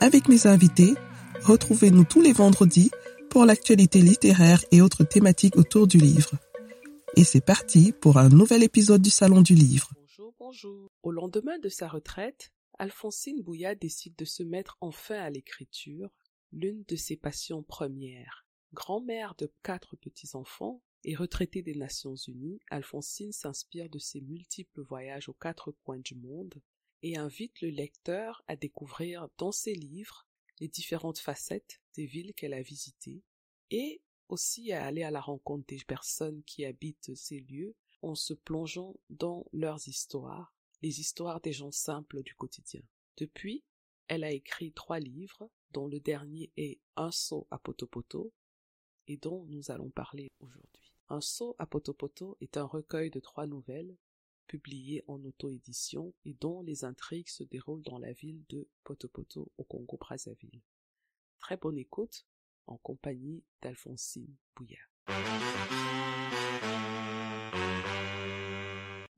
Avec 0.00 0.28
mes 0.28 0.46
invités, 0.46 0.94
retrouvez-nous 1.42 2.04
tous 2.04 2.20
les 2.20 2.32
vendredis 2.32 2.90
pour 3.30 3.44
l'actualité 3.44 4.00
littéraire 4.00 4.64
et 4.70 4.80
autres 4.80 5.04
thématiques 5.04 5.56
autour 5.56 5.86
du 5.86 5.98
livre. 5.98 6.32
Et 7.16 7.24
c'est 7.24 7.44
parti 7.44 7.92
pour 7.92 8.18
un 8.18 8.28
nouvel 8.28 8.62
épisode 8.62 9.02
du 9.02 9.10
Salon 9.10 9.40
du 9.40 9.54
Livre. 9.54 9.90
Bonjour, 10.00 10.34
bonjour. 10.38 10.90
Au 11.02 11.10
lendemain 11.10 11.58
de 11.58 11.68
sa 11.68 11.88
retraite, 11.88 12.52
Alphonsine 12.78 13.42
Bouya 13.42 13.74
décide 13.74 14.16
de 14.16 14.24
se 14.24 14.42
mettre 14.42 14.76
enfin 14.80 15.16
à 15.16 15.30
l'écriture, 15.30 16.10
l'une 16.52 16.84
de 16.88 16.96
ses 16.96 17.16
passions 17.16 17.62
premières. 17.62 18.46
Grand-mère 18.72 19.34
de 19.38 19.52
quatre 19.62 19.96
petits-enfants 19.96 20.82
et 21.04 21.14
retraitée 21.14 21.62
des 21.62 21.74
Nations 21.74 22.16
Unies, 22.16 22.60
Alphonsine 22.70 23.32
s'inspire 23.32 23.88
de 23.88 23.98
ses 23.98 24.20
multiples 24.20 24.82
voyages 24.82 25.28
aux 25.28 25.34
quatre 25.34 25.72
coins 25.84 26.00
du 26.00 26.14
monde 26.16 26.54
et 27.04 27.18
invite 27.18 27.60
le 27.60 27.68
lecteur 27.68 28.42
à 28.48 28.56
découvrir 28.56 29.28
dans 29.36 29.52
ses 29.52 29.74
livres 29.74 30.26
les 30.58 30.68
différentes 30.68 31.18
facettes 31.18 31.82
des 31.94 32.06
villes 32.06 32.32
qu'elle 32.32 32.54
a 32.54 32.62
visitées 32.62 33.22
et 33.70 34.00
aussi 34.28 34.72
à 34.72 34.86
aller 34.86 35.02
à 35.02 35.10
la 35.10 35.20
rencontre 35.20 35.66
des 35.66 35.84
personnes 35.86 36.42
qui 36.44 36.64
habitent 36.64 37.14
ces 37.14 37.40
lieux 37.40 37.76
en 38.00 38.14
se 38.14 38.32
plongeant 38.32 38.96
dans 39.10 39.44
leurs 39.52 39.86
histoires, 39.86 40.56
les 40.80 40.98
histoires 40.98 41.42
des 41.42 41.52
gens 41.52 41.72
simples 41.72 42.22
du 42.22 42.34
quotidien. 42.34 42.82
Depuis, 43.18 43.64
elle 44.08 44.24
a 44.24 44.32
écrit 44.32 44.72
trois 44.72 44.98
livres, 44.98 45.50
dont 45.72 45.86
le 45.86 46.00
dernier 46.00 46.52
est 46.56 46.80
Un 46.96 47.10
saut 47.10 47.46
à 47.50 47.58
Potopoto, 47.58 48.32
et 49.08 49.18
dont 49.18 49.44
nous 49.50 49.70
allons 49.70 49.90
parler 49.90 50.32
aujourd'hui. 50.40 50.94
Un 51.10 51.20
saut 51.20 51.54
à 51.58 51.66
Potopoto 51.66 52.38
est 52.40 52.56
un 52.56 52.64
recueil 52.64 53.10
de 53.10 53.20
trois 53.20 53.46
nouvelles 53.46 53.94
publiées 54.46 55.02
en 55.06 55.22
auto-édition 55.24 56.14
et 56.24 56.34
dont 56.40 56.62
les 56.62 56.84
intrigues 56.84 57.28
se 57.28 57.44
déroulent 57.44 57.82
dans 57.82 57.98
la 57.98 58.12
ville 58.12 58.42
de 58.48 58.66
Potopoto 58.84 59.50
au 59.58 59.64
Congo-Brazzaville. 59.64 60.60
Très 61.38 61.56
bonne 61.56 61.78
écoute 61.78 62.26
en 62.66 62.76
compagnie 62.78 63.42
d'Alphonsine 63.62 64.34
Bouillard. 64.56 64.88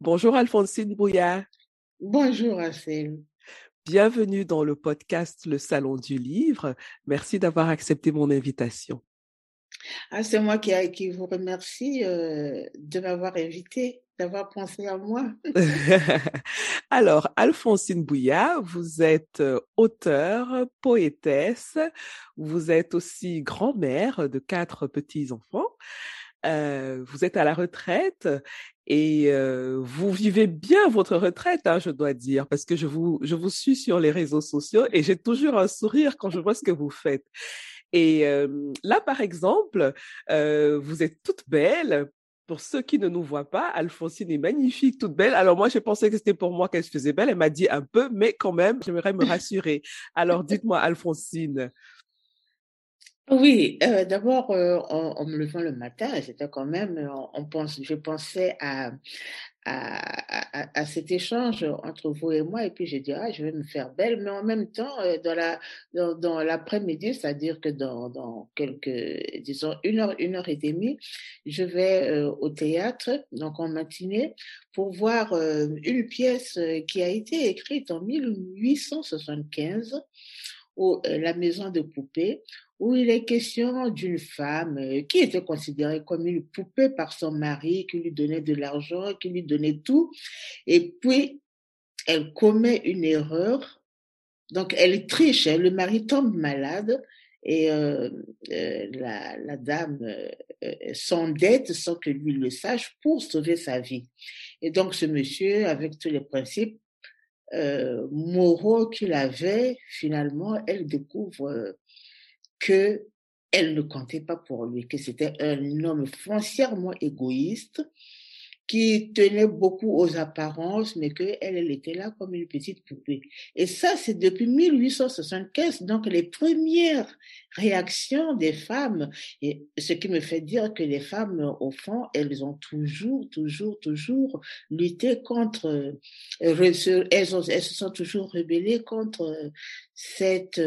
Bonjour 0.01 0.37
Alphonsine 0.37 0.95
Bouillard. 0.95 1.45
Bonjour 2.01 2.59
Assel. 2.61 3.23
Bienvenue 3.85 4.45
dans 4.45 4.65
le 4.65 4.75
podcast 4.75 5.47
Le 5.47 5.59
Salon 5.59 5.97
du 5.97 6.19
Livre. 6.19 6.75
Merci 7.07 7.39
d'avoir 7.39 7.69
accepté 7.69 8.13
mon 8.13 8.31
invitation. 8.31 9.01
Ah, 10.11 10.23
c'est 10.23 10.41
moi 10.41 10.59
qui, 10.59 10.73
qui, 10.93 11.11
vous 11.11 11.27
remercie 11.27 12.05
euh, 12.05 12.67
de 12.79 13.01
m'avoir 13.01 13.37
invité, 13.37 14.03
d'avoir 14.19 14.48
pensé 14.48 14.86
à 14.86 14.97
moi. 14.97 15.25
Alors, 16.91 17.28
Alphonsine 17.36 18.05
Bouillard, 18.05 18.62
vous 18.62 19.03
êtes 19.03 19.41
euh, 19.41 19.61
auteure, 19.77 20.67
poétesse, 20.81 21.78
vous 22.37 22.70
êtes 22.70 22.94
aussi 22.94 23.42
grand-mère 23.42 24.28
de 24.28 24.39
quatre 24.39 24.87
petits-enfants. 24.87 25.69
Euh, 26.44 27.03
vous 27.06 27.25
êtes 27.25 27.37
à 27.37 27.44
la 27.44 27.55
retraite 27.55 28.28
et 28.87 29.32
euh, 29.32 29.78
vous 29.81 30.12
vivez 30.12 30.47
bien 30.47 30.88
votre 30.88 31.16
retraite, 31.16 31.66
hein, 31.66 31.78
je 31.78 31.91
dois 31.91 32.15
dire, 32.15 32.47
parce 32.47 32.65
que 32.65 32.76
je 32.76 32.87
vous, 32.87 33.19
je 33.22 33.34
vous 33.34 33.50
suis 33.50 33.75
sur 33.75 33.99
les 33.99 34.12
réseaux 34.12 34.41
sociaux 34.41 34.87
et 34.93 35.03
j'ai 35.03 35.16
toujours 35.16 35.59
un 35.59 35.66
sourire 35.66 36.16
quand 36.16 36.31
je 36.31 36.38
vois 36.38 36.55
ce 36.55 36.62
que 36.62 36.71
vous 36.71 36.91
faites. 36.91 37.26
Et 37.93 38.25
là, 38.82 39.00
par 39.00 39.22
exemple, 39.22 39.94
vous 40.28 41.03
êtes 41.03 41.22
toute 41.22 41.49
belle. 41.49 42.10
Pour 42.47 42.61
ceux 42.61 42.83
qui 42.83 42.99
ne 42.99 43.09
nous 43.09 43.23
voient 43.23 43.51
pas, 43.51 43.69
Alphonsine 43.69 44.31
est 44.31 44.39
magnifique, 44.39 44.99
toute 44.99 45.15
belle. 45.15 45.34
Alors 45.34 45.57
moi, 45.57 45.69
j'ai 45.69 45.81
pensé 45.81 46.11
que 46.11 46.17
c'était 46.17 46.34
pour 46.34 46.53
moi 46.53 46.69
qu'elle 46.69 46.84
se 46.84 46.91
faisait 46.91 47.12
belle. 47.12 47.29
Elle 47.29 47.37
m'a 47.37 47.51
dit 47.51 47.69
un 47.69 47.83
peu, 47.83 48.09
mais 48.12 48.34
quand 48.34 48.53
même, 48.53 48.81
j'aimerais 48.84 49.12
me 49.12 49.25
rassurer. 49.25 49.83
Alors 50.15 50.45
dites-moi, 50.45 50.79
Alphonsine, 50.79 51.73
oui, 53.29 53.79
euh, 53.83 54.05
d'abord, 54.05 54.53
euh, 54.53 54.79
en, 54.89 55.17
en, 55.17 55.27
me 55.27 55.37
levant 55.37 55.61
le 55.61 55.73
matin, 55.73 56.09
c'était 56.23 56.49
quand 56.49 56.65
même, 56.65 56.97
euh, 56.97 57.09
on, 57.35 57.45
pense, 57.45 57.83
je 57.83 57.95
pensais 57.95 58.56
à, 58.61 58.93
à, 59.66 60.87
cet 60.87 61.10
échange 61.10 61.65
entre 61.82 62.10
vous 62.10 62.31
et 62.31 62.43
moi, 62.43 62.65
et 62.65 62.71
puis 62.71 62.87
j'ai 62.87 63.00
dit, 63.00 63.12
ah, 63.12 63.32
je 63.32 63.44
vais 63.44 63.53
me 63.53 63.65
faire 63.65 63.93
belle, 63.93 64.22
mais 64.22 64.31
en 64.31 64.44
même 64.44 64.71
temps, 64.71 65.00
euh, 65.00 65.19
dans 65.22 65.34
la 65.34 65.59
dans 65.93 66.41
l'après-midi, 66.41 67.15
c'est-à-dire 67.15 67.60
que 67.60 67.69
dans, 67.69 68.09
dans 68.09 68.49
quelques, 68.55 69.43
disons, 69.43 69.75
une 69.82 69.99
heure, 69.99 70.15
une 70.19 70.37
heure 70.37 70.49
et 70.49 70.56
demie, 70.56 70.99
je 71.47 71.65
vais 71.65 72.10
euh, 72.10 72.31
au 72.41 72.50
théâtre, 72.50 73.25
donc 73.32 73.59
en 73.59 73.69
matinée, 73.69 74.34
pour 74.72 74.93
voir 74.93 75.32
euh, 75.32 75.66
une 75.82 76.06
pièce 76.06 76.59
qui 76.87 77.03
a 77.03 77.09
été 77.09 77.49
écrite 77.49 77.91
en 77.91 78.00
1875 78.00 80.00
au 80.76 81.03
La 81.05 81.34
Maison 81.34 81.71
de 81.71 81.81
Poupées, 81.81 82.43
où 82.78 82.94
il 82.94 83.09
est 83.10 83.25
question 83.25 83.88
d'une 83.88 84.19
femme 84.19 84.78
qui 85.09 85.19
était 85.19 85.44
considérée 85.44 86.03
comme 86.04 86.26
une 86.26 86.44
poupée 86.44 86.91
par 86.91 87.12
son 87.12 87.32
mari, 87.32 87.87
qui 87.91 87.98
lui 87.98 88.12
donnait 88.12 88.41
de 88.41 88.54
l'argent, 88.54 89.14
qui 89.14 89.31
lui 89.31 89.42
donnait 89.42 89.78
tout. 89.78 90.12
Et 90.66 90.94
puis, 91.00 91.41
elle 92.06 92.32
commet 92.32 92.82
une 92.84 93.04
erreur. 93.04 93.82
Donc, 94.50 94.75
elle 94.76 95.06
triche. 95.06 95.47
Le 95.47 95.70
mari 95.70 96.06
tombe 96.06 96.34
malade 96.34 97.03
et 97.42 97.70
euh, 97.70 98.10
euh, 98.50 98.87
la, 98.93 99.56
dame 99.56 99.98
euh, 100.03 100.75
s'endette 100.93 101.72
sans 101.72 101.94
que 101.94 102.10
lui 102.10 102.32
le 102.32 102.50
sache 102.50 102.97
pour 103.03 103.22
sauver 103.22 103.56
sa 103.56 103.81
vie. 103.81 104.08
Et 104.62 104.70
donc, 104.70 104.94
ce 104.94 105.06
monsieur, 105.06 105.66
avec 105.66 105.98
tous 105.98 106.10
les 106.10 106.20
principes, 106.20 106.78
euh, 107.54 108.08
moraux 108.10 108.88
qu'il 108.88 109.12
avait, 109.12 109.78
finalement, 109.88 110.60
elle 110.66 110.87
découvre 110.87 111.76
que 112.59 113.06
elle 113.53 113.75
ne 113.75 113.83
comptait 113.83 114.21
pas 114.21 114.37
pour 114.37 114.67
lui, 114.67 114.87
que 114.87 114.99
c'était 114.99 115.33
un 115.41 115.84
homme 115.84 116.06
foncièrement 116.06 116.93
égoïste 117.00 117.83
qui 118.67 119.12
tenait 119.12 119.47
beaucoup 119.47 119.97
aux 119.97 120.17
apparences, 120.17 120.97
mais 120.97 121.11
qu'elle, 121.11 121.39
elle 121.41 121.71
était 121.71 121.94
là 121.94 122.12
comme 122.19 122.34
une 122.34 122.49
petite 122.49 122.84
poupée. 122.84 123.21
Et 123.55 123.67
ça, 123.67 123.97
c'est 123.97 124.19
depuis 124.19 124.47
1875, 124.47 125.83
donc 125.83 126.06
les 126.06 126.25
premières 126.25 127.17
réactions 127.55 128.34
des 128.34 128.53
femmes, 128.53 129.11
et 129.41 129.67
ce 129.78 129.93
qui 129.93 130.09
me 130.09 130.21
fait 130.21 130.41
dire 130.41 130.75
que 130.75 130.83
les 130.83 131.00
femmes, 131.00 131.55
au 131.61 131.71
fond, 131.71 132.06
elles 132.12 132.44
ont 132.44 132.55
toujours, 132.55 133.28
toujours, 133.31 133.78
toujours 133.81 134.41
lutté 134.71 135.23
contre, 135.23 135.97
elles, 136.41 137.34
ont, 137.34 137.43
elles 137.43 137.62
se 137.62 137.75
sont 137.75 137.91
toujours 137.91 138.33
rebellées 138.33 138.83
contre 138.83 139.53
cette 139.94 140.61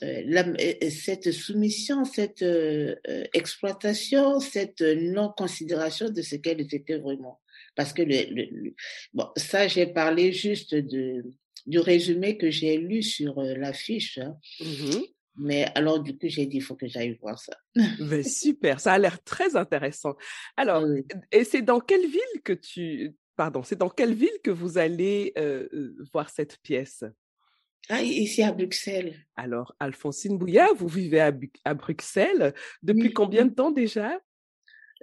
la, 0.00 0.44
cette 0.90 1.32
soumission, 1.32 2.04
cette 2.04 2.42
euh, 2.42 2.94
exploitation, 3.32 4.40
cette 4.40 4.80
non-considération 4.80 6.10
de 6.10 6.22
ce 6.22 6.36
qu'elles 6.36 6.60
étaient 6.72 6.98
vraiment. 6.98 7.40
Parce 7.74 7.92
que 7.92 8.02
le, 8.02 8.24
le, 8.34 8.74
bon, 9.12 9.28
ça, 9.36 9.68
j'ai 9.68 9.86
parlé 9.86 10.32
juste 10.32 10.74
de, 10.74 11.24
du 11.66 11.78
résumé 11.78 12.36
que 12.36 12.50
j'ai 12.50 12.76
lu 12.76 13.02
sur 13.02 13.38
euh, 13.38 13.54
l'affiche. 13.54 14.18
Hein. 14.18 14.36
Mmh 14.60 15.02
Mais 15.36 15.66
alors, 15.76 16.02
du 16.02 16.18
coup, 16.18 16.26
j'ai 16.28 16.46
dit, 16.46 16.56
il 16.56 16.62
faut 16.62 16.74
que 16.74 16.88
j'aille 16.88 17.16
voir 17.20 17.38
ça. 17.38 17.56
Mais 18.00 18.22
super, 18.24 18.80
ça 18.80 18.94
a 18.94 18.98
l'air 18.98 19.22
très 19.22 19.54
intéressant. 19.54 20.16
Alors, 20.56 20.82
oui. 20.84 21.04
et 21.30 21.44
c'est 21.44 21.62
dans 21.62 21.78
quelle 21.78 22.06
ville 22.06 22.42
que 22.42 22.52
tu, 22.52 23.14
pardon, 23.36 23.62
c'est 23.62 23.78
dans 23.78 23.88
quelle 23.90 24.14
ville 24.14 24.38
que 24.42 24.50
vous 24.50 24.78
allez 24.78 25.32
euh, 25.38 25.68
voir 26.12 26.28
cette 26.30 26.58
pièce? 26.58 27.04
Ah, 27.88 28.02
ici 28.02 28.42
à 28.42 28.52
Bruxelles. 28.52 29.14
Alors, 29.36 29.74
Alphonsine 29.80 30.38
Bouillard, 30.38 30.74
vous 30.74 30.88
vivez 30.88 31.20
à, 31.20 31.32
à 31.64 31.74
Bruxelles 31.74 32.54
depuis 32.82 33.08
oui. 33.08 33.12
combien 33.12 33.46
de 33.46 33.54
temps 33.54 33.70
déjà? 33.70 34.18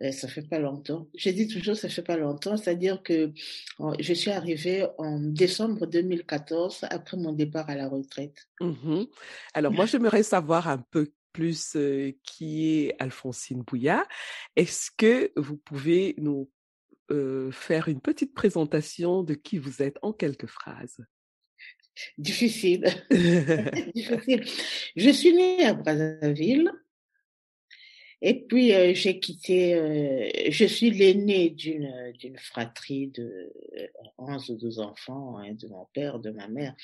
Eh, 0.01 0.11
ça 0.11 0.27
fait 0.27 0.47
pas 0.47 0.59
longtemps. 0.59 1.07
Je 1.15 1.29
dis 1.29 1.47
toujours 1.47 1.75
ça 1.75 1.87
fait 1.87 2.01
pas 2.01 2.17
longtemps, 2.17 2.57
c'est-à-dire 2.57 3.01
que 3.01 3.31
je 3.99 4.13
suis 4.13 4.31
arrivée 4.31 4.85
en 4.97 5.19
décembre 5.19 5.85
2014 5.85 6.85
après 6.89 7.17
mon 7.17 7.31
départ 7.31 7.69
à 7.69 7.75
la 7.75 7.87
retraite. 7.87 8.35
Mmh 8.59 9.05
Alors 9.53 9.71
moi 9.71 9.85
j'aimerais 9.85 10.23
savoir 10.23 10.67
un 10.67 10.79
peu 10.79 11.11
plus 11.31 11.75
euh, 11.75 12.11
qui 12.23 12.67
est 12.67 12.95
Alphonsine 12.99 13.61
Bouillard. 13.61 14.05
Est-ce 14.55 14.89
que 14.97 15.31
vous 15.37 15.57
pouvez 15.57 16.15
nous 16.17 16.49
euh, 17.11 17.51
faire 17.51 17.87
une 17.87 18.01
petite 18.01 18.33
présentation 18.33 19.23
de 19.23 19.33
qui 19.33 19.57
vous 19.57 19.81
êtes 19.81 19.97
en 20.01 20.11
quelques 20.11 20.47
phrases? 20.47 21.05
Difficile. 22.17 22.85
Difficile. 23.95 24.43
Je 24.95 25.09
suis 25.09 25.33
née 25.33 25.65
à 25.65 25.73
Brazzaville. 25.73 26.71
Et 28.21 28.45
puis, 28.45 28.73
euh, 28.73 28.93
j'ai 28.93 29.19
quitté, 29.19 29.75
euh, 29.75 30.29
je 30.49 30.65
suis 30.65 30.89
l'aînée 30.89 31.49
d'une, 31.49 32.13
d'une 32.17 32.37
fratrie 32.37 33.07
de 33.07 33.53
11 34.17 34.49
ou 34.49 34.55
12 34.55 34.79
enfants, 34.79 35.37
hein, 35.37 35.53
de 35.53 35.67
mon 35.67 35.85
père, 35.93 36.19
de 36.19 36.31
ma 36.31 36.47
mère. 36.47 36.75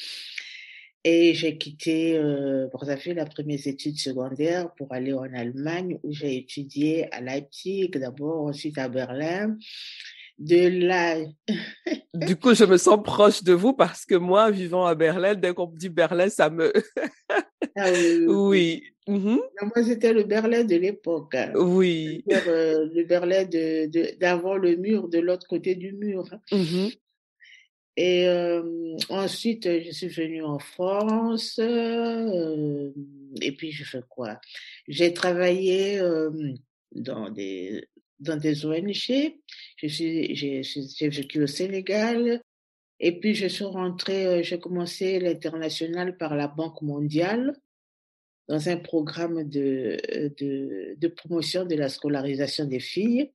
Et 1.04 1.34
j'ai 1.34 1.57
quitté 1.57 2.16
euh, 2.16 2.68
Brazzaville 2.68 3.18
après 3.18 3.44
mes 3.44 3.68
études 3.68 3.98
secondaires 3.98 4.72
pour 4.75 4.94
aller 4.94 5.14
en 5.14 5.34
Allemagne 5.34 5.98
où 6.04 6.14
j'ai 6.14 6.38
étudié 6.38 7.12
à 7.12 7.22
Leipzig 7.22 7.90
d'abord, 7.96 8.46
ensuite 8.46 8.78
à 8.78 8.88
Berlin. 8.88 9.57
De 10.42 10.88
là. 10.88 11.18
du 12.16 12.36
coup, 12.36 12.56
je 12.56 12.66
me 12.66 12.78
sens 12.78 13.00
proche 13.04 13.44
de 13.44 13.54
vous 13.54 13.74
parce 13.74 14.06
que 14.06 14.16
moi, 14.16 14.50
vivant 14.50 14.88
à 14.88 14.96
Berlin, 14.96 15.36
dès 15.36 15.54
qu'on 15.54 15.68
me 15.68 15.78
dit 15.78 15.90
Berlin, 15.90 16.30
ça 16.30 16.50
me. 16.50 16.74
ah, 17.76 17.92
oui. 17.92 18.26
oui. 18.28 18.84
Mm-hmm. 19.08 19.40
Moi, 19.62 19.84
c'était 19.86 20.14
le 20.14 20.24
Berlin 20.24 20.64
de 20.64 20.76
l'époque. 20.78 21.36
Hein. 21.36 21.54
Oui. 21.56 22.24
Euh, 22.32 22.90
le 22.92 23.04
Berlin 23.04 23.44
de, 23.44 23.86
de, 23.86 24.18
d'avant 24.20 24.56
le 24.56 24.78
mur, 24.78 25.10
de 25.10 25.20
l'autre 25.20 25.48
côté 25.48 25.76
du 25.76 25.94
mur. 25.94 26.24
Mm-hmm. 26.52 26.98
Et 27.98 28.28
euh, 28.28 28.98
ensuite, 29.10 29.70
je 29.70 29.92
suis 29.92 30.08
venue 30.08 30.42
en 30.42 30.58
France. 30.58 31.60
Euh, 31.62 32.90
et 33.44 33.52
puis, 33.52 33.72
je 33.72 33.84
fais 33.84 34.02
quoi? 34.10 34.42
J'ai 34.88 35.14
travaillé 35.14 36.02
dans 36.96 37.30
des 37.30 37.86
dans 38.22 38.38
des 38.38 38.66
ONG. 38.66 39.34
J'ai, 39.81 40.36
j'ai 40.36 41.10
vécu 41.10 41.44
au 41.44 41.48
Sénégal. 41.48 42.42
Et 43.00 43.19
puis, 43.19 43.33
je 43.33 43.48
suis 43.48 43.66
rentrée, 43.66 44.44
j'ai 44.44 44.60
commencé 44.60 45.19
l'international 45.19 46.18
par 46.18 46.36
la 46.36 46.48
Banque 46.48 46.81
mondiale 46.81 47.56
dans 48.48 48.69
un 48.69 48.78
programme 48.78 49.44
de, 49.48 49.98
de, 50.39 50.95
de 50.98 51.07
promotion 51.07 51.66
de 51.66 51.75
la 51.75 51.89
scolarisation 51.89 52.66
des 52.66 52.80
filles. 52.80 53.31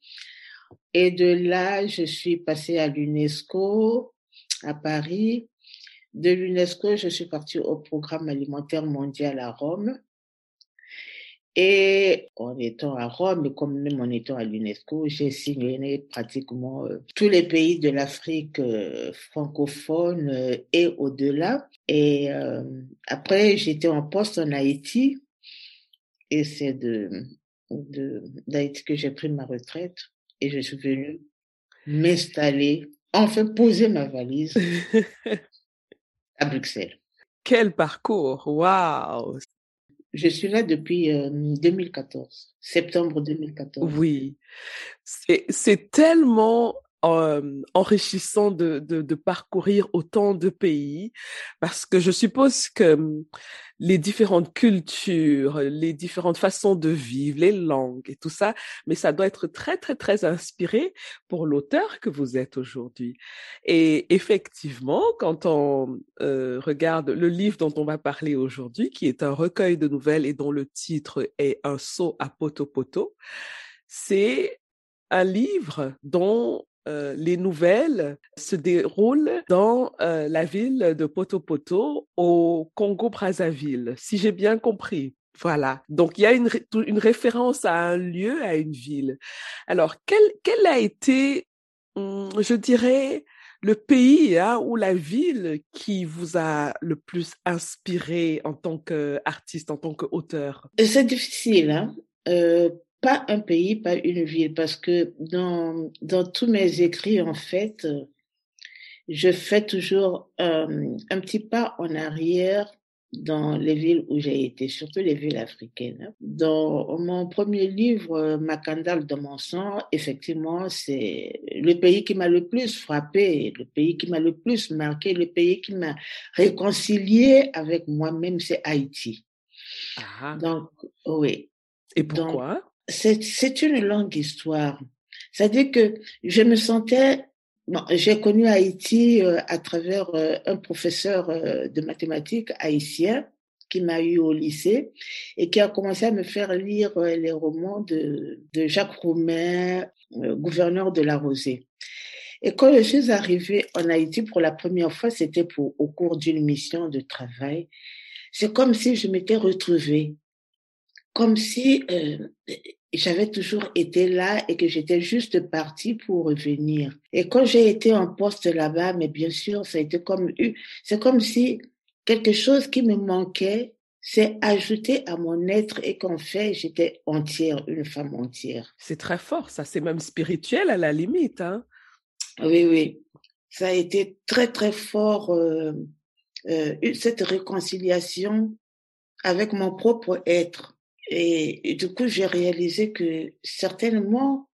Et 0.95 1.11
de 1.11 1.27
là, 1.27 1.87
je 1.87 2.05
suis 2.05 2.37
passée 2.37 2.79
à 2.79 2.87
l'UNESCO 2.87 4.13
à 4.63 4.75
Paris. 4.75 5.49
De 6.15 6.31
l'UNESCO, 6.31 6.97
je 6.97 7.09
suis 7.09 7.27
partie 7.27 7.59
au 7.59 7.77
programme 7.77 8.29
alimentaire 8.29 8.87
mondial 8.87 9.39
à 9.39 9.51
Rome. 9.53 9.99
Et 11.59 12.29
en 12.37 12.59
étant 12.59 12.97
à 12.97 13.09
Rome, 13.09 13.47
et 13.47 13.55
comme 13.55 13.81
même 13.81 13.99
en 14.03 14.11
étant 14.11 14.37
à 14.37 14.45
l'UNESCO, 14.45 15.09
j'ai 15.09 15.31
signé 15.31 15.99
pratiquement 16.11 16.85
euh, 16.85 16.99
tous 17.15 17.31
les 17.31 17.49
pays 17.49 17.79
de 17.79 17.89
l'Afrique 17.89 18.59
euh, 18.59 19.11
francophone 19.31 20.29
euh, 20.29 20.57
et 20.75 20.89
au-delà. 20.99 21.71
Et 21.89 22.29
après, 23.07 23.57
j'étais 23.57 23.89
en 23.89 24.03
poste 24.03 24.39
en 24.39 24.51
Haïti. 24.51 25.23
Et 26.31 26.43
c'est 26.43 26.73
de, 26.73 27.09
de, 27.71 28.25
d'Haïti 28.49 28.83
que 28.83 28.97
j'ai 28.97 29.13
pris 29.13 29.29
ma 29.29 29.45
retraite. 29.45 29.97
Et 30.41 30.51
je 30.51 30.59
suis 30.59 30.77
venue 30.77 31.21
m'installer 31.87 32.91
enfin 33.13 33.47
poser 33.47 33.89
ma 33.89 34.09
valise 34.09 34.59
à 36.39 36.47
Bruxelles. 36.47 36.99
Quel 37.45 37.73
parcours, 37.73 38.49
waouh 38.49 39.39
Je 40.17 40.29
suis 40.29 40.49
là 40.49 40.63
depuis 40.63 41.11
2014, 41.31 42.25
euh, 42.25 42.57
septembre 42.61 43.21
2014. 43.21 43.93
Oui, 43.97 44.37
c'est 45.05 45.91
tellement 45.91 46.75
enrichissant 47.03 48.51
de, 48.51 48.81
de, 48.81 49.01
de, 49.03 49.15
parcourir 49.15 49.87
autant 49.93 50.35
de 50.35 50.49
pays 50.49 51.13
parce 51.61 51.87
que 51.87 52.01
je 52.01 52.11
suppose 52.11 52.69
que 52.69 52.99
les 53.79 53.99
différentes 53.99 54.55
cultures, 54.55 55.59
les 55.61 55.93
différentes 55.93 56.39
façons 56.39 56.75
de 56.75 56.89
vivre, 56.89 57.41
les 57.41 57.53
langues 57.53 58.09
et 58.09 58.17
tout 58.17 58.31
ça, 58.31 58.55
mais 58.87 58.95
ça 58.95 59.13
doit 59.13 59.27
être 59.27 59.47
très, 59.47 59.77
très, 59.77 59.95
très 59.95 60.25
inspiré 60.25 60.95
pour 61.29 61.47
l'auteur 61.47 62.01
que 62.01 62.09
vous 62.09 62.37
êtes 62.37 62.57
aujourd'hui. 62.57 63.19
Et 63.65 64.13
effectivement, 64.15 65.03
quand 65.19 65.47
on 65.47 65.99
euh, 66.21 66.61
regarde 66.61 67.11
le 67.11 67.29
livre 67.29 67.57
dont 67.59 67.73
on 67.77 67.85
va 67.85 67.99
parler 67.99 68.35
aujourd'hui, 68.35 68.91
qui 68.91 69.07
est 69.07 69.23
un 69.23 69.33
recueil 69.33 69.77
de 69.77 69.89
nouvelles 69.89 70.27
et 70.27 70.35
dont 70.35 70.51
le 70.51 70.67
titre 70.67 71.31
est 71.39 71.61
Un 71.65 71.79
saut 71.79 72.17
à 72.19 72.29
poto-poto, 72.29 73.15
c'est 73.87 74.61
un 75.11 75.25
livre 75.25 75.93
dont 76.03 76.65
euh, 76.87 77.15
les 77.17 77.37
nouvelles 77.37 78.17
se 78.37 78.57
déroulent 78.57 79.43
dans 79.49 79.93
euh, 80.01 80.29
la 80.29 80.45
ville 80.45 80.95
de 80.97 81.07
Poto-Poto 81.07 82.09
au 82.17 82.71
Congo-Brazzaville, 82.75 83.95
si 83.97 84.19
j'ai 84.19 84.33
bien 84.33 84.59
compris. 84.59 85.15
Voilà. 85.41 85.83
Donc, 85.89 86.19
il 86.19 86.23
y 86.23 86.27
a 86.27 86.33
une, 86.33 86.49
une, 86.87 86.99
référence 86.99 87.65
à 87.65 87.75
un 87.75 87.99
lieu, 87.99 88.43
à 88.43 88.55
une 88.55 88.73
ville. 88.73 89.19
Alors, 89.67 89.97
quel, 90.07 90.23
quel 90.43 90.67
a 90.67 90.79
été, 90.79 91.47
hum, 91.95 92.31
je 92.41 92.55
dirais, 92.55 93.25
le 93.61 93.75
pays 93.75 94.39
hein, 94.39 94.59
ou 94.59 94.77
la 94.77 94.95
ville 94.95 95.61
qui 95.73 96.05
vous 96.05 96.39
a 96.39 96.73
le 96.81 96.97
plus 96.97 97.33
inspiré 97.45 98.41
en 98.45 98.55
tant 98.55 98.79
qu'artiste, 98.79 99.71
en 99.71 99.77
tant 99.77 99.93
qu'auteur? 99.93 100.69
C'est 100.79 101.05
difficile. 101.05 101.71
Hein 101.71 101.95
euh, 102.29 102.71
pas 103.01 103.25
un 103.29 103.41
pays, 103.41 103.77
pas 103.77 103.95
une 103.95 104.25
ville, 104.25 104.55
parce 104.55 104.77
que 104.77 105.13
dans, 105.19 105.93
dans 106.03 106.25
tous 106.25 106.47
mes 106.47 106.81
écrits, 106.81 107.21
en 107.21 107.35
fait, 107.35 107.87
je 109.09 109.31
fais 109.33 109.65
toujours 109.65 110.31
euh, 110.41 110.97
un 111.11 111.21
petit 111.21 111.41
pas 111.41 111.75
en 111.79 111.95
arrière 111.95 112.71
dans 113.13 113.57
les 113.57 113.75
villes 113.75 114.05
où 114.09 114.19
j'ai 114.19 114.45
été, 114.45 114.69
surtout 114.69 114.99
les 114.99 115.15
villes 115.15 115.39
africaines. 115.39 116.13
Dans 116.21 116.99
mon 116.99 117.29
premier 117.29 117.69
livre, 117.69 118.37
Macandal 118.37 119.07
dans 119.07 119.21
mon 119.21 119.39
sang, 119.39 119.79
effectivement, 119.93 120.69
c'est 120.69 121.41
le 121.53 121.75
pays 121.75 122.05
qui 122.05 122.15
m'a 122.15 122.29
le 122.29 122.49
plus 122.49 122.77
frappé, 122.77 123.53
le 123.57 123.65
pays 123.65 123.97
qui 123.97 124.09
m'a 124.11 124.19
le 124.19 124.37
plus 124.37 124.71
marqué, 124.71 125.15
le 125.15 125.27
pays 125.27 125.61
qui 125.61 125.75
m'a 125.75 125.95
réconcilié 126.35 127.51
avec 127.55 127.87
moi-même, 127.89 128.41
c'est 128.41 128.61
Haïti. 128.65 129.25
Ah. 130.21 130.37
Donc, 130.41 130.71
oui. 131.07 131.49
Et 131.95 132.03
pourquoi? 132.03 132.63
C'est 132.89 133.63
une 133.63 133.85
longue 133.85 134.15
histoire. 134.17 134.81
C'est-à-dire 135.33 135.71
que 135.71 135.95
je 136.23 136.43
me 136.43 136.57
sentais, 136.57 137.25
bon, 137.67 137.81
j'ai 137.91 138.21
connu 138.21 138.47
Haïti 138.47 139.23
euh, 139.23 139.39
à 139.49 139.59
travers 139.59 140.15
euh, 140.15 140.37
un 140.47 140.57
professeur 140.57 141.31
euh, 141.31 141.69
de 141.69 141.81
mathématiques 141.81 142.53
haïtien 142.59 143.27
qui 143.69 143.81
m'a 143.81 144.01
eu 144.01 144.19
au 144.19 144.33
lycée 144.33 144.93
et 145.37 145.51
qui 145.51 145.61
a 145.61 145.69
commencé 145.69 146.07
à 146.07 146.13
me 146.13 146.23
faire 146.23 146.55
lire 146.55 146.97
les 147.01 147.33
romans 147.33 147.81
de, 147.81 148.41
de 148.53 148.67
Jacques 148.69 148.93
Roumain, 148.93 149.85
gouverneur 150.13 150.93
de 150.93 151.03
la 151.03 151.19
Rosée. 151.19 151.67
Et 152.43 152.55
quand 152.55 152.73
je 152.73 152.83
suis 152.83 153.11
arrivée 153.11 153.67
en 153.75 153.91
Haïti 153.91 154.23
pour 154.23 154.41
la 154.41 154.53
première 154.53 154.93
fois, 154.93 155.11
c'était 155.11 155.43
pour 155.43 155.75
au 155.79 155.89
cours 155.89 156.17
d'une 156.17 156.45
mission 156.45 156.89
de 156.89 157.01
travail. 157.01 157.69
C'est 158.31 158.53
comme 158.53 158.73
si 158.73 158.95
je 158.95 159.09
m'étais 159.09 159.35
retrouvée 159.35 160.15
comme 161.17 161.39
si 161.39 161.83
euh, 161.91 162.29
j'avais 162.93 163.31
toujours 163.31 163.71
été 163.75 164.09
là 164.09 164.45
et 164.49 164.57
que 164.57 164.69
j'étais 164.69 165.01
juste 165.01 165.51
partie 165.51 165.95
pour 165.95 166.27
revenir. 166.27 166.97
Et 167.13 167.29
quand 167.29 167.45
j'ai 167.45 167.69
été 167.69 167.95
en 167.95 168.07
poste 168.07 168.47
là-bas, 168.47 168.95
mais 168.95 169.09
bien 169.09 169.31
sûr, 169.31 169.67
ça 169.67 169.79
a 169.79 169.81
été 169.81 170.03
comme 170.03 170.33
c'est 170.83 171.01
comme 171.01 171.21
si 171.21 171.61
quelque 172.05 172.33
chose 172.33 172.69
qui 172.69 172.83
me 172.83 172.97
manquait 172.97 173.75
s'est 174.01 174.39
ajouté 174.41 175.05
à 175.09 175.17
mon 175.17 175.49
être 175.49 175.81
et 175.83 175.99
qu'en 175.99 176.17
fait, 176.17 176.55
j'étais 176.55 177.03
entière, 177.07 177.65
une 177.67 177.85
femme 177.85 178.15
entière. 178.15 178.73
C'est 178.79 179.01
très 179.01 179.19
fort, 179.19 179.51
ça, 179.51 179.65
c'est 179.65 179.81
même 179.81 179.99
spirituel 179.99 180.71
à 180.71 180.77
la 180.77 180.93
limite. 180.93 181.41
Hein? 181.41 181.65
Oui, 182.41 182.65
oui. 182.67 183.03
Ça 183.51 183.67
a 183.67 183.73
été 183.73 184.17
très, 184.27 184.53
très 184.53 184.71
fort, 184.71 185.31
euh, 185.31 185.73
euh, 186.49 186.77
cette 186.95 187.23
réconciliation 187.23 188.57
avec 189.25 189.53
mon 189.53 189.75
propre 189.75 190.23
être. 190.25 190.76
Et, 191.09 191.75
du 191.75 191.93
coup, 191.95 192.09
j'ai 192.09 192.27
réalisé 192.27 192.93
que 192.93 193.33
certainement 193.43 194.49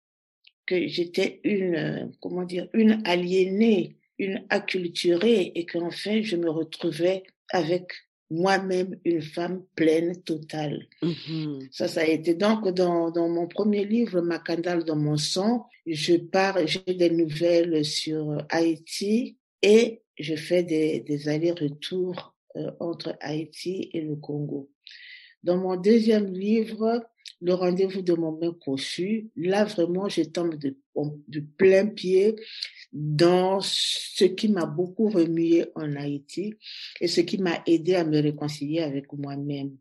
que 0.67 0.87
j'étais 0.87 1.41
une, 1.45 2.13
comment 2.21 2.45
dire, 2.45 2.69
une 2.73 3.03
aliénée, 3.05 3.97
une 4.19 4.45
acculturée 4.49 5.53
et 5.55 5.67
qu'enfin 5.67 6.23
je 6.23 6.37
me 6.37 6.51
retrouvais 6.51 7.25
avec 7.51 7.93
moi-même 8.31 8.99
une 9.05 9.21
femme 9.21 9.65
pleine, 9.77 10.23
totale. 10.23 10.87
Mmh 11.03 11.67
ça, 11.71 11.89
ça 11.89 12.01
a 12.03 12.07
été 12.07 12.35
donc 12.35 12.69
dans, 12.69 13.11
dans 13.11 13.29
mon 13.29 13.47
premier 13.47 13.85
livre, 13.85 14.21
Macandal 14.21 14.85
dans 14.85 14.97
mon 14.97 15.17
sang, 15.17 15.67
je 15.87 16.17
pars, 16.17 16.67
j'ai 16.67 16.95
des 16.95 17.11
nouvelles 17.11 17.85
sur 17.85 18.45
Haïti 18.49 19.37
et 19.61 20.03
je 20.19 20.35
fais 20.35 20.63
des, 20.63 21.01
des 21.01 21.29
allers-retours 21.29 22.35
euh, 22.57 22.71
entre 22.81 23.17
Haïti 23.21 23.91
et 23.93 24.01
le 24.03 24.17
Congo. 24.17 24.71
Dans 25.43 25.57
mon 25.57 25.77
deuxième 25.77 26.33
livre, 26.33 27.05
le 27.41 27.55
rendez-vous 27.55 28.03
de 28.03 28.15
mon 28.15 28.39
main 28.39 28.55
conçu, 28.61 29.31
là 29.37 29.65
vraiment, 29.65 30.09
je 30.09 30.23
tombe 30.23 30.55
de, 30.57 30.77
de 31.29 31.41
plein 31.41 31.87
pied 31.87 32.37
dans 32.93 33.61
ce 33.61 34.25
qui 34.25 34.49
m'a 34.49 34.67
beaucoup 34.67 35.09
remué 35.09 35.67
en 35.75 35.97
Haïti 35.97 36.55
et 37.01 37.09
ce 37.09 37.21
qui 37.21 37.39
m'a 37.39 37.63
aidé 37.67 37.95
à 37.95 38.05
me 38.05 38.21
réconcilier 38.21 38.81
avec 38.81 39.13
moi-même. 39.13 39.77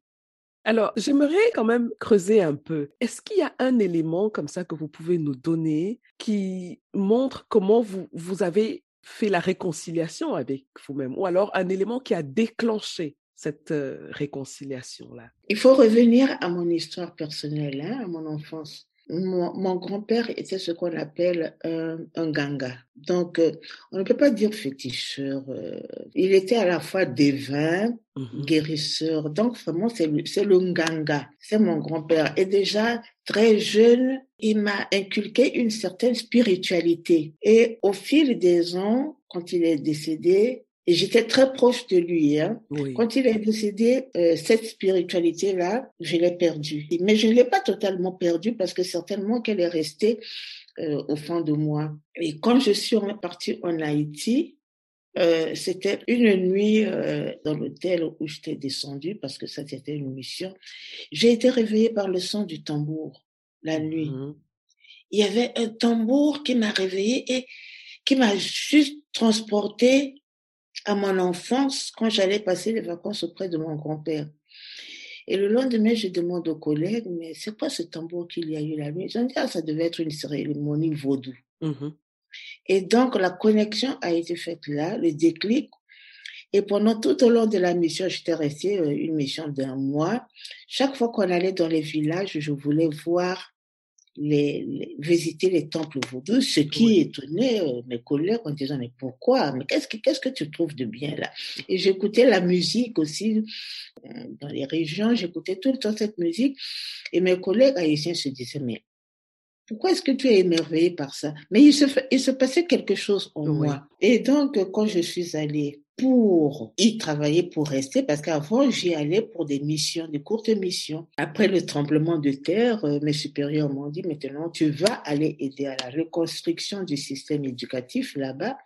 Alors, 0.64 0.94
j'aimerais 0.96 1.52
quand 1.56 1.66
même 1.66 1.90
creuser 2.00 2.42
un 2.42 2.56
peu. 2.56 2.90
Est-ce 3.00 3.22
qu'il 3.22 3.38
y 3.38 3.42
a 3.42 3.54
un 3.58 3.80
élément 3.80 4.30
comme 4.30 4.48
ça 4.48 4.64
que 4.64 4.76
vous 4.76 4.88
pouvez 4.88 5.18
nous 5.18 5.36
donner 5.36 6.00
qui 6.18 6.80
montre 6.94 7.48
comment 7.50 7.82
vous, 7.82 8.08
vous 8.14 8.44
avez 8.44 8.84
fait 9.04 9.30
la 9.30 9.40
réconciliation 9.40 10.36
avec 10.36 10.66
vous-même? 10.86 11.18
Ou 11.18 11.26
alors 11.26 11.50
un 11.56 11.68
élément 11.70 12.00
qui 12.00 12.14
a 12.14 12.22
déclenché 12.22 13.18
cette 13.42 13.74
réconciliation-là? 14.12 15.32
Il 15.50 15.58
faut 15.58 15.74
revenir 15.74 16.38
à 16.42 16.50
mon 16.50 16.70
histoire 16.70 17.16
personnelle, 17.16 17.82
hein, 17.82 18.02
à 18.04 18.08
mon 18.08 18.26
enfance. 18.28 18.88
Mon, 19.10 19.76
grand-père 19.76 20.30
était 20.38 20.58
ce 20.58 20.72
qu'on 20.72 20.96
appelle 20.96 21.58
un, 21.66 22.32
ganga. 22.32 22.78
Donc, 22.96 23.40
euh, 23.40 23.52
on 23.92 23.98
ne 23.98 24.04
peut 24.04 24.16
pas 24.16 24.30
dire 24.30 24.54
féticheur. 24.54 25.44
Euh, 25.50 25.82
il 26.16 26.34
était 26.34 26.56
à 26.56 26.66
la 26.66 26.80
fois 26.80 27.04
dévin, 27.04 27.90
mmh 28.16 28.46
guérisseur. 28.46 29.30
Donc, 29.30 29.58
vraiment, 29.58 29.90
c'est 29.90 30.08
le, 30.08 30.22
le 30.46 30.72
ganga. 30.72 31.28
C'est 31.40 31.60
mon 31.60 31.78
grand-père. 31.80 32.34
Et 32.38 32.46
déjà, 32.46 33.02
très 33.26 33.60
jeune, 33.60 34.22
il 34.40 34.60
m'a 34.60 34.88
inculqué 34.94 35.60
une 35.60 35.72
certaine 35.72 36.16
spiritualité. 36.16 37.34
Et 37.42 37.80
au 37.82 37.92
fil 37.92 38.40
des 38.40 38.78
ans, 38.78 39.20
quand 39.28 39.52
il 39.52 39.66
est 39.66 39.78
décédé, 39.78 40.64
et 40.88 40.94
j'étais 40.94 41.26
très 41.26 41.54
proche 41.54 41.88
de 41.88 41.98
lui. 41.98 42.40
Hein. 42.40 42.62
Quand 42.96 43.16
il 43.16 43.28
est 43.28 43.40
décédé, 43.40 44.08
euh, 44.16 44.36
cette 44.36 44.66
spiritualité-là, 44.66 45.92
je 46.00 46.18
l'ai 46.18 46.32
perdue. 46.32 46.88
Mais 47.02 47.16
je 47.16 47.28
ne 47.28 47.34
l'ai 47.34 47.44
pas 47.44 47.60
totalement 47.60 48.12
perdue 48.12 48.56
parce 48.56 48.74
que 48.74 48.84
certainement 48.84 49.42
qu'elle 49.42 49.60
est 49.60 49.68
restée 49.68 50.20
euh, 50.80 51.04
au 51.08 51.16
fond 51.16 51.42
de 51.42 51.52
moi. 51.52 51.96
Et 52.16 52.40
quand 52.40 52.60
je 52.60 52.72
suis 52.72 52.98
partie 53.22 53.60
en 53.62 53.80
Haïti, 53.80 54.58
euh, 55.18 55.54
c'était 55.56 56.00
une 56.08 56.36
nuit 56.48 56.86
euh, 56.86 57.34
dans 57.44 57.54
l'hôtel 57.54 58.04
où 58.20 58.28
j'étais 58.28 58.56
descendue 58.56 59.16
parce 59.16 59.38
que 59.38 59.46
ça 59.46 59.68
c'était 59.68 59.96
une 59.96 60.14
mission. 60.14 60.54
J'ai 61.12 61.34
été 61.34 61.50
réveillée 61.50 61.90
par 61.90 62.08
le 62.08 62.20
son 62.20 62.44
du 62.44 62.64
tambour 62.64 63.26
la 63.62 63.80
nuit. 63.80 64.10
Mmh 64.10 64.36
Il 65.12 65.20
y 65.20 65.24
avait 65.24 65.52
un 65.58 65.68
tambour 65.68 66.44
qui 66.44 66.56
m'a 66.56 66.72
réveillée 66.72 67.26
et 67.32 67.48
qui 68.06 68.16
m'a 68.16 68.36
juste 68.38 68.98
transportée 69.12 70.21
à 70.86 70.96
mon 70.96 71.20
enfance 71.20 71.92
quand 71.92 72.10
j'allais 72.10 72.40
passer 72.40 72.74
les 72.74 72.82
vacances 72.82 73.24
auprès 73.24 73.50
de 73.50 73.58
mon 73.58 73.76
grand-père. 73.76 74.28
Et 75.28 75.38
le 75.38 75.48
lendemain, 75.48 75.94
je 75.94 76.08
demande 76.08 76.48
aux 76.48 76.56
collègues, 76.56 77.08
mais 77.10 77.34
c'est 77.34 77.58
quoi 77.58 77.70
ce 77.70 77.84
tambour 77.84 78.28
qu'il 78.28 78.50
y 78.50 78.58
a 78.58 78.62
eu 78.62 78.76
la 78.76 78.92
nuit? 78.92 79.08
Ils 79.10 79.18
ont 79.18 79.24
dit, 79.26 79.34
ah, 79.38 79.48
ça 79.48 79.62
devait 79.62 79.86
être 79.86 80.00
une 80.00 80.12
cérémonie 80.12 80.94
vaudou. 80.94 81.34
Mmh 81.62 81.90
Et 82.68 82.82
donc, 82.82 83.16
la 83.16 83.30
connexion 83.30 83.98
a 84.02 84.12
été 84.12 84.36
faite 84.36 84.68
là, 84.68 84.98
le 84.98 85.12
déclic. 85.12 85.70
Et 86.54 86.62
pendant 86.62 87.00
tout 87.00 87.24
au 87.24 87.30
long 87.30 87.46
de 87.46 87.58
la 87.58 87.74
mission, 87.74 88.10
j'étais 88.10 88.34
restée 88.34 88.80
euh, 88.80 88.90
une 88.90 89.16
mission 89.16 89.48
d'un 89.48 89.76
mois. 89.76 90.28
Chaque 90.68 90.96
fois 90.96 91.10
qu'on 91.10 91.30
allait 91.30 91.54
dans 91.54 91.70
les 91.70 91.82
villages, 91.82 92.38
je 92.38 92.52
voulais 92.52 92.90
voir 93.06 93.54
les, 94.18 94.96
visiter 95.00 95.50
les 95.50 95.70
temples 95.70 96.00
vaudous, 96.10 96.42
ce 96.42 96.60
qui 96.60 97.00
étonnait 97.00 97.62
euh, 97.62 97.82
mes 97.88 98.02
collègues 98.02 98.42
en 98.46 98.52
disant 98.52 98.78
mais 98.78 98.92
pourquoi? 98.98 99.52
Mais 99.54 99.66
qu'est-ce 99.66 99.88
que 99.88 99.98
qu'est-ce 99.98 100.20
que 100.20 100.30
tu 100.30 100.50
trouves 100.52 100.76
de 100.76 100.86
bien 100.86 101.16
là? 101.16 101.32
Et 101.70 101.78
j'écoutais 101.78 102.26
la 102.26 102.42
musique 102.42 103.00
aussi 103.00 103.44
euh, 104.06 104.10
dans 104.40 104.50
les 104.50 104.66
régions, 104.66 105.16
j'écoutais 105.16 105.56
tout 105.56 105.72
le 105.72 105.78
temps 105.78 105.96
cette 105.96 106.18
musique. 106.18 106.58
Et 107.14 107.22
mes 107.22 107.40
collègues 107.40 107.78
haïtiens 107.78 108.14
se 108.14 108.30
disaient 108.30 108.60
mais 108.60 108.84
pourquoi 109.72 109.92
est-ce 109.92 110.02
que 110.02 110.12
tu 110.12 110.28
es 110.28 110.40
émerveillé 110.40 110.92
par 110.92 111.16
ça? 111.16 111.34
Mais 111.50 111.62
il 111.62 111.74
se, 111.74 111.86
il 112.12 112.20
se 112.20 112.32
passait 112.32 112.66
quelque 112.66 112.96
chose 112.96 113.32
en 113.36 113.48
moi. 113.48 113.88
Et 114.02 114.20
donc, 114.20 114.60
quand 114.72 114.86
je 114.86 115.00
suis 115.00 115.38
allée 115.38 115.82
pour 115.96 116.74
y 116.78 116.98
travailler, 116.98 117.44
pour 117.44 117.70
rester, 117.70 118.04
parce 118.04 118.22
qu'avant, 118.22 118.70
j'y 118.70 118.94
allais 118.94 119.22
pour 119.22 119.46
des 119.46 119.62
missions, 119.62 120.10
des 120.10 120.22
courtes 120.22 120.50
missions. 120.50 121.08
Après 121.16 121.48
le 121.48 121.66
tremblement 121.66 122.18
de 122.18 122.32
terre, 122.32 122.84
euh, 122.84 123.00
mes 123.02 123.14
supérieurs 123.14 123.72
m'ont 123.72 123.90
dit, 123.90 124.02
maintenant, 124.02 124.50
tu 124.50 124.72
vas 124.72 124.96
aller 125.06 125.38
aider 125.40 125.68
à 125.68 125.78
la 125.78 125.90
reconstruction 125.96 126.84
du 126.84 126.98
système 126.98 127.46
éducatif 127.46 128.18
là-bas. 128.18 128.58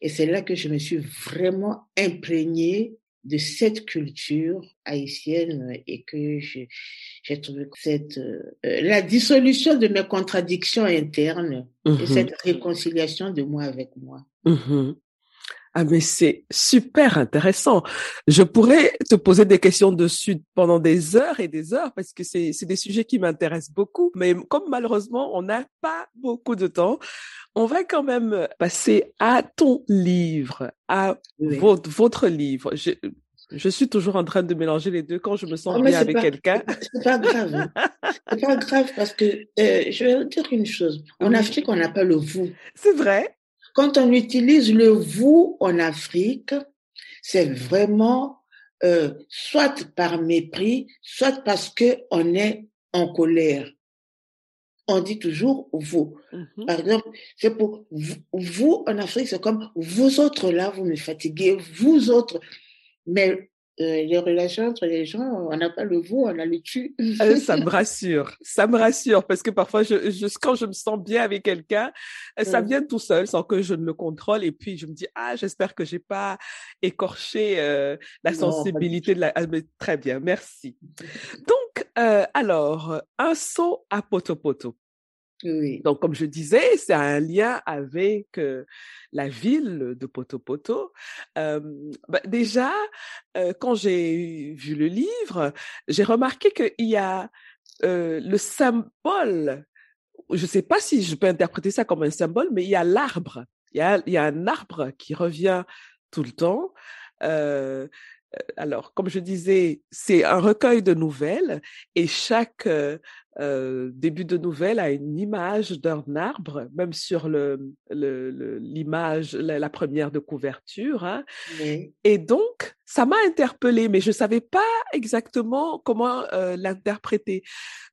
Et 0.00 0.08
c'est 0.08 0.26
là 0.26 0.42
que 0.42 0.54
je 0.54 0.68
me 0.68 0.78
suis 0.78 0.98
vraiment 0.98 1.80
imprégnée 1.98 2.94
de 3.24 3.38
cette 3.38 3.84
culture 3.84 4.62
haïtienne 4.84 5.76
et 5.86 6.02
que 6.02 6.38
j'ai 6.38 7.40
trouvé 7.40 7.64
que 7.64 7.78
cette 7.78 8.18
euh, 8.18 8.40
la 8.62 9.02
dissolution 9.02 9.78
de 9.78 9.88
mes 9.88 10.06
contradictions 10.06 10.84
internes 10.84 11.66
et 11.84 11.90
mmh 11.90 12.06
cette 12.06 12.34
réconciliation 12.42 13.30
de 13.30 13.42
moi 13.42 13.64
avec 13.64 13.90
moi. 13.96 14.24
Mmh 14.44 14.92
ah 15.72 15.84
mais 15.84 16.00
c'est 16.00 16.44
super 16.50 17.16
intéressant. 17.16 17.82
Je 18.26 18.42
pourrais 18.42 18.92
te 19.08 19.14
poser 19.14 19.44
des 19.44 19.58
questions 19.58 19.92
dessus 19.92 20.42
pendant 20.54 20.80
des 20.80 21.16
heures 21.16 21.38
et 21.38 21.48
des 21.48 21.74
heures 21.74 21.92
parce 21.94 22.12
que 22.12 22.24
c'est 22.24 22.52
des 22.62 22.76
sujets 22.76 23.04
qui 23.04 23.18
m'intéressent 23.18 23.72
beaucoup. 23.72 24.10
Mais 24.16 24.34
comme 24.48 24.64
malheureusement 24.68 25.36
on 25.36 25.42
n'a 25.42 25.64
pas 25.80 26.08
beaucoup 26.16 26.56
de 26.56 26.66
temps, 26.66 26.98
on 27.54 27.66
va 27.66 27.84
quand 27.84 28.02
même 28.02 28.48
passer 28.58 29.12
à 29.20 29.42
ton 29.42 29.84
livre, 29.88 30.72
à 30.88 31.16
votre, 31.38 31.88
votre 31.88 32.26
livre. 32.26 32.74
Je, 32.74 32.90
je 33.52 33.68
suis 33.68 33.88
toujours 33.88 34.16
en 34.16 34.24
train 34.24 34.42
de 34.42 34.54
mélanger 34.54 34.90
les 34.90 35.02
deux 35.02 35.18
quand 35.18 35.36
je 35.36 35.46
me 35.46 35.56
sens 35.56 35.76
oh, 35.78 35.82
bien 35.82 35.98
avec 35.98 36.18
quelqu'un. 36.20 36.62
C'est 36.80 37.04
pas 37.04 37.18
grave. 37.18 37.68
C'est 38.12 38.40
pas 38.40 38.56
grave 38.56 38.90
parce 38.96 39.12
que 39.12 39.24
euh, 39.24 39.84
je 39.90 40.04
vais 40.04 40.24
dire 40.26 40.44
une 40.52 40.66
chose. 40.66 41.04
En 41.20 41.32
Afrique, 41.34 41.68
on 41.68 41.76
n'a 41.76 41.88
pas 41.88 42.04
le 42.04 42.16
vous. 42.16 42.50
C'est 42.74 42.96
vrai? 42.96 43.36
Quand 43.80 43.96
on 43.96 44.12
utilise 44.12 44.74
le 44.74 44.88
vous 44.88 45.56
en 45.58 45.78
Afrique, 45.78 46.54
c'est 47.22 47.46
vraiment 47.46 48.42
euh, 48.84 49.14
soit 49.30 49.86
par 49.96 50.20
mépris, 50.20 50.86
soit 51.00 51.42
parce 51.44 51.70
que 51.70 52.00
on 52.10 52.34
est 52.34 52.68
en 52.92 53.10
colère. 53.10 53.72
On 54.86 55.00
dit 55.00 55.18
toujours 55.18 55.70
vous. 55.72 56.18
Mm-hmm. 56.30 56.66
Par 56.66 56.80
exemple, 56.80 57.08
c'est 57.38 57.56
pour 57.56 57.86
vous, 57.90 58.16
vous 58.34 58.84
en 58.86 58.98
Afrique, 58.98 59.28
c'est 59.28 59.40
comme 59.40 59.70
vous 59.74 60.20
autres 60.20 60.52
là, 60.52 60.68
vous 60.68 60.84
me 60.84 60.96
fatiguez, 60.96 61.56
vous 61.72 62.10
autres. 62.10 62.38
Mais 63.06 63.50
euh, 63.80 64.04
les 64.04 64.18
relations 64.18 64.66
entre 64.66 64.84
les 64.84 65.06
gens, 65.06 65.48
on 65.50 65.56
n'a 65.56 65.70
pas 65.70 65.84
le 65.84 65.98
vous, 65.98 66.24
on 66.26 66.38
a 66.38 66.44
le 66.44 66.60
tu. 66.60 66.94
Euh, 67.00 67.36
ça 67.36 67.56
me 67.56 67.68
rassure, 67.68 68.36
ça 68.42 68.66
me 68.66 68.78
rassure 68.78 69.24
parce 69.24 69.42
que 69.42 69.50
parfois, 69.50 69.82
je, 69.82 70.10
je 70.10 70.26
quand 70.40 70.54
je 70.54 70.66
me 70.66 70.72
sens 70.72 70.98
bien 71.02 71.22
avec 71.22 71.44
quelqu'un, 71.44 71.90
euh, 72.38 72.44
ça 72.44 72.60
vient 72.60 72.82
tout 72.82 72.98
seul 72.98 73.26
sans 73.26 73.42
que 73.42 73.62
je 73.62 73.74
ne 73.74 73.84
le 73.84 73.94
contrôle 73.94 74.44
et 74.44 74.52
puis 74.52 74.76
je 74.76 74.86
me 74.86 74.92
dis 74.92 75.06
ah 75.14 75.34
j'espère 75.36 75.74
que 75.74 75.84
j'ai 75.84 75.98
pas 75.98 76.36
écorché 76.82 77.56
la 78.22 78.34
sensibilité 78.34 79.14
de 79.14 79.20
la. 79.20 79.32
Ah, 79.34 79.46
très 79.78 79.96
bien, 79.96 80.20
merci. 80.20 80.76
Donc 81.36 81.86
alors 81.96 83.00
un 83.18 83.34
saut 83.34 83.86
à 83.88 84.02
potopoto. 84.02 84.76
Donc, 85.44 86.00
comme 86.00 86.14
je 86.14 86.26
disais, 86.26 86.76
c'est 86.76 86.92
un 86.92 87.20
lien 87.20 87.60
avec 87.66 88.40
la 89.12 89.28
ville 89.28 89.94
de 89.96 90.06
Potopoto. 90.06 90.92
Euh, 91.38 91.90
déjà, 92.26 92.72
quand 93.58 93.74
j'ai 93.74 94.54
vu 94.54 94.74
le 94.74 94.86
livre, 94.86 95.52
j'ai 95.88 96.04
remarqué 96.04 96.50
qu'il 96.50 96.88
y 96.88 96.96
a 96.96 97.30
le 97.82 98.36
symbole. 98.36 99.64
Je 100.30 100.42
ne 100.42 100.46
sais 100.46 100.62
pas 100.62 100.80
si 100.80 101.02
je 101.02 101.16
peux 101.16 101.26
interpréter 101.26 101.70
ça 101.70 101.84
comme 101.84 102.02
un 102.02 102.10
symbole, 102.10 102.48
mais 102.52 102.64
il 102.64 102.70
y 102.70 102.76
a 102.76 102.84
l'arbre. 102.84 103.44
Il 103.72 103.78
y 104.06 104.16
a, 104.16 104.24
un 104.24 104.46
arbre 104.46 104.90
qui 104.98 105.14
revient 105.14 105.64
tout 106.10 106.22
le 106.22 106.32
temps. 106.32 106.74
Euh, 107.22 107.88
alors, 108.56 108.94
comme 108.94 109.08
je 109.08 109.18
disais, 109.18 109.80
c'est 109.90 110.24
un 110.24 110.38
recueil 110.38 110.82
de 110.82 110.94
nouvelles 110.94 111.60
et 111.94 112.06
chaque 112.06 112.68
euh, 113.40 113.90
début 113.94 114.24
de 114.24 114.36
nouvelle 114.36 114.78
a 114.78 114.90
une 114.90 115.18
image 115.18 115.70
d'un 115.80 116.04
arbre, 116.14 116.68
même 116.74 116.92
sur 116.92 117.28
le, 117.28 117.72
l'image, 117.90 119.34
la, 119.34 119.70
première 119.70 120.10
de 120.10 120.18
couverture. 120.18 121.04
Hein. 121.04 121.24
Et 122.04 122.18
donc, 122.18 122.74
ça 122.84 123.06
m'a 123.06 123.16
interpellée, 123.26 123.88
mais 123.88 124.00
je 124.00 124.12
savais 124.12 124.40
pas 124.40 124.60
exactement 124.92 125.78
comment 125.78 126.24
euh, 126.32 126.56
l'interpréter. 126.56 127.42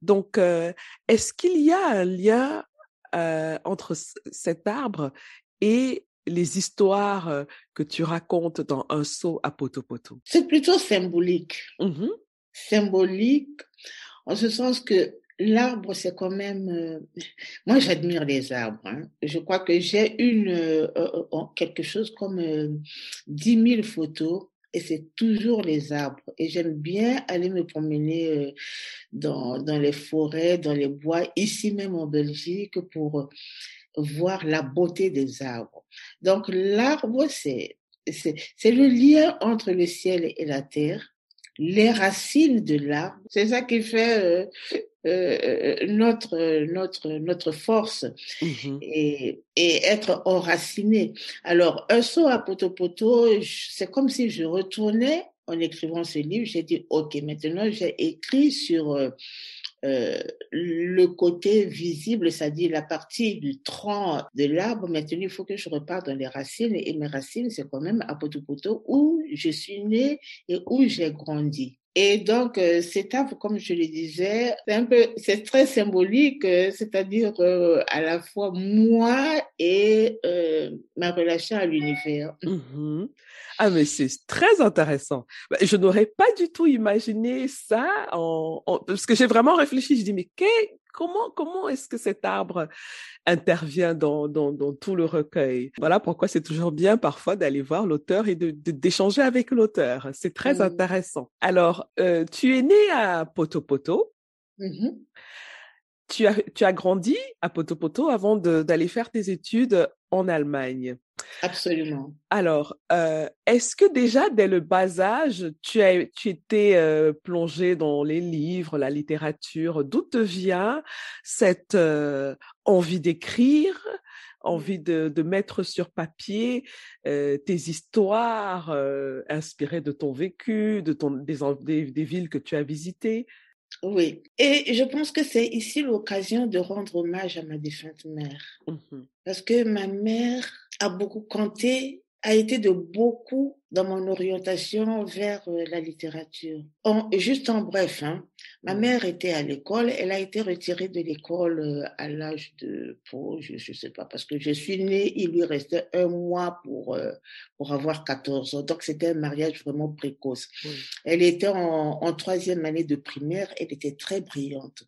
Donc, 0.02 0.38
euh, 0.38 0.74
est-ce 1.08 1.34
qu'il 1.34 1.62
y 1.62 1.72
a 1.72 1.88
un 1.88 2.06
lien 2.06 2.64
entre 3.64 3.96
cet 4.32 4.68
arbre 4.68 5.12
et 5.62 6.06
les 6.28 6.58
histoires 6.58 7.46
que 7.74 7.84
tu 7.84 8.04
racontes 8.04 8.62
dans 8.62 8.86
Un 8.90 9.04
saut 9.04 9.40
à 9.44 9.52
Potopoto? 9.52 10.20
C'est 10.24 10.48
plutôt 10.48 10.78
symbolique. 10.78 11.60
Mmh 11.80 12.08
symbolique, 12.70 13.62
en 14.26 14.36
ce 14.36 14.50
sens 14.50 14.80
que 14.80 15.16
l'arbre, 15.40 15.94
c'est 15.94 16.16
quand 16.16 16.30
même. 16.30 16.70
Euh, 16.70 17.00
moi, 17.66 17.80
j'admire 17.80 18.26
les 18.26 18.52
arbres. 18.52 18.82
Hein. 18.86 19.04
Je 19.22 19.40
crois 19.40 19.60
que 19.60 19.80
j'ai 19.80 20.22
une 20.22 20.50
euh, 20.50 20.88
euh, 20.98 21.44
quelque 21.56 21.84
chose 21.84 22.14
comme 22.16 22.42
dix 23.28 23.58
mille 23.58 23.84
photos 23.84 24.48
et 24.74 24.80
c'est 24.80 25.16
toujours 25.16 25.62
les 25.62 25.94
arbres. 25.94 26.22
Et 26.38 26.50
j'aime 26.50 26.74
bien 26.74 27.24
aller 27.28 27.50
me 27.50 27.66
promener 27.66 28.28
euh, 28.28 28.52
dans, 29.12 29.62
dans 29.62 29.80
les 29.80 29.94
forêts, 29.94 30.58
dans 30.58 30.74
les 30.74 30.88
bois, 30.88 31.32
ici 31.36 31.72
même 31.72 31.96
en 31.96 32.08
Belgique, 32.08 32.80
pour 32.92 33.30
voir 33.98 34.46
la 34.46 34.62
beauté 34.62 35.10
des 35.10 35.42
arbres. 35.42 35.84
Donc 36.22 36.46
l'arbre, 36.48 37.28
c'est 37.30 37.78
le 38.08 38.88
lien 38.88 39.38
entre 39.42 39.72
le 39.72 39.86
ciel 39.86 40.34
et 40.38 40.46
la 40.46 40.62
terre, 40.62 41.14
les 41.58 41.92
racines 41.92 42.64
de 42.64 42.78
l'arbre. 42.78 43.20
C'est 43.30 43.48
ça 43.48 43.62
qui 43.64 43.82
fait 43.82 44.24
euh, 44.24 44.46
euh, 45.08 45.88
notre 45.88 46.66
notre 46.66 47.10
notre 47.10 47.52
force 47.52 48.06
Mmh 48.42 48.80
et, 48.82 49.44
et 49.56 49.84
être 49.86 50.22
enraciné. 50.26 51.14
Alors 51.44 51.86
un 51.90 52.02
saut 52.02 52.28
à 52.28 52.40
poto 52.40 52.70
poto, 52.70 53.42
c'est 53.42 53.90
comme 53.90 54.10
si 54.10 54.30
je 54.30 54.44
retournais 54.44 55.24
en 55.48 55.60
écrivant 55.60 56.04
ce 56.04 56.20
livre. 56.20 56.46
J'ai 56.46 56.64
dit 56.64 56.86
ok, 56.90 57.16
maintenant 57.24 57.70
j'ai 57.72 57.96
écrit 57.98 58.52
sur 58.52 58.94
euh, 58.94 59.10
euh, 59.88 60.20
le 60.52 61.06
côté 61.08 61.66
visible, 61.66 62.32
c'est-à-dire 62.32 62.72
la 62.72 62.82
partie 62.82 63.40
du 63.40 63.62
tronc 63.62 64.22
de 64.36 64.46
l'arbre. 64.46 64.88
Maintenant, 64.90 65.20
il 65.22 65.30
faut 65.30 65.46
que 65.46 65.56
je 65.56 65.70
reparte 65.70 66.08
dans 66.08 66.16
les 66.16 66.28
racines 66.28 66.76
et 66.76 66.94
mes 66.94 67.08
racines, 67.08 67.50
c'est 67.50 67.70
quand 67.70 67.82
même 67.82 68.04
à 68.08 68.16
Potopoto 68.16 68.84
où 68.88 69.22
je 69.34 69.50
suis 69.50 69.84
née 69.84 70.20
et 70.50 70.60
où 70.66 70.84
j'ai 70.86 71.12
grandi. 71.12 71.77
Et 71.96 72.20
donc, 72.20 72.58
euh, 72.60 72.82
cet 72.84 73.16
arbre, 73.16 73.36
comme 73.40 73.58
je 73.58 73.74
le 73.74 73.88
disais, 73.88 74.54
c'est 74.68 74.74
un 74.76 74.86
peu, 74.86 75.08
c'est 75.18 75.44
très 75.44 75.66
symbolique, 75.66 76.46
euh, 76.46 76.70
c'est-à-dire 76.72 77.34
euh, 77.40 77.82
à 77.90 78.02
la 78.02 78.20
fois 78.22 78.52
moi 78.54 79.18
et 79.58 80.20
euh, 80.26 80.70
ma 80.96 81.12
relation 81.12 81.58
à 81.58 81.66
l'univers. 81.66 82.36
Mmh 82.44 83.06
Ah, 83.58 83.72
mais 83.72 83.86
c'est 83.86 84.10
très 84.28 84.62
intéressant. 84.62 85.26
Bah, 85.50 85.58
Je 85.62 85.76
n'aurais 85.76 86.06
pas 86.06 86.32
du 86.38 86.50
tout 86.50 86.68
imaginé 86.68 87.48
ça 87.48 87.88
parce 88.86 89.06
que 89.08 89.16
j'ai 89.16 89.26
vraiment 89.26 89.56
réfléchi. 89.56 89.98
Je 89.98 90.04
dis, 90.04 90.14
mais 90.14 90.30
qu'est- 90.36 90.78
comment, 90.98 91.30
comment 91.36 91.70
est-ce 91.70 91.88
que 91.88 91.98
cet 91.98 92.26
arbre 92.26 92.68
intervient 93.28 93.94
dans, 93.94 94.28
dans, 94.28 94.52
dans 94.52 94.74
tout 94.74 94.96
le 94.96 95.06
recueil? 95.06 95.72
Voilà 95.78 96.00
pourquoi 96.00 96.28
c'est 96.28 96.42
toujours 96.42 96.72
bien 96.72 96.98
parfois 96.98 97.36
d'aller 97.36 97.62
voir 97.62 97.86
l'auteur 97.86 98.28
et 98.28 98.36
de, 98.36 98.50
de- 98.50 98.72
d'échanger 98.72 99.22
avec 99.22 99.52
l'auteur. 99.52 100.10
C'est 100.14 100.34
très 100.34 100.60
intéressant. 100.60 101.30
Alors, 101.40 101.88
euh, 102.00 102.26
tu 102.32 102.58
es 102.58 102.64
né 102.64 102.90
à 102.92 103.26
Potopoto. 103.26 104.12
Mhm. 104.58 104.98
Tu 106.10 106.26
as, 106.26 106.34
tu 106.56 106.64
as 106.66 106.74
grandi 106.74 107.18
à 107.42 107.50
Potopoto 107.50 108.10
avant 108.10 108.36
de- 108.36 108.64
d'aller 108.64 108.88
faire 108.88 109.12
tes 109.12 109.30
études 109.30 109.88
en 110.12 110.28
Allemagne. 110.28 110.98
Absolument. 111.42 112.14
Alors, 112.30 112.78
euh, 112.92 113.28
est-ce 113.46 113.76
que 113.76 113.92
déjà 113.92 114.30
dès 114.30 114.48
le 114.48 114.60
bas 114.60 115.00
âge, 115.00 115.52
tu 115.62 115.82
as, 115.82 116.06
tu 116.06 116.30
étais 116.30 116.76
euh, 116.76 117.12
plongé 117.12 117.76
dans 117.76 118.04
les 118.04 118.22
livres, 118.22 118.78
la 118.78 118.90
littérature? 118.90 119.84
D'où 119.84 120.02
te 120.02 120.18
vient 120.18 120.84
cette 121.24 121.76
euh, 121.76 122.36
envie 122.66 123.00
d'écrire, 123.00 123.76
envie 124.42 124.80
de, 124.80 125.10
de 125.10 125.24
mettre 125.24 125.64
sur 125.64 125.90
papier 125.90 126.64
euh, 127.08 127.38
tes 127.38 127.56
histoires 127.56 128.76
inspirées 129.28 129.82
de 129.82 129.92
ton 129.92 130.14
vécu, 130.14 130.82
de 130.82 130.94
ton, 130.94 131.12
des, 131.12 131.86
des 131.92 132.04
villes 132.04 132.30
que 132.30 132.38
tu 132.38 132.56
as 132.56 132.64
visitées? 132.64 133.26
Oui. 133.84 134.24
Et 134.38 134.74
je 134.74 134.84
pense 134.84 135.12
que 135.12 135.24
c'est 135.24 135.46
ici 135.46 135.82
l'occasion 135.82 136.48
de 136.48 136.58
rendre 136.58 136.96
hommage 136.96 137.38
à 137.38 137.44
ma 137.44 137.58
défunte 137.58 138.06
mère. 138.06 138.60
Mhm. 138.68 139.06
Parce 139.24 139.42
que 139.42 139.64
ma 139.64 139.88
mère 139.88 140.48
a 140.80 140.90
beaucoup 140.90 141.22
compté, 141.22 142.04
a 142.24 142.34
été 142.34 142.58
de 142.58 142.70
beaucoup 142.70 143.58
dans 143.72 143.84
mon 143.84 144.08
orientation 144.08 145.04
vers 145.04 145.42
euh, 145.48 145.66
la 145.70 145.80
littérature. 145.82 146.64
En, 146.84 147.10
juste 147.18 147.50
en 147.50 147.62
bref, 147.62 148.02
hein, 148.02 148.26
ma 148.64 148.74
Mhm. 148.74 148.80
mère 148.80 149.06
était 149.06 149.34
à 149.34 149.42
l'école, 149.42 149.90
elle 149.90 150.12
a 150.12 150.20
été 150.20 150.42
retirée 150.42 150.88
de 150.88 151.02
l'école 151.02 151.60
euh, 151.60 151.84
à 151.98 152.08
l'âge 152.08 152.54
de, 152.62 152.98
pour, 153.10 153.42
je, 153.42 153.58
je 153.58 153.74
sais 153.74 153.90
pas, 153.90 154.06
parce 154.06 154.24
que 154.24 154.40
je 154.40 154.52
suis 154.52 154.82
née, 154.84 155.12
il 155.18 155.32
lui 155.32 155.44
restait 155.44 155.88
un 155.94 156.08
mois 156.08 156.60
pour, 156.64 156.96
euh, 156.96 157.12
pour 157.58 157.74
avoir 157.74 158.06
14 158.06 158.56
ans. 158.56 158.62
Donc 158.64 158.84
c'était 158.84 159.08
un 159.10 159.14
mariage 159.16 159.62
vraiment 159.66 159.90
précoce. 159.90 160.48
Oui. 160.64 160.72
Elle 161.04 161.22
était 161.22 161.48
en, 161.48 162.00
en 162.02 162.14
troisième 162.14 162.64
année 162.66 162.86
de 162.86 162.96
primaire, 162.96 163.54
elle 163.58 163.74
était 163.74 163.96
très 163.96 164.22
brillante. 164.22 164.84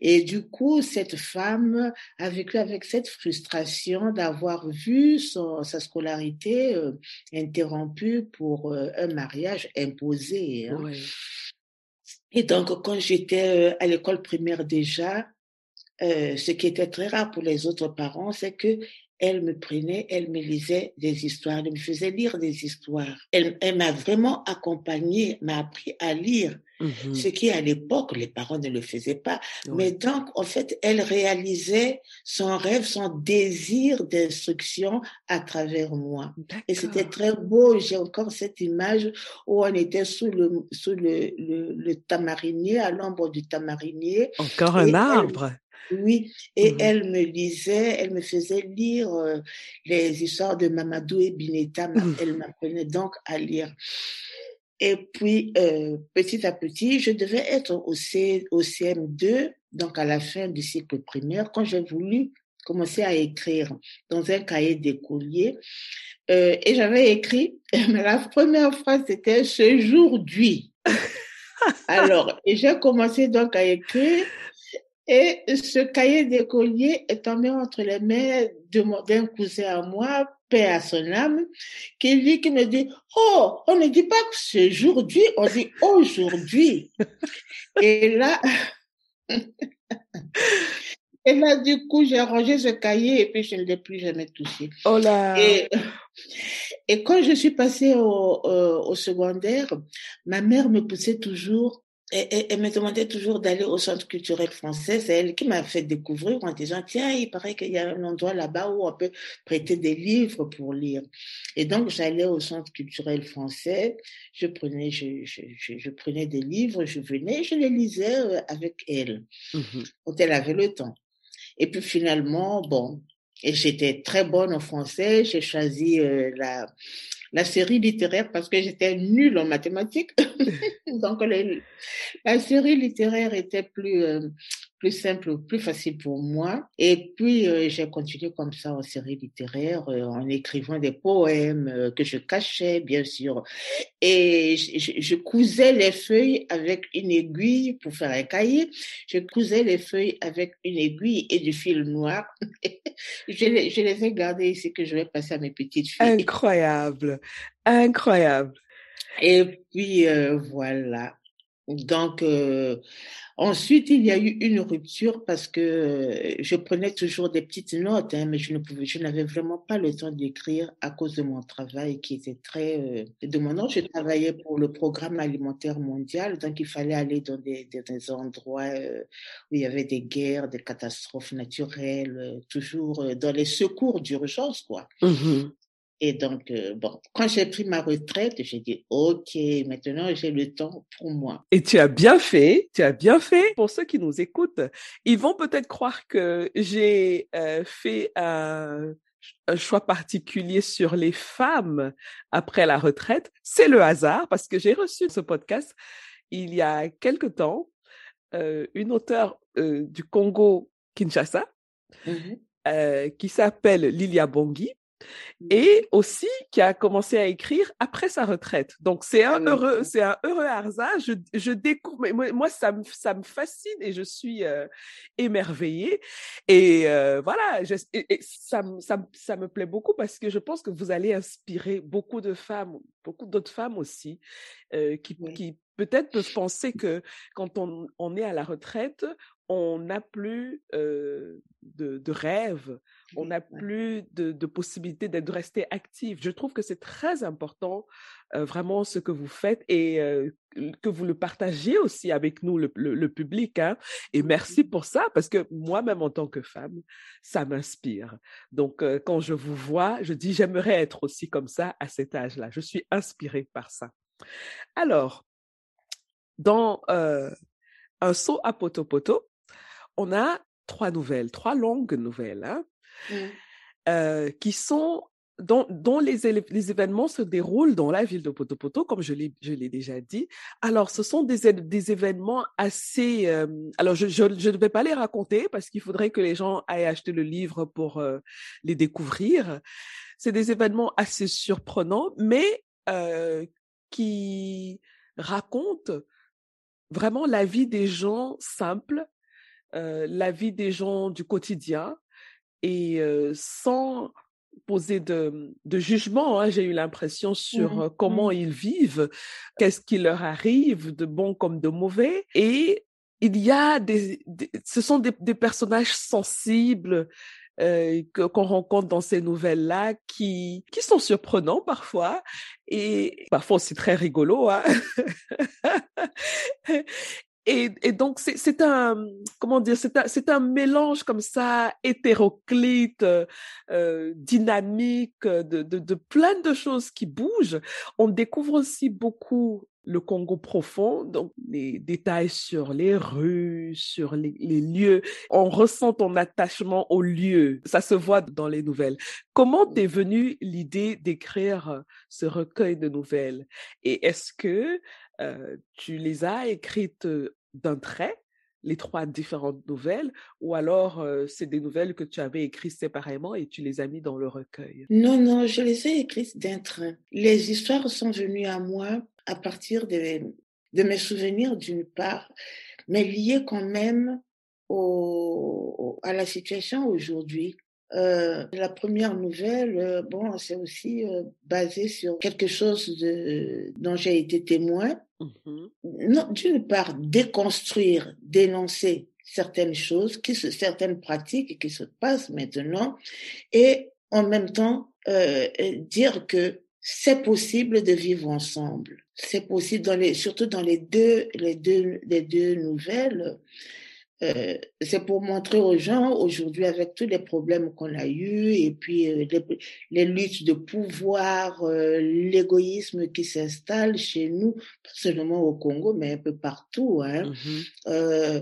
Et 0.00 0.22
du 0.22 0.42
coup, 0.48 0.80
cette 0.82 1.16
femme 1.16 1.92
a 2.18 2.30
vécu 2.30 2.58
avec 2.58 2.84
cette 2.84 3.08
frustration 3.08 4.12
d'avoir 4.12 4.68
vu 4.68 5.18
son, 5.18 5.62
sa 5.64 5.80
scolarité 5.80 6.74
euh, 6.76 6.92
interrompue 7.34 8.11
pour 8.20 8.72
euh, 8.72 8.90
un 8.96 9.08
mariage 9.08 9.68
imposé. 9.76 10.68
hein. 10.68 10.90
Et 12.32 12.42
donc, 12.42 12.82
quand 12.82 12.98
j'étais 12.98 13.72
euh, 13.72 13.76
à 13.80 13.86
l'école 13.86 14.22
primaire 14.22 14.64
déjà, 14.64 15.26
euh, 16.02 16.36
ce 16.36 16.50
qui 16.52 16.66
était 16.66 16.88
très 16.88 17.06
rare 17.06 17.30
pour 17.30 17.42
les 17.42 17.66
autres 17.66 17.88
parents, 17.88 18.32
c'est 18.32 18.52
que 18.52 18.78
elle 19.18 19.42
me 19.42 19.56
prenait, 19.56 20.06
elle 20.10 20.30
me 20.30 20.40
lisait 20.40 20.94
des 20.96 21.24
histoires, 21.24 21.58
elle 21.58 21.72
me 21.72 21.78
faisait 21.78 22.10
lire 22.10 22.38
des 22.38 22.64
histoires. 22.64 23.16
Elle, 23.30 23.56
elle 23.60 23.76
m'a 23.76 23.92
vraiment 23.92 24.42
accompagnée, 24.44 25.38
m'a 25.42 25.58
appris 25.58 25.94
à 26.00 26.12
lire, 26.12 26.58
Mhm. 26.82 27.14
ce 27.14 27.28
qui 27.28 27.50
à 27.50 27.60
l'époque 27.60 28.16
les 28.16 28.26
parents 28.26 28.58
ne 28.58 28.68
le 28.68 28.80
faisaient 28.80 29.14
pas. 29.28 29.40
Oui. 29.68 29.72
Mais 29.76 29.92
donc, 29.92 30.24
en 30.34 30.42
fait, 30.42 30.78
elle 30.82 31.00
réalisait 31.00 32.00
son 32.24 32.56
rêve, 32.56 32.84
son 32.84 33.08
désir 33.08 34.04
d'instruction 34.04 35.00
à 35.28 35.38
travers 35.40 35.94
moi. 35.94 36.34
Et 36.68 36.74
c'était 36.74 37.04
très 37.04 37.32
beau. 37.34 37.78
J'ai 37.78 37.96
encore 37.96 38.30
cette 38.32 38.60
image 38.60 39.12
où 39.46 39.64
on 39.64 39.72
était 39.74 40.04
sous 40.04 40.30
le, 40.30 40.50
sous 40.72 40.94
le, 40.94 41.30
le, 41.38 41.72
le 41.72 41.94
tamarinier, 41.94 42.78
à 42.80 42.90
l'ombre 42.90 43.28
du 43.30 43.42
tamarinier. 43.42 44.30
Encore 44.38 44.76
un 44.76 44.88
elle, 44.88 44.94
arbre. 44.94 45.52
oui, 45.92 46.32
et 46.56 46.70
Mhm. 46.72 46.76
elle 46.80 47.10
me 47.10 47.20
lisait, 47.22 47.96
elle 48.00 48.12
me 48.12 48.20
faisait 48.20 48.66
lire 48.76 49.12
euh, 49.12 49.38
les 49.84 50.22
histoires 50.22 50.56
de 50.56 50.68
Mamadou 50.68 51.20
et 51.20 51.30
Bineta. 51.30 51.88
Mhm. 51.88 52.16
Elle 52.20 52.36
m'apprenait 52.38 52.84
donc 52.86 53.14
à 53.26 53.38
lire. 53.38 53.72
Et 54.84 54.96
puis, 54.96 55.52
euh, 55.56 55.96
petit 56.12 56.44
à 56.44 56.50
petit, 56.50 56.98
je 56.98 57.12
devais 57.12 57.44
être 57.48 57.70
au, 57.70 57.94
C, 57.94 58.46
au 58.50 58.62
CM2, 58.62 59.52
donc 59.70 59.96
à 59.96 60.04
la 60.04 60.18
fin 60.18 60.48
du 60.48 60.60
cycle 60.60 60.98
primaire, 61.02 61.52
quand 61.52 61.62
j'ai 61.62 61.82
voulu 61.82 62.32
commencer 62.64 63.04
à 63.04 63.14
écrire 63.14 63.72
dans 64.10 64.28
un 64.28 64.40
cahier 64.40 64.74
d'écolier. 64.74 65.56
Euh, 66.32 66.56
et 66.66 66.74
j'avais 66.74 67.12
écrit, 67.12 67.60
mais 67.90 68.02
la 68.02 68.18
première 68.18 68.76
phrase, 68.76 69.02
c'était 69.06 69.44
ce 69.44 69.78
jour-d'hui. 69.78 70.72
Alors, 71.86 72.40
et 72.44 72.56
j'ai 72.56 72.76
commencé 72.80 73.28
donc 73.28 73.54
à 73.54 73.62
écrire. 73.62 74.24
Et 75.06 75.44
ce 75.54 75.78
cahier 75.78 76.24
d'écolier 76.24 77.04
est 77.08 77.24
tombé 77.24 77.50
entre 77.50 77.82
les 77.82 78.00
mains 78.00 78.48
d'un 79.06 79.26
cousin 79.26 79.78
à 79.78 79.82
moi, 79.82 80.28
paix 80.52 80.66
à 80.66 80.80
son 80.80 81.10
âme, 81.12 81.46
qui 81.98 82.14
lui 82.16 82.42
qui 82.42 82.50
me 82.50 82.64
dit, 82.64 82.88
oh, 83.16 83.60
on 83.66 83.76
ne 83.76 83.88
dit 83.88 84.02
pas 84.02 84.20
que 84.30 84.36
c'est 84.36 84.68
aujourd'hui, 84.68 85.24
on 85.38 85.46
dit 85.46 85.70
aujourd'hui. 85.80 86.92
Et 87.80 88.16
là, 88.16 88.38
et 91.24 91.34
là, 91.34 91.56
du 91.56 91.86
coup, 91.88 92.04
j'ai 92.04 92.20
rangé 92.20 92.58
ce 92.58 92.68
cahier 92.68 93.22
et 93.22 93.32
puis 93.32 93.42
je 93.42 93.56
ne 93.56 93.62
l'ai 93.62 93.78
plus 93.78 93.98
jamais 93.98 94.26
touché. 94.26 94.68
Oh 94.84 94.98
là. 94.98 95.40
Et, 95.40 95.70
et 96.86 97.02
quand 97.02 97.22
je 97.22 97.32
suis 97.32 97.52
passée 97.52 97.94
au, 97.94 98.40
euh, 98.44 98.78
au 98.80 98.94
secondaire, 98.94 99.72
ma 100.26 100.42
mère 100.42 100.68
me 100.68 100.86
poussait 100.86 101.18
toujours, 101.18 101.81
et, 102.12 102.20
et- 102.36 102.52
elle 102.52 102.60
me 102.60 102.70
demandait 102.70 103.08
toujours 103.08 103.40
d'aller 103.40 103.64
au 103.64 103.78
centre 103.78 104.06
culturel 104.06 104.50
français. 104.50 105.00
C'est 105.00 105.14
elle 105.18 105.34
qui 105.34 105.44
m'a 105.46 105.62
fait 105.64 105.82
découvrir 105.82 106.38
en 106.42 106.52
disant, 106.52 106.82
tiens, 106.86 107.10
il 107.10 107.30
paraît 107.30 107.54
qu'il 107.54 107.72
y 107.72 107.78
a 107.78 107.88
un 107.90 108.04
endroit 108.04 108.34
là-bas 108.34 108.68
où 108.70 108.86
on 108.86 108.92
peut 108.92 109.10
prêter 109.44 109.76
des 109.76 109.94
livres 109.94 110.44
pour 110.44 110.72
lire. 110.74 111.02
Et 111.56 111.64
donc, 111.64 111.88
j'allais 111.88 112.24
au 112.24 112.38
centre 112.40 112.70
culturel 112.72 113.22
français, 113.24 113.96
je 114.34 114.46
prenais, 114.46 114.90
je, 114.90 115.24
je, 115.24 115.42
je, 115.58 115.78
je 115.78 115.90
prenais 115.90 116.26
des 116.26 116.42
livres, 116.42 116.84
je 116.84 117.00
venais, 117.00 117.42
je 117.44 117.54
les 117.54 117.68
lisais 117.70 118.16
euh, 118.18 118.40
avec 118.48 118.84
elle, 118.88 119.24
Mhm. 119.54 119.84
quand 120.04 120.20
elle 120.20 120.32
avait 120.32 120.54
le 120.54 120.68
temps. 120.74 120.94
Et 121.58 121.66
puis 121.70 121.82
finalement, 121.82 122.62
bon, 122.62 123.02
et 123.42 123.52
j'étais 123.54 124.02
très 124.02 124.24
bonne 124.24 124.54
en 124.54 124.60
français. 124.60 125.24
J'ai 125.24 125.40
choisi 125.40 125.98
euh, 126.00 126.30
la, 126.36 126.66
la 127.32 127.44
série 127.44 127.78
littéraire 127.78 128.30
parce 128.30 128.48
que 128.48 128.60
j'étais 128.60 128.96
nulle 128.96 129.38
en 129.38 129.44
mathématiques. 129.44 130.10
Donc, 130.86 131.22
la 132.24 132.38
série 132.38 132.76
littéraire 132.76 133.34
était 133.34 133.62
plus, 133.62 134.04
euh, 134.04 134.28
plus 134.82 134.90
simple, 134.90 135.38
plus 135.38 135.60
facile 135.60 135.96
pour 135.96 136.20
moi. 136.20 136.68
Et 136.76 137.12
puis, 137.16 137.46
euh, 137.46 137.68
j'ai 137.68 137.88
continué 137.88 138.32
comme 138.36 138.52
ça 138.52 138.72
en 138.72 138.82
série 138.82 139.14
littéraire, 139.14 139.88
euh, 139.88 140.02
en 140.02 140.28
écrivant 140.28 140.80
des 140.80 140.90
poèmes 140.90 141.68
euh, 141.68 141.92
que 141.92 142.02
je 142.02 142.16
cachais, 142.18 142.80
bien 142.80 143.04
sûr. 143.04 143.44
Et 144.00 144.56
je, 144.56 145.14
cousais 145.14 145.72
les 145.72 145.92
feuilles 145.92 146.46
avec 146.48 146.86
une 146.94 147.12
aiguille 147.12 147.74
pour 147.74 147.94
faire 147.94 148.10
un 148.10 148.24
cahier. 148.24 148.70
Je 149.06 149.18
cousais 149.20 149.62
les 149.62 149.78
feuilles 149.78 150.18
avec 150.20 150.54
une 150.64 150.78
aiguille 150.78 151.28
et 151.30 151.38
du 151.38 151.52
fil 151.52 151.82
noir. 151.84 152.24
je, 153.28 153.44
les, 153.44 153.70
je 153.70 153.82
les 153.82 154.04
ai 154.04 154.12
gardées 154.12 154.50
ici 154.50 154.72
que 154.72 154.84
je 154.84 154.96
vais 154.96 155.04
passer 155.04 155.34
à 155.34 155.38
mes 155.38 155.52
petites 155.52 155.90
filles. 155.90 156.22
Incroyable. 156.22 157.20
Incroyable. 157.64 158.54
Et 159.20 159.60
puis, 159.70 160.06
voilà. 160.50 161.14
Donc, 161.68 162.22
Ensuite, 163.38 163.88
il 163.88 164.04
y 164.04 164.10
a 164.10 164.18
eu 164.18 164.28
une 164.40 164.60
rupture 164.60 165.24
parce 165.24 165.48
que 165.48 165.60
euh, 165.60 166.34
je 166.40 166.54
prenais 166.54 166.94
toujours 166.94 167.30
des 167.30 167.40
petites 167.40 167.72
notes, 167.72 168.12
hein, 168.12 168.26
mais 168.26 168.36
je 168.36 168.52
ne 168.52 168.58
pouvais, 168.58 168.84
je 168.84 168.98
n'avais 168.98 169.24
vraiment 169.24 169.56
pas 169.56 169.78
le 169.78 169.94
temps 169.94 170.10
d'écrire 170.10 170.70
à 170.82 170.90
cause 170.90 171.14
de 171.14 171.22
mon 171.22 171.40
travail 171.40 172.00
qui 172.00 172.14
était 172.14 172.36
très 172.42 172.78
euh, 172.78 173.04
demandant. 173.22 173.68
Je 173.68 173.80
travaillais 173.80 174.34
pour 174.34 174.58
le 174.58 174.70
programme 174.70 175.18
alimentaire 175.18 175.80
mondial, 175.80 176.38
donc 176.38 176.60
il 176.60 176.66
fallait 176.66 176.94
aller 176.94 177.20
dans 177.20 177.38
des, 177.38 177.66
endroits 178.10 178.62
euh, 178.62 179.02
où 179.50 179.54
il 179.54 179.62
y 179.62 179.66
avait 179.66 179.84
des 179.84 180.02
guerres, 180.02 180.48
des 180.48 180.60
catastrophes 180.60 181.32
naturelles, 181.32 182.16
euh, 182.18 182.40
toujours 182.50 183.14
dans 183.16 183.32
les 183.32 183.46
secours 183.46 184.02
d'urgence, 184.02 184.62
quoi. 184.62 184.88
Mmh 185.00 185.48
et 186.04 186.14
donc, 186.14 186.50
euh, 186.50 186.74
bon, 186.74 187.00
quand 187.12 187.28
j'ai 187.28 187.46
pris 187.46 187.64
ma 187.64 187.80
retraite, 187.80 188.34
j'ai 188.40 188.58
dit, 188.58 188.84
OK, 188.90 189.36
maintenant 189.68 190.12
j'ai 190.12 190.32
le 190.32 190.52
temps 190.52 190.84
pour 190.98 191.12
moi. 191.12 191.46
Et 191.52 191.62
tu 191.62 191.78
as 191.78 191.86
bien 191.86 192.18
fait, 192.18 192.70
tu 192.74 192.82
as 192.82 192.90
bien 192.90 193.20
fait. 193.20 193.54
Pour 193.54 193.70
ceux 193.70 193.84
qui 193.84 194.00
nous 194.00 194.20
écoutent, 194.20 194.60
ils 195.04 195.16
vont 195.16 195.34
peut-être 195.34 195.68
croire 195.68 196.08
que 196.08 196.50
j'ai 196.56 197.28
euh, 197.36 197.62
fait 197.64 198.10
un, 198.16 198.94
un 199.46 199.56
choix 199.56 199.86
particulier 199.86 200.60
sur 200.60 200.96
les 200.96 201.12
femmes 201.12 201.92
après 202.32 202.66
la 202.66 202.78
retraite. 202.78 203.30
C'est 203.44 203.68
le 203.68 203.80
hasard 203.80 204.26
parce 204.26 204.48
que 204.48 204.58
j'ai 204.58 204.74
reçu 204.74 205.08
ce 205.08 205.20
podcast 205.20 205.72
il 206.32 206.52
y 206.52 206.62
a 206.62 206.88
quelque 206.88 207.26
temps, 207.26 207.70
euh, 208.34 208.66
une 208.74 208.90
auteure 208.90 209.38
du 209.54 210.02
Congo, 210.02 210.68
Kinshasa, 210.96 211.44
mmh 212.06 212.34
euh, 212.68 213.10
qui 213.10 213.28
s'appelle 213.28 213.80
Lilia 213.80 214.28
Bongi. 214.28 214.72
Et 215.50 215.88
aussi 215.92 216.28
qui 216.50 216.60
a 216.60 216.74
commencé 216.74 217.18
à 217.18 217.26
écrire 217.26 217.70
après 217.80 218.08
sa 218.08 218.24
retraite. 218.24 218.76
Donc 218.80 219.04
c'est 219.04 219.24
un 219.24 219.40
heureux, 219.46 219.82
c'est 219.82 220.02
un 220.02 220.16
heureux 220.24 220.46
hasard. 220.46 220.98
Je, 220.98 221.12
je 221.34 221.52
découvre, 221.52 222.08
moi, 222.12 222.32
moi 222.32 222.48
ça 222.48 222.72
me 222.72 222.82
ça 222.84 223.14
me 223.14 223.22
fascine 223.22 223.80
et 223.80 223.92
je 223.92 224.02
suis 224.02 224.44
euh, 224.44 224.66
émerveillée. 225.18 226.00
Et 226.48 226.88
euh, 226.88 227.20
voilà, 227.22 227.64
je, 227.64 227.74
et, 227.92 228.20
ça, 228.22 228.62
ça, 228.80 228.98
ça 229.12 229.36
me 229.36 229.48
plaît 229.48 229.66
beaucoup 229.66 229.94
parce 229.94 230.18
que 230.18 230.28
je 230.28 230.38
pense 230.38 230.62
que 230.62 230.70
vous 230.70 230.90
allez 230.90 231.14
inspirer 231.14 231.80
beaucoup 231.80 232.20
de 232.20 232.34
femmes, 232.34 232.78
beaucoup 233.04 233.26
d'autres 233.26 233.50
femmes 233.50 233.78
aussi, 233.78 234.20
euh, 234.74 234.96
qui, 234.96 235.16
qui 235.34 235.58
peut-être 235.76 236.10
peuvent 236.10 236.32
penser 236.32 236.72
que 236.72 237.02
quand 237.34 237.58
on, 237.58 237.88
on 237.98 238.16
est 238.16 238.22
à 238.22 238.32
la 238.32 238.44
retraite, 238.44 239.06
on 239.48 239.78
n'a 239.78 240.00
plus 240.00 240.62
euh, 240.74 241.42
de, 241.62 241.98
de 241.98 242.12
rêves, 242.12 242.78
on 243.16 243.26
n'a 243.26 243.40
plus 243.40 244.04
de, 244.12 244.32
de 244.32 244.46
possibilité 244.46 245.08
d'être 245.08 245.32
resté 245.32 245.66
actif. 245.70 246.18
Je 246.22 246.30
trouve 246.30 246.52
que 246.52 246.62
c'est 246.62 246.80
très 246.80 247.22
important 247.24 247.86
euh, 248.34 248.44
vraiment 248.44 248.84
ce 248.84 248.98
que 248.98 249.12
vous 249.12 249.26
faites 249.28 249.64
et 249.68 250.00
euh, 250.00 250.30
que 250.80 250.88
vous 250.88 251.04
le 251.04 251.14
partagez 251.14 251.78
aussi 251.78 252.12
avec 252.12 252.42
nous, 252.42 252.58
le, 252.58 252.72
le, 252.74 253.08
public. 253.08 253.58
Hein. 253.58 253.76
Et 254.12 254.22
merci 254.22 254.64
pour 254.64 254.84
ça 254.84 255.06
parce 255.14 255.28
que 255.28 255.46
moi-même 255.50 256.02
en 256.02 256.10
tant 256.10 256.26
que 256.26 256.42
femme, 256.42 256.80
ça 257.22 257.44
m'inspire. 257.44 258.16
Donc 258.50 258.82
euh, 258.82 258.98
quand 259.04 259.20
je 259.20 259.34
vous 259.34 259.56
vois, 259.56 260.02
je 260.02 260.14
dis 260.14 260.32
j'aimerais 260.32 260.80
être 260.80 261.02
aussi 261.02 261.28
comme 261.28 261.48
ça 261.48 261.76
à 261.80 261.88
cet 261.88 262.14
âge-là. 262.14 262.50
Je 262.50 262.60
suis 262.60 262.86
inspirée 262.90 263.48
par 263.52 263.70
ça. 263.70 263.90
Alors, 264.76 265.24
dans 266.38 266.80
un 266.88 268.14
saut 268.14 268.40
à 268.44 268.52
potopoto, 268.52 269.28
on 269.96 270.12
a 270.12 270.40
trois 270.66 270.90
nouvelles, 270.90 271.30
trois 271.30 271.54
longues 271.54 271.94
nouvelles, 271.94 272.44
hein, 272.44 272.64
euh, 273.88 274.30
qui 274.40 274.52
sont 274.52 275.04
dont, 275.38 275.98
les, 276.00 276.26
événements 276.70 277.08
se 277.08 277.22
déroulent 277.22 277.74
dans 277.74 277.90
la 277.90 278.04
ville 278.04 278.22
de 278.22 278.30
Potopoto, 278.30 278.84
comme 278.84 279.02
je 279.02 279.14
l'ai, 279.14 279.68
déjà 279.68 280.00
dit. 280.00 280.28
Alors, 280.60 280.90
ce 280.90 281.02
sont 281.02 281.22
des, 281.22 281.90
événements 281.90 282.44
assez... 282.58 283.26
Euh, 283.26 283.46
alors, 283.78 283.94
je, 283.94 284.04
ne 284.24 284.56
vais 284.56 284.68
pas 284.68 284.82
les 284.82 284.94
raconter 284.94 285.48
parce 285.50 285.70
qu'il 285.70 285.80
faudrait 285.80 286.10
que 286.10 286.20
les 286.20 286.34
gens 286.34 286.62
aillent 286.68 286.86
acheter 286.86 287.12
le 287.12 287.22
livre 287.22 287.64
pour 287.64 287.98
euh, 287.98 288.18
les 288.62 288.74
découvrir. 288.74 289.60
C'est 290.18 290.32
des 290.32 290.50
événements 290.50 290.92
assez 290.96 291.26
surprenants, 291.26 292.10
mais 292.18 292.64
euh, 292.88 293.46
qui 293.90 294.80
racontent 295.16 295.98
vraiment 296.90 297.26
la 297.26 297.44
vie 297.44 297.66
des 297.66 297.86
gens 297.86 298.36
simples 298.38 299.06
la 299.74 300.30
vie 300.30 300.52
des 300.52 300.70
gens 300.70 301.08
du 301.08 301.24
quotidien 301.24 301.96
et 302.60 303.00
sans 303.32 304.12
poser 304.66 305.00
de, 305.00 305.54
de 305.64 305.78
jugement. 305.78 306.40
Hein, 306.40 306.50
J'ai 306.50 306.64
eu 306.64 306.72
l'impression 306.72 307.34
sur 307.34 307.76
mmh 307.76 307.90
comment 307.96 308.28
mmh. 308.28 308.34
ils 308.34 308.50
vivent, 308.50 309.08
qu'est-ce 309.58 309.80
qui 309.80 309.98
leur 309.98 310.22
arrive, 310.22 310.94
de 310.94 311.06
bon 311.06 311.34
comme 311.34 311.60
de 311.60 311.68
mauvais. 311.68 312.26
Et 312.34 312.84
il 313.20 313.36
y 313.36 313.50
a 313.50 313.78
des, 313.78 314.24
ce 314.64 314.80
sont 314.80 314.98
des, 314.98 315.12
des 315.20 315.34
personnages 315.34 315.94
sensibles 315.94 317.08
euh, 317.60 318.02
qu'on 318.14 318.44
rencontre 318.44 318.88
dans 318.88 319.02
ces 319.02 319.20
nouvelles-là 319.20 319.92
qui 320.06 320.64
qui 320.72 320.80
sont 320.80 320.98
surprenants 320.98 321.60
parfois 321.60 322.22
et 322.66 323.26
parfois 323.30 323.56
aussi 323.56 323.74
très 323.74 323.94
rigolo. 323.94 324.48
Hein 324.48 324.62
et, 327.46 327.92
donc 327.92 328.20
c'est 328.20 328.60
un 328.62 329.04
comment 329.38 329.60
dire 329.60 329.76
c'est 329.76 330.28
un 330.28 330.40
mélange 330.40 331.02
comme 331.02 331.20
ça 331.20 331.74
hétéroclite 331.82 333.02
euh, 333.02 334.12
dynamique 334.16 335.26
de, 335.26 335.94
plein 335.94 336.40
de 336.40 336.54
choses 336.54 336.90
qui 336.90 337.06
bougent 337.06 337.60
on 337.98 338.08
découvre 338.08 338.54
aussi 338.54 338.88
beaucoup 338.88 339.64
le 339.84 340.00
Congo 340.00 340.36
profond, 340.36 341.04
donc 341.04 341.32
les 341.48 341.78
détails 341.78 342.28
sur 342.28 342.72
les 342.72 342.96
rues, 342.96 343.74
sur 343.74 344.14
les, 344.14 344.34
les, 344.38 344.60
lieux. 344.60 345.02
On 345.30 345.48
ressent 345.48 345.92
ton 345.92 346.14
attachement 346.16 346.90
aux 346.92 347.02
lieux. 347.02 347.60
Ça 347.64 347.80
se 347.80 347.94
voit 347.94 348.20
dans 348.20 348.48
les 348.48 348.62
nouvelles. 348.62 348.96
Comment 349.32 349.66
t'es 349.66 349.86
venue 349.86 350.36
l'idée 350.40 350.96
d'écrire 350.96 351.82
ce 352.08 352.26
recueil 352.26 352.76
de 352.76 352.88
nouvelles? 352.88 353.46
Et 353.82 354.06
est-ce 354.06 354.32
que 354.32 354.80
euh, 355.22 355.56
tu 355.74 355.98
les 355.98 356.24
as 356.24 356.48
écrites 356.48 357.06
d'un 357.54 357.76
trait, 357.76 358.16
les 358.62 358.76
trois 358.76 359.06
différentes 359.06 359.66
nouvelles, 359.68 360.12
ou 360.40 360.54
alors 360.54 361.04
c'est 361.26 361.48
des 361.48 361.60
nouvelles 361.60 361.94
que 361.94 362.04
tu 362.04 362.20
avais 362.20 362.44
écrites 362.44 362.78
séparément 362.78 363.34
et 363.34 363.46
tu 363.46 363.60
les 363.60 363.80
as 363.80 363.88
mis 363.88 364.00
dans 364.00 364.16
le 364.16 364.28
recueil? 364.28 364.86
Non, 364.88 365.18
non, 365.20 365.46
je 365.46 365.62
les 365.62 365.88
ai 365.88 365.98
écrites 365.98 366.38
d'un 366.38 366.60
trait. 366.60 366.96
Les 367.10 367.50
histoires 367.50 367.90
sont 367.90 368.12
venues 368.12 368.46
à 368.46 368.60
moi 368.60 369.02
à 369.26 369.34
partir 369.34 369.86
de, 369.86 370.32
mes 370.72 370.98
souvenirs 370.98 371.56
d'une 371.56 371.84
part, 371.84 372.32
mais 372.86 373.04
liées 373.04 373.44
quand 373.44 373.64
même 373.64 374.20
à 376.02 376.12
la 376.12 376.26
situation 376.26 376.86
aujourd'hui. 376.86 377.56
Euh, 377.94 378.46
la 378.52 378.68
première 378.70 379.14
nouvelle, 379.14 379.78
euh, 379.78 380.02
bon, 380.02 380.38
c'est 380.38 380.54
aussi 380.54 381.04
euh, 381.04 381.24
basé 381.44 381.88
sur 381.88 382.18
quelque 382.18 382.46
chose 382.46 382.98
de, 382.98 383.72
dont 383.78 383.96
j'ai 383.96 384.18
été 384.18 384.42
témoin. 384.44 384.98
Mmh 385.20 385.66
non, 385.84 386.26
d'une 386.32 386.66
part, 386.66 386.94
déconstruire, 386.94 388.16
dénoncer 388.22 389.08
certaines 389.24 389.74
choses, 389.74 390.16
qui 390.16 390.34
se, 390.34 390.50
certaines 390.50 391.00
pratiques 391.00 391.60
qui 391.60 391.70
se 391.70 391.84
passent 391.84 392.30
maintenant, 392.30 392.96
et 393.52 393.90
en 394.10 394.26
même 394.26 394.50
temps 394.50 394.88
dire 395.90 396.26
que 396.26 396.60
c'est 396.80 397.22
possible 397.22 397.82
de 397.82 397.92
vivre 397.92 398.28
ensemble. 398.28 399.04
C'est 399.14 399.46
possible 399.46 399.84
dans 399.84 399.96
les, 399.96 400.14
surtout 400.14 400.46
dans 400.46 400.62
les 400.62 400.78
deux, 400.78 401.28
les 401.34 401.54
deux, 401.54 402.00
les 402.06 402.22
deux 402.22 402.56
nouvelles. 402.56 403.38
Euh, 404.22 404.56
c'est 404.80 405.04
pour 405.04 405.20
montrer 405.20 405.58
aux 405.58 405.76
gens 405.76 406.12
aujourd'hui 406.14 406.64
avec 406.64 406.94
tous 406.94 407.06
les 407.06 407.18
problèmes 407.18 407.74
qu'on 407.74 407.92
a 407.98 408.06
eus 408.06 408.52
et 408.52 408.70
puis 408.70 409.10
euh, 409.10 409.26
les, 409.90 410.04
luttes 410.04 410.44
de 410.44 410.52
pouvoir, 410.52 411.62
euh, 411.64 411.98
l'égoïsme 411.98 413.08
qui 413.08 413.24
s'installe 413.24 413.98
chez 413.98 414.28
nous, 414.28 414.52
pas 414.52 414.90
seulement 414.94 415.40
au 415.40 415.54
Congo, 415.54 415.92
mais 415.94 416.12
un 416.12 416.18
peu 416.18 416.36
partout, 416.36 417.02
hein, 417.04 417.32
mmh 417.86 418.40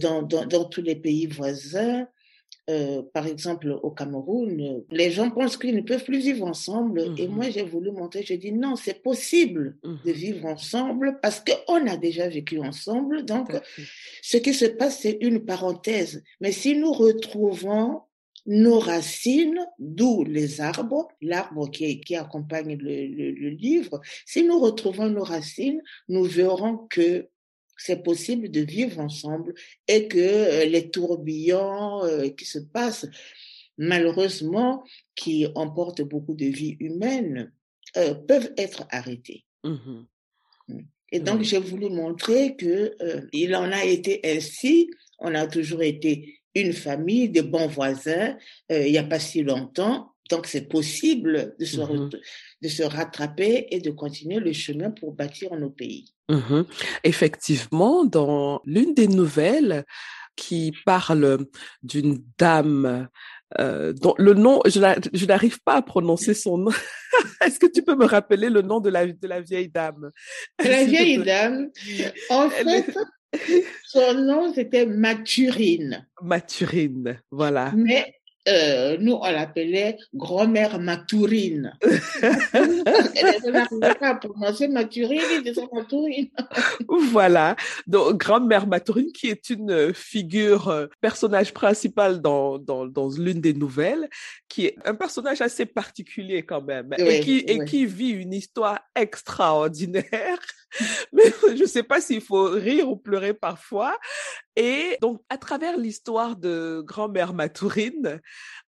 dans, 0.00 0.22
dans, 0.22 0.46
dans, 0.46 0.64
tous 0.64 0.82
les 0.82 0.94
pays 0.94 1.26
voisins. 1.26 2.06
Euh, 2.68 3.02
par 3.14 3.26
exemple, 3.26 3.78
au 3.82 3.90
Cameroun, 3.90 4.82
les 4.90 5.10
gens 5.12 5.30
pensent 5.30 5.56
qu'ils 5.56 5.76
ne 5.76 5.82
peuvent 5.82 6.02
plus 6.02 6.18
vivre 6.18 6.44
ensemble. 6.44 7.14
Et 7.16 7.28
mmh 7.28 7.30
moi, 7.30 7.48
j'ai 7.48 7.62
voulu 7.62 7.92
montrer, 7.92 8.24
je 8.24 8.34
dis 8.34 8.52
non, 8.52 8.74
c'est 8.74 9.02
possible 9.02 9.76
mmh 9.84 9.94
de 10.04 10.12
vivre 10.12 10.46
ensemble 10.46 11.18
parce 11.22 11.40
qu'on 11.40 11.86
a 11.86 11.96
déjà 11.96 12.28
vécu 12.28 12.58
ensemble. 12.58 13.24
Donc, 13.24 13.52
ce 14.22 14.36
qui 14.36 14.52
se 14.52 14.64
passe, 14.64 15.00
c'est 15.00 15.18
une 15.20 15.44
parenthèse. 15.44 16.24
Mais 16.40 16.50
si 16.50 16.76
nous 16.76 16.92
retrouvons 16.92 18.00
nos 18.46 18.78
racines, 18.78 19.60
d'où 19.78 20.24
les 20.24 20.60
arbres, 20.60 21.08
l'arbre 21.20 21.70
qui, 21.70 22.00
qui 22.00 22.16
accompagne 22.16 22.76
le, 22.76 23.06
le 23.32 23.48
livre, 23.50 24.00
si 24.24 24.44
nous 24.44 24.58
retrouvons 24.58 25.08
nos 25.08 25.24
racines, 25.24 25.82
nous 26.08 26.24
verrons 26.24 26.78
que 26.88 27.28
c'est 27.76 28.02
possible 28.02 28.50
de 28.50 28.60
vivre 28.60 29.00
ensemble 29.00 29.54
et 29.88 30.08
que 30.08 30.18
euh, 30.18 30.64
les 30.64 30.90
tourbillons 30.90 32.04
euh, 32.04 32.28
qui 32.30 32.44
se 32.44 32.58
passent, 32.58 33.06
malheureusement, 33.78 34.84
qui 35.14 35.46
emportent 35.54 36.02
beaucoup 36.02 36.34
de 36.34 36.46
vies 36.46 36.76
humaines, 36.80 37.52
euh, 37.96 38.14
peuvent 38.14 38.52
être 38.56 38.86
arrêtés. 38.90 39.44
Mmh 39.64 40.04
Et 41.12 41.20
donc, 41.20 41.42
j'ai 41.42 41.58
voulu 41.58 41.88
montrer 41.88 42.56
que 42.56 42.96
il 43.32 43.54
en 43.54 43.70
a 43.70 43.84
été 43.84 44.20
ainsi. 44.24 44.90
On 45.18 45.34
a 45.34 45.46
toujours 45.46 45.82
été 45.82 46.40
une 46.54 46.72
famille 46.72 47.28
de 47.28 47.42
bons 47.42 47.68
voisins 47.68 48.36
il 48.70 48.90
n'y 48.90 48.98
a 48.98 49.04
pas 49.04 49.20
si 49.20 49.42
longtemps. 49.42 50.15
Donc, 50.30 50.46
c'est 50.46 50.68
possible 50.68 51.54
de 51.58 51.64
se, 51.64 51.80
mmh 51.80 52.10
de 52.62 52.68
se 52.68 52.82
rattraper 52.82 53.66
et 53.70 53.80
de 53.80 53.90
continuer 53.90 54.40
le 54.40 54.52
chemin 54.52 54.90
pour 54.90 55.12
bâtir 55.12 55.54
nos 55.56 55.70
pays. 55.70 56.12
Mmh 56.28 56.62
Effectivement, 57.04 58.04
dans 58.04 58.60
l'une 58.64 58.94
des 58.94 59.08
nouvelles 59.08 59.84
qui 60.36 60.72
parle 60.84 61.46
d'une 61.82 62.22
dame 62.38 63.08
euh, 63.58 63.92
dont 63.92 64.14
le 64.18 64.34
nom, 64.34 64.60
je 64.66 65.26
n'arrive 65.26 65.60
pas 65.62 65.76
à 65.76 65.82
prononcer 65.82 66.34
son 66.34 66.58
nom. 66.58 66.72
Est-ce 67.44 67.58
que 67.58 67.66
tu 67.66 67.82
peux 67.82 67.94
me 67.94 68.04
rappeler 68.04 68.50
le 68.50 68.62
nom 68.62 68.80
de 68.80 68.90
la, 68.90 69.06
de 69.06 69.26
la 69.26 69.40
vieille 69.40 69.68
dame? 69.68 70.10
La 70.58 70.84
vieille 70.84 71.18
dame, 71.18 71.70
en 72.28 72.50
fait, 72.50 72.92
son 73.84 74.14
nom 74.14 74.52
c'était 74.52 74.84
Mathurine. 74.84 76.06
Mathurine, 76.22 77.20
voilà. 77.30 77.72
Mais 77.76 78.14
euh, 78.48 78.96
nous, 79.00 79.14
on 79.14 79.30
l'appelait 79.30 79.98
grand-mère 80.14 80.78
Maturine. 80.78 81.72
Elle 82.22 83.52
n'arrivait 83.52 83.94
pas 83.98 84.08
à 84.10 84.14
prononcer 84.14 84.68
Maturine, 84.68 85.20
il 85.36 85.42
disait 85.42 85.66
Maturine. 85.72 86.28
voilà. 87.10 87.56
Donc, 87.86 88.18
grand-mère 88.18 88.66
Maturine, 88.66 89.12
qui 89.12 89.28
est 89.28 89.50
une 89.50 89.92
figure, 89.94 90.68
euh, 90.68 90.86
personnage 91.00 91.52
principal 91.52 92.20
dans, 92.20 92.58
dans, 92.58 92.86
dans 92.86 93.10
l'une 93.10 93.40
des 93.40 93.54
nouvelles, 93.54 94.08
qui 94.48 94.66
est 94.66 94.76
un 94.84 94.94
personnage 94.94 95.40
assez 95.40 95.66
particulier 95.66 96.42
quand 96.42 96.62
même, 96.62 96.94
et, 96.98 97.20
qui, 97.20 97.38
et 97.38 97.64
qui 97.64 97.86
vit 97.86 98.10
une 98.10 98.32
histoire 98.32 98.80
extraordinaire. 98.94 100.38
Mais 101.12 101.24
je 101.48 101.62
ne 101.62 101.66
sais 101.66 101.82
pas 101.82 102.00
s'il 102.00 102.20
faut 102.20 102.50
rire 102.50 102.88
ou 102.88 102.96
pleurer 102.96 103.34
parfois. 103.34 103.96
Et 104.56 104.96
donc, 105.02 105.20
à 105.28 105.36
travers 105.36 105.76
l'histoire 105.76 106.36
de 106.36 106.82
grand-mère 106.84 107.34
Maturine, 107.34 108.20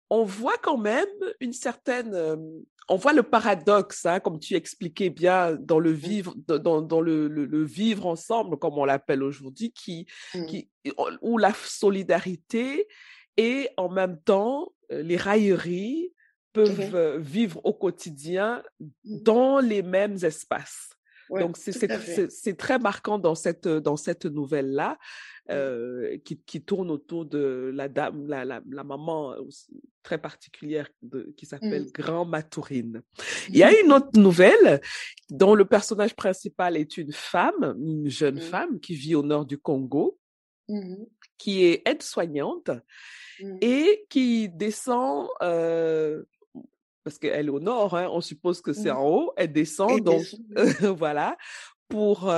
on 0.10 0.24
voit 0.24 0.58
quand 0.58 0.78
même 0.78 1.08
une 1.39 1.54
certaine, 1.54 2.13
euh, 2.13 2.36
on 2.89 2.95
voit 2.95 3.13
le 3.13 3.24
paradoxe, 3.24 4.06
hein, 4.06 4.19
comme 4.19 4.39
tu 4.39 4.56
expliquais 4.56 5.10
bien 5.10 5.56
dans 5.56 5.80
le 5.80 5.91
mmh. 5.91 5.95
vivre, 5.95 6.36
dans, 6.48 6.82
dans 6.82 7.02
le, 7.02 7.28
le, 7.28 7.63
vivre 7.63 8.06
ensemble, 8.06 8.58
comme 8.58 8.78
on 8.78 8.86
l'appelle 8.86 9.24
aujourd'hui, 9.24 9.71
qui, 9.71 10.06
mmh. 10.34 10.45
qui, 10.45 10.69
où 11.21 11.38
la 11.38 11.54
solidarité 11.54 12.88
et 13.38 13.69
en 13.78 13.89
même 13.89 14.19
temps 14.21 14.71
les 14.89 15.17
railleries 15.17 16.13
peuvent 16.54 17.17
vivre 17.17 17.60
au 17.65 17.74
quotidien 17.74 18.63
mmh. 18.80 18.88
dans 19.04 19.60
les 19.60 19.82
mêmes 19.82 20.17
espaces. 20.24 20.94
Donc 21.30 21.58
c'est 21.58 22.58
très 22.58 22.80
marquant 22.80 23.18
dans 23.18 23.36
cette 23.36 23.68
dans 23.68 23.98
cette 23.98 24.26
nouvelle 24.26 24.72
là 24.72 24.98
euh, 25.50 26.18
qui, 26.26 26.40
qui 26.40 26.62
tourne 26.62 26.90
autour 26.90 27.26
de 27.26 27.72
la 27.74 27.88
dame 27.88 28.28
la, 28.28 28.46
la, 28.46 28.62
la 28.70 28.84
maman 28.84 29.36
très 30.04 30.18
particulière 30.18 30.90
de, 31.02 31.34
qui 31.38 31.46
s'appelle 31.46 31.84
mmh. 31.84 31.92
Grand 31.92 32.26
Matourine. 32.26 33.02
Il 33.50 33.58
y 33.58 33.64
a 33.64 33.72
une 33.80 33.92
autre 33.94 34.20
nouvelle 34.20 34.82
dont 35.30 35.56
le 35.56 35.66
personnage 35.66 36.16
principal 36.16 36.78
est 36.78 36.98
une 36.98 37.12
femme, 37.12 37.76
une 37.80 38.10
jeune 38.10 38.38
mmh. 38.38 38.42
femme 38.42 38.80
qui 38.80 38.96
vit 38.96 39.16
au 39.16 39.24
nord 39.24 39.46
du 39.46 39.58
Congo, 39.58 40.20
mmh 40.70 41.06
qui 41.38 41.66
est 41.66 41.82
aide-soignante 41.86 42.72
et 43.62 44.06
qui 44.10 44.50
descend 44.50 45.28
euh, 45.42 46.24
parce 47.06 47.18
qu'elle 47.18 47.46
est 47.46 47.50
au 47.50 47.62
nord, 47.62 47.96
hein, 47.96 48.10
on 48.12 48.20
suppose 48.20 48.62
que 48.62 48.74
c'est 48.74 48.91
en 48.91 49.08
haut, 49.08 49.34
elle 49.38 49.54
descend, 49.54 50.02
donc 50.02 50.26
voilà, 50.98 51.38
pour 51.88 52.34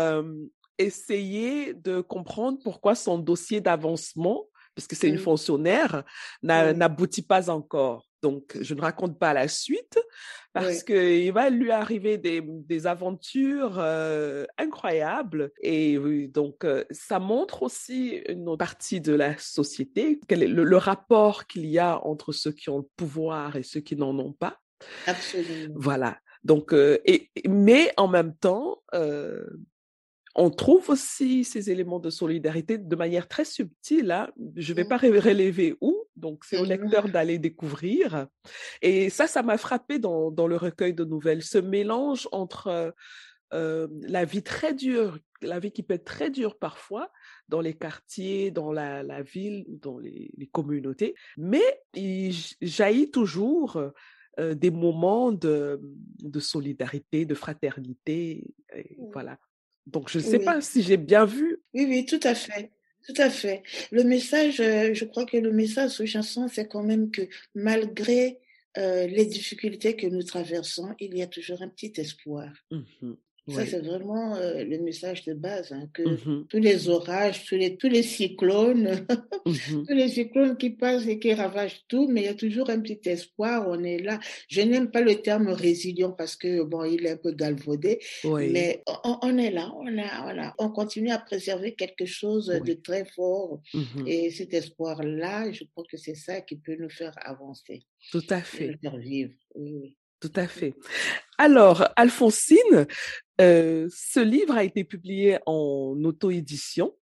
essayer 0.78 1.74
de 1.74 2.02
comprendre 2.02 2.60
pourquoi 2.64 2.94
son 2.94 3.18
dossier 3.18 3.62
d'avancement, 3.62 4.46
parce 4.76 4.88
que 4.88 4.96
c'est 4.96 5.10
une 5.10 5.18
fonctionnaire, 5.18 6.04
n'aboutit 6.44 7.24
pas 7.24 7.50
encore. 7.50 8.06
Donc, 8.22 8.58
je 8.60 8.74
ne 8.74 8.82
raconte 8.82 9.18
pas 9.18 9.34
la 9.34 9.48
suite 9.48 10.00
parce 10.60 10.84
qu'il 10.84 11.32
va 11.32 11.50
lui 11.50 11.72
arriver 11.72 12.18
des, 12.18 12.42
des 12.42 12.88
aventures 12.88 13.80
incroyables. 14.58 15.52
Et 15.62 15.98
donc, 16.28 16.66
ça 16.92 17.20
montre 17.20 17.64
aussi 17.64 18.22
une 18.28 18.58
partie 18.58 19.02
de 19.02 19.14
la 19.14 19.38
société, 19.38 20.20
quel 20.28 20.44
est 20.44 20.48
le, 20.48 20.78
rapport 20.78 21.48
qu'il 21.48 21.66
y 21.66 21.80
a 21.80 22.00
entre 22.06 22.32
ceux 22.32 22.52
qui 22.52 22.70
ont 22.70 22.78
le 22.78 22.88
pouvoir 22.96 23.56
et 23.56 23.64
ceux 23.64 23.80
qui 23.80 23.96
n'en 23.96 24.18
ont 24.20 24.34
pas. 24.34 24.60
Absolument. 25.08 25.74
Voilà. 25.76 26.18
Donc, 26.44 26.74
et, 26.74 27.32
mais 27.48 27.92
en 27.98 28.08
même 28.08 28.36
temps, 28.36 28.84
on 30.38 30.52
trouve 30.52 30.92
aussi 30.92 31.44
ces 31.44 31.72
éléments 31.72 32.00
de 32.00 32.12
solidarité 32.12 32.78
de 32.78 32.96
manière 32.96 33.28
très 33.28 33.44
subtile. 33.44 34.12
Hein. 34.12 34.30
Je 34.56 34.72
ne 34.72 34.78
vais 34.78 34.84
mmh. 34.84 34.88
pas 34.88 34.98
relever 34.98 35.76
où, 35.82 35.97
donc 36.18 36.44
c'est 36.44 36.58
au 36.58 36.66
mmh. 36.66 36.70
lecteur 36.70 37.10
d'aller 37.10 37.40
découvrir. 37.40 38.28
Et 38.82 39.10
ça, 39.10 39.28
ça 39.28 39.44
m'a 39.44 39.58
frappé 39.58 40.00
dans, 40.00 40.32
dans, 40.32 40.48
le 40.48 40.58
recueil 40.58 40.94
de 40.94 41.06
nouvelles, 41.06 41.44
ce 41.44 41.58
mélange 41.58 42.28
entre 42.32 42.94
euh, 43.54 43.88
la 44.02 44.26
vie 44.26 44.44
très 44.44 44.74
dure, 44.74 45.20
la 45.42 45.60
vie 45.60 45.72
qui 45.72 45.84
peut 45.84 45.94
être 45.94 46.06
très 46.06 46.30
dure 46.30 46.58
parfois 46.58 47.12
dans 47.48 47.62
les 47.62 47.74
quartiers, 47.74 48.52
dans 48.52 48.72
la, 48.72 49.04
la 49.04 49.22
ville, 49.22 49.66
dans 49.68 49.98
les, 50.00 50.32
les, 50.38 50.48
communautés, 50.48 51.16
mais 51.38 51.64
il 51.94 52.36
jaillit 52.62 53.10
toujours 53.12 53.82
euh, 54.40 54.54
des 54.54 54.72
moments 54.72 55.32
de, 55.32 55.80
de, 56.20 56.40
solidarité, 56.40 57.26
de 57.26 57.36
fraternité, 57.36 58.54
et 58.76 58.98
mmh. 59.00 59.12
voilà. 59.14 59.40
Donc, 59.86 60.10
je 60.10 60.18
ne 60.18 60.24
sais 60.24 60.40
pas 60.40 60.60
si 60.60 60.82
j'ai 60.84 60.98
bien 60.98 61.24
vu. 61.24 61.62
Oui, 61.74 61.86
oui, 61.88 62.06
tout 62.06 62.20
à 62.24 62.36
fait. 62.36 62.74
Tout 63.08 63.22
à 63.22 63.30
fait. 63.30 63.64
Le 63.92 64.04
message, 64.04 64.60
euh, 64.60 64.94
je 64.94 65.06
crois 65.06 65.26
que 65.26 65.38
le 65.38 65.52
message 65.52 65.92
sous 65.92 66.06
chanson, 66.06 66.48
c'est 66.48 66.68
quand 66.68 66.84
même 66.84 67.10
que 67.10 67.22
malgré 67.56 68.40
euh, 68.78 69.08
les 69.08 69.26
difficultés 69.26 69.96
que 69.96 70.08
nous 70.08 70.24
traversons, 70.24 70.94
il 71.00 71.18
y 71.18 71.22
a 71.22 71.28
toujours 71.28 71.62
un 71.62 71.70
petit 71.70 71.94
espoir. 71.98 72.52
Mmh 72.72 73.14
ça, 73.50 73.66
c'est 73.66 73.80
vraiment 73.80 74.36
euh, 74.36 74.64
le 74.64 74.78
message 74.80 75.24
de 75.26 75.34
base, 75.34 75.72
hein, 75.72 75.90
que 75.94 76.04
mmh 76.04 76.48
tous 76.50 76.60
les 76.60 76.90
orages, 76.90 77.46
tous 77.46 77.56
les, 77.56 77.78
tous 77.78 77.88
les 77.88 78.04
cyclones, 78.04 79.06
mmh 79.46 79.86
tous 79.88 79.94
les 79.94 80.10
cyclones 80.10 80.58
qui 80.58 80.72
passent 80.72 81.08
et 81.08 81.20
qui 81.20 81.34
ravagent 81.34 81.86
tout, 81.88 82.08
mais 82.08 82.22
il 82.22 82.26
y 82.26 82.30
a 82.30 82.34
toujours 82.34 82.70
un 82.70 82.80
petit 82.80 83.08
espoir, 83.10 83.66
on 83.68 83.84
est 83.84 84.00
là. 84.00 84.20
Je 84.50 84.62
n'aime 84.62 84.92
pas 84.92 85.02
le 85.02 85.16
terme 85.22 85.48
résilient 85.50 86.12
parce 86.12 86.36
que, 86.36 86.64
bon, 86.64 86.84
il 86.84 87.06
est 87.06 87.12
un 87.12 87.18
peu 87.18 87.32
galvaudé, 87.32 88.00
mais 88.26 88.84
on, 89.04 89.38
est 89.38 89.52
là, 89.52 89.72
on, 89.76 89.98
a, 89.98 90.56
on 90.58 90.70
continue 90.70 91.12
à 91.12 91.20
préserver 91.20 91.74
quelque 91.74 92.06
chose 92.06 92.48
de 92.48 92.74
très 92.74 93.06
fort. 93.06 93.62
Mmh 93.74 94.08
et 94.08 94.30
cet 94.32 94.54
espoir-là, 94.54 95.52
je 95.52 95.64
crois 95.64 95.84
que 95.90 95.98
c'est 95.98 96.16
ça 96.16 96.42
qui 96.42 96.56
peut 96.58 96.76
nous 96.78 96.90
faire 96.90 97.14
avancer. 97.18 97.84
Tout 98.12 98.26
à 98.30 98.42
fait. 98.42 98.68
Nous 98.68 98.78
faire 98.82 98.98
vivre. 98.98 99.34
Oui, 99.56 99.96
Tout 100.20 100.32
à 100.36 100.48
fait. 100.48 100.74
Alors, 101.38 101.88
Alphonsine, 101.96 102.88
euh, 103.40 103.88
ce 103.94 104.20
livre 104.20 104.56
a 104.56 104.64
été 104.64 104.84
publié 104.84 105.38
en 105.46 105.96
auto-édition. 106.04 106.96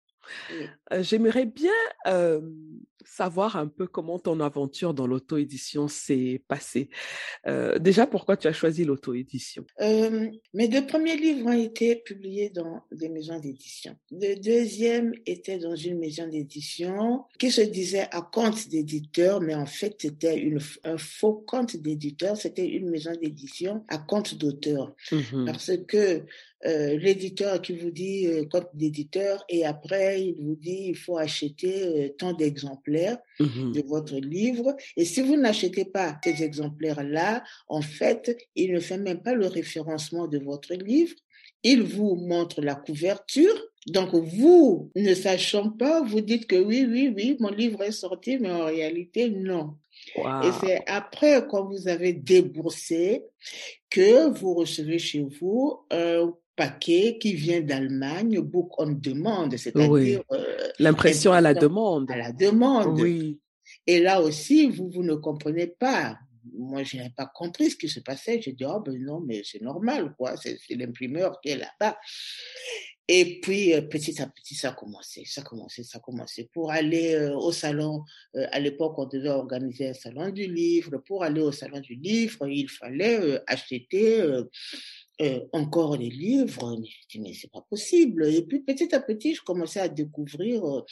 J'aimerais 1.00 1.46
bien 1.46 1.72
savoir 3.04 3.56
un 3.56 3.68
peu 3.68 3.86
comment 3.86 4.18
ton 4.18 4.40
aventure 4.40 4.94
dans 4.94 5.06
l'auto-édition 5.06 5.88
s'est 5.88 6.42
passée. 6.48 6.88
déjà, 7.78 8.06
pourquoi 8.06 8.36
tu 8.36 8.48
as 8.48 8.52
choisi 8.52 8.84
l'auto-édition? 8.84 9.64
Mes 9.80 10.68
deux 10.68 10.86
premiers 10.86 11.16
livres 11.16 11.46
ont 11.46 11.52
été 11.52 11.96
publiés 11.96 12.50
dans 12.50 12.82
des 12.92 13.08
maisons 13.08 13.38
d'édition. 13.38 13.96
Le 14.10 14.34
deuxième 14.36 15.12
était 15.26 15.58
dans 15.58 15.76
une 15.76 15.98
maison 15.98 16.26
d'édition 16.28 17.24
qui 17.38 17.50
se 17.50 17.60
disait 17.60 18.08
à 18.10 18.22
compte 18.22 18.68
d'éditeur, 18.68 19.40
mais 19.40 19.54
en 19.54 19.66
fait, 19.66 19.96
c'était 20.00 20.50
un 20.84 20.98
faux 20.98 21.44
compte 21.46 21.76
d'éditeur. 21.76 22.36
C'était 22.36 22.66
une 22.66 22.90
maison 22.90 23.12
d'édition 23.20 23.84
à 23.88 23.98
compte 23.98 24.34
d'auteur. 24.34 24.94
Mmh 25.12 25.44
Parce 25.46 25.70
que 25.86 26.24
euh, 26.66 26.98
l'éditeur 26.98 27.60
qui 27.60 27.76
vous 27.76 27.90
dit 27.90 28.26
euh, 28.26 28.44
compte 28.46 28.68
d'éditeur 28.74 29.44
et 29.48 29.64
après 29.66 30.22
il 30.22 30.34
vous 30.42 30.56
dit 30.56 30.86
il 30.88 30.96
faut 30.96 31.18
acheter 31.18 31.84
euh, 31.84 32.08
tant 32.16 32.32
d'exemplaires 32.32 33.18
mmh 33.38 33.72
de 33.72 33.82
votre 33.86 34.16
livre 34.16 34.74
et 34.96 35.04
si 35.04 35.20
vous 35.20 35.36
n'achetez 35.36 35.84
pas 35.84 36.18
ces 36.22 36.42
exemplaires-là, 36.42 37.42
en 37.68 37.80
fait, 37.80 38.36
il 38.54 38.72
ne 38.72 38.80
fait 38.80 38.98
même 38.98 39.22
pas 39.22 39.34
le 39.34 39.46
référencement 39.46 40.26
de 40.26 40.38
votre 40.38 40.74
livre. 40.74 41.14
Il 41.62 41.82
vous 41.82 42.16
montre 42.16 42.60
la 42.60 42.74
couverture. 42.74 43.54
Donc, 43.86 44.14
vous, 44.14 44.90
ne 44.96 45.14
sachant 45.14 45.70
pas, 45.70 46.02
vous 46.02 46.20
dites 46.20 46.46
que 46.46 46.56
oui, 46.56 46.86
oui, 46.88 47.12
oui, 47.14 47.36
mon 47.40 47.50
livre 47.50 47.82
est 47.82 47.92
sorti, 47.92 48.38
mais 48.38 48.50
en 48.50 48.64
réalité, 48.64 49.30
non. 49.30 49.76
Et 50.16 50.50
c'est 50.60 50.82
après, 50.86 51.46
quand 51.48 51.64
vous 51.66 51.88
avez 51.88 52.12
déboursé, 52.12 53.22
que 53.90 54.28
vous 54.30 54.54
recevez 54.54 54.98
chez 54.98 55.26
vous 55.40 55.80
un 55.90 56.34
paquet 56.56 57.18
qui 57.18 57.34
vient 57.34 57.60
d'Allemagne, 57.60 58.40
book 58.40 58.70
on 58.78 58.92
demande, 58.92 59.56
c'est-à-dire 59.56 60.22
euh, 60.32 60.70
l'impression 60.78 61.32
à 61.32 61.40
la 61.40 61.54
demande. 61.54 62.10
À 62.10 62.16
la 62.16 62.32
demande. 62.32 63.00
Oui. 63.00 63.40
Et 63.86 64.00
là 64.00 64.20
aussi, 64.20 64.68
vous, 64.68 64.90
vous 64.90 65.02
ne 65.02 65.14
comprenez 65.14 65.66
pas. 65.66 66.18
moi, 66.56 66.82
je 66.82 66.96
n'avais 66.96 67.12
pas 67.16 67.26
compris 67.26 67.70
ce 67.70 67.76
qui 67.76 67.88
se 67.88 68.00
passait. 68.00 68.40
J'ai 68.40 68.52
dit, 68.52 68.64
oh, 68.66 68.80
ben 68.80 68.96
non, 69.02 69.20
mais 69.20 69.42
c'est 69.44 69.62
normal, 69.62 70.14
quoi. 70.16 70.34
C'est 70.36 70.58
l'imprimeur 70.70 71.40
qui 71.40 71.50
est 71.50 71.56
là-bas. 71.56 71.96
Et 73.06 73.40
puis, 73.40 73.74
euh, 73.74 73.82
petit 73.82 74.20
à 74.22 74.26
petit, 74.26 74.54
ça 74.54 74.70
a 74.70 74.72
commencé, 74.72 75.24
ça 75.26 75.42
a 75.42 75.44
commencé, 75.44 75.84
ça 75.84 75.98
a 75.98 76.00
commencé. 76.00 76.48
Pour 76.52 76.70
aller 76.70 77.14
euh, 77.14 77.36
au 77.36 77.52
salon, 77.52 78.02
euh, 78.34 78.46
à 78.50 78.58
l'époque, 78.60 78.98
on 78.98 79.04
devait 79.04 79.28
organiser 79.28 79.88
un 79.88 79.94
salon 79.94 80.30
du 80.30 80.50
livre. 80.50 80.96
Pour 81.06 81.22
aller 81.22 81.42
au 81.42 81.52
salon 81.52 81.80
du 81.80 81.96
livre, 81.96 82.48
il 82.48 82.68
fallait 82.68 83.42
acheter 83.46 84.22
encore 85.52 85.98
des 85.98 86.10
livres. 86.10 86.76
Mais 86.80 86.86
je 86.86 87.08
dis, 87.08 87.20
mais 87.20 87.32
c'est 87.34 87.50
pas 87.50 87.64
possible. 87.68 88.26
Et 88.26 88.42
puis, 88.42 88.60
petit 88.60 88.94
à 88.94 89.00
petit, 89.00 89.34
je 89.34 89.42
commençais 89.42 89.80
à 89.80 89.88
découvrir 89.88 90.84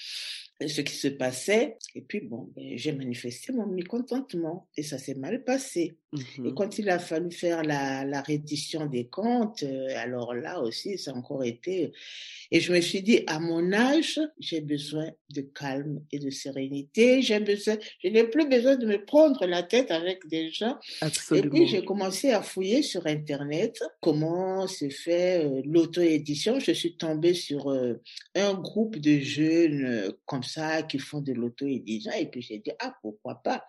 ce 0.67 0.81
qui 0.81 0.95
se 0.95 1.09
passait. 1.09 1.77
Et 1.95 2.03
puis, 2.03 2.21
bon, 2.21 2.51
ben, 2.55 2.77
j'ai 2.77 2.93
manifesté 2.93 3.53
mon 3.53 3.67
mécontentement 3.67 4.69
et 4.77 4.83
ça 4.83 4.99
s'est 4.99 5.15
mal 5.15 5.45
passé. 5.45 5.97
Et 6.15 6.19
Mmh 6.41 6.55
quand 6.55 6.79
il 6.79 6.91
a 6.91 6.99
fallu 6.99 7.31
faire 7.31 7.63
la, 7.63 8.05
la 8.05 8.21
reddition 8.21 8.85
des 8.85 9.07
comptes, 9.07 9.63
euh, 9.63 9.89
alors 9.97 10.35
là 10.35 10.61
aussi, 10.61 10.99
ça 10.99 11.13
a 11.13 11.15
encore 11.15 11.43
été. 11.43 11.93
Et 12.51 12.61
je 12.61 12.73
me 12.73 12.81
suis 12.83 13.03
dit, 13.03 13.23
à 13.27 13.39
mon 13.41 13.73
âge, 13.73 14.21
j'ai 14.39 14.61
besoin 14.61 15.11
de 15.31 15.41
calme 15.41 16.03
et 16.13 16.19
de 16.19 16.29
sérénité. 16.29 17.23
J'ai 17.23 17.41
besoin, 17.41 17.79
je 18.05 18.09
n'ai 18.09 18.25
plus 18.25 18.47
besoin 18.47 18.77
de 18.77 18.87
me 18.87 19.03
prendre 19.03 19.47
la 19.47 19.63
tête 19.63 19.91
avec 19.91 20.27
des 20.29 20.51
gens. 20.51 20.79
Et 21.35 21.43
puis, 21.43 21.67
j'ai 21.67 21.85
commencé 21.85 22.31
à 22.33 22.43
fouiller 22.43 22.83
sur 22.83 23.07
Internet 23.07 23.83
comment 24.13 24.67
se 24.67 24.89
fait 24.91 25.45
euh, 25.45 25.63
l'auto-édition. 25.65 26.61
Je 26.61 26.73
suis 26.73 26.97
tombée 26.97 27.35
sur 27.35 27.71
euh, 27.71 27.95
un 28.35 28.55
groupe 28.55 28.99
de 28.99 29.19
jeunes 29.19 29.85
euh, 29.85 30.11
comme 30.27 30.43
ça 30.43 30.83
qui 30.83 30.99
font 30.99 31.21
de 31.21 31.33
l'auto-édition. 31.33 32.13
Et 32.13 32.27
puis, 32.27 32.43
j'ai 32.43 32.59
dit, 32.59 32.73
ah, 32.79 32.95
pourquoi 33.01 33.37
pas? 33.37 33.65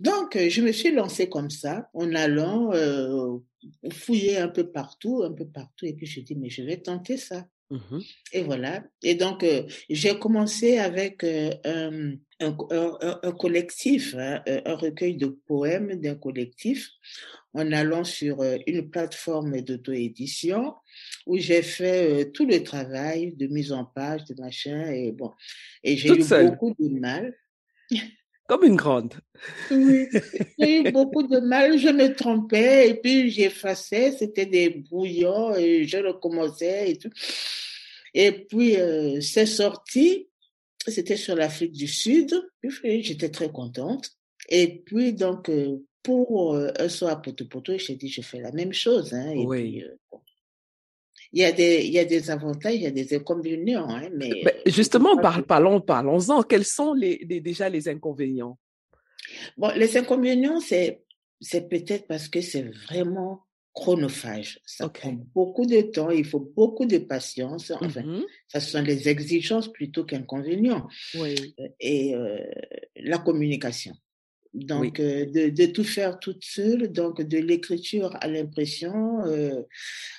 Donc, 0.00 0.36
je 0.36 0.60
me 0.60 0.72
suis 0.72 0.92
lancée 0.92 1.28
comme 1.28 1.50
ça, 1.50 1.88
en 1.94 2.14
allant 2.14 2.72
euh, 2.74 3.38
fouiller 3.90 4.36
un 4.38 4.48
peu 4.48 4.70
partout, 4.70 5.22
un 5.24 5.32
peu 5.32 5.46
partout. 5.46 5.86
Et 5.86 5.94
puis, 5.94 6.06
je 6.06 6.20
dit, 6.20 6.34
mais 6.34 6.50
je 6.50 6.62
vais 6.62 6.76
tenter 6.76 7.16
ça. 7.16 7.46
Mmh 7.70 7.98
Et 8.32 8.42
voilà. 8.42 8.82
Et 9.02 9.14
donc, 9.14 9.42
euh, 9.42 9.64
j'ai 9.90 10.18
commencé 10.18 10.78
avec 10.78 11.22
euh, 11.24 11.50
un, 11.64 12.14
un, 12.40 12.56
un- 12.70 13.20
un 13.22 13.32
collectif, 13.32 14.14
hein, 14.16 14.42
un 14.46 14.74
recueil 14.76 15.16
de 15.16 15.26
poèmes 15.26 15.94
d'un 16.00 16.14
collectif, 16.14 16.90
en 17.54 17.72
allant 17.72 18.04
sur 18.04 18.40
euh, 18.42 18.56
une 18.66 18.88
plateforme 18.90 19.60
d'auto-édition 19.62 20.74
où 21.26 21.38
j'ai 21.38 21.62
fait 21.62 22.22
euh, 22.26 22.30
tout 22.30 22.46
le 22.46 22.62
travail 22.62 23.32
de 23.34 23.46
mise 23.48 23.72
en 23.72 23.84
page, 23.84 24.24
de 24.26 24.40
machin. 24.40 24.90
Et 24.90 25.12
bon, 25.12 25.32
et 25.82 25.96
j'ai 25.96 26.16
eu 26.16 26.22
seule, 26.22 26.50
beaucoup 26.50 26.74
de 26.78 26.88
mal. 26.88 27.34
comme 28.48 28.64
une 28.64 28.76
grande. 28.76 29.14
Oui, 29.70 30.06
j'ai 30.58 30.80
eu 30.80 30.90
beaucoup 30.92 31.22
de 31.26 31.38
mal, 31.40 31.76
je 31.78 31.88
me 31.88 32.14
trompais 32.14 32.88
et 32.88 32.94
puis 32.94 33.30
j'effaçais, 33.30 34.12
c'était 34.12 34.46
des 34.46 34.70
brouillons 34.70 35.54
et 35.56 35.84
je 35.86 35.98
recommençais 35.98 36.92
et 36.92 36.98
tout. 36.98 37.10
Et 38.14 38.32
puis 38.32 38.76
euh, 38.76 39.20
c'est 39.20 39.44
sorti, 39.46 40.27
c'était 40.90 41.16
sur 41.16 41.34
l'Afrique 41.36 41.72
du 41.72 41.86
Sud, 41.88 42.34
j'étais 42.62 43.28
très 43.30 43.50
contente. 43.50 44.10
Et 44.48 44.82
puis 44.84 45.12
donc 45.12 45.48
euh, 45.48 45.78
pour 46.02 46.54
euh, 46.54 46.70
un 46.78 46.88
soir 46.88 47.12
à 47.12 47.22
Poto 47.22 47.76
j'ai 47.76 47.96
dit 47.96 48.08
je 48.08 48.22
fais 48.22 48.40
la 48.40 48.52
même 48.52 48.72
chose. 48.72 49.12
Hein, 49.14 49.30
et 49.30 49.46
Oui. 49.46 49.62
puis 49.62 49.84
euh, 49.84 49.94
bon. 50.10 50.20
il 51.32 51.40
y 51.40 51.44
a 51.44 51.52
des 51.52 51.84
il 51.84 51.92
y 51.92 51.98
a 51.98 52.04
des 52.04 52.30
avantages, 52.30 52.74
il 52.74 52.82
y 52.82 52.86
a 52.86 52.90
des 52.90 53.14
inconvénients, 53.14 53.88
hein, 53.88 54.08
mais 54.14 54.30
justement, 54.66 55.16
parlons, 55.42 55.80
parlons-en. 55.80 56.42
Quels 56.42 56.64
sont 56.64 56.94
les, 56.94 57.18
les- 57.28 57.40
déjà 57.40 57.68
les 57.68 57.88
inconvénients? 57.88 58.58
Bon, 59.56 59.70
les 59.76 59.96
inconvénients, 59.96 60.60
c'est, 60.60 61.02
c'est 61.40 61.68
peut-être 61.68 62.06
parce 62.06 62.28
que 62.28 62.40
c'est 62.40 62.62
vraiment 62.86 63.42
chronophage. 63.80 64.60
Ça 64.66 64.88
prend 64.88 65.12
beaucoup 65.38 65.66
de 65.74 65.80
temps, 65.96 66.10
il 66.10 66.24
faut 66.32 66.44
beaucoup 66.60 66.86
de 66.94 66.98
patience. 66.98 67.70
Enfin, 67.86 68.02
Mhm. 68.02 68.24
ça 68.52 68.60
sont 68.60 68.82
les 68.82 69.08
exigences 69.08 69.68
plutôt 69.78 70.04
qu'inconvénients. 70.04 70.86
Oui, 71.20 71.34
Et 71.80 72.14
euh, 72.14 72.38
la 72.96 73.18
communication. 73.18 73.94
oui, 74.54 74.64
Donc, 74.72 74.94
euh, 75.00 75.26
de, 75.36 75.42
de 75.60 75.66
tout 75.76 75.84
faire 75.84 76.18
toute 76.18 76.42
seule, 76.56 76.82
donc 77.00 77.14
de 77.34 77.38
l'écriture 77.38 78.10
à 78.24 78.26
l'impression, 78.34 78.94
euh, 79.26 79.62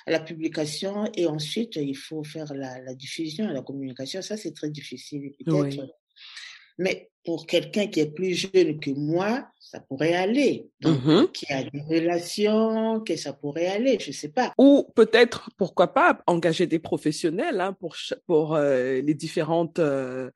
à 0.06 0.10
la 0.16 0.20
publication, 0.20 0.94
et 1.20 1.26
ensuite, 1.26 1.74
il 1.76 1.96
faut 2.06 2.24
faire 2.34 2.50
la, 2.54 2.80
la 2.86 2.94
diffusion, 2.94 3.44
la 3.58 3.62
communication. 3.62 4.22
Ça, 4.22 4.36
c'est 4.42 4.54
très 4.60 4.70
difficile. 4.70 5.32
Peut-être 5.44 5.82
oui. 5.82 5.90
Mais 6.80 7.10
pour 7.24 7.46
quelqu'un 7.46 7.86
qui 7.86 8.00
est 8.00 8.10
plus 8.10 8.32
jeune 8.34 8.80
que 8.80 8.90
moi, 8.90 9.46
ça 9.60 9.78
pourrait 9.78 10.14
aller. 10.14 10.68
Donc, 10.80 11.04
Mhm. 11.04 11.28
qui 11.32 11.46
a 11.52 11.62
des 11.62 11.82
relations, 11.82 13.00
que 13.00 13.14
ça 13.16 13.32
pourrait 13.34 13.66
aller, 13.66 13.98
je 14.00 14.10
sais 14.10 14.30
pas. 14.30 14.52
Ou 14.58 14.86
peut-être, 14.96 15.50
pourquoi 15.58 15.92
pas, 15.92 16.18
engager 16.26 16.66
des 16.66 16.78
professionnels 16.78 17.60
hein, 17.60 17.74
pour, 17.78 17.94
pour 18.26 18.54
euh, 18.56 19.02
les 19.02 19.14
différentes 19.14 19.78
euh, 19.78 20.30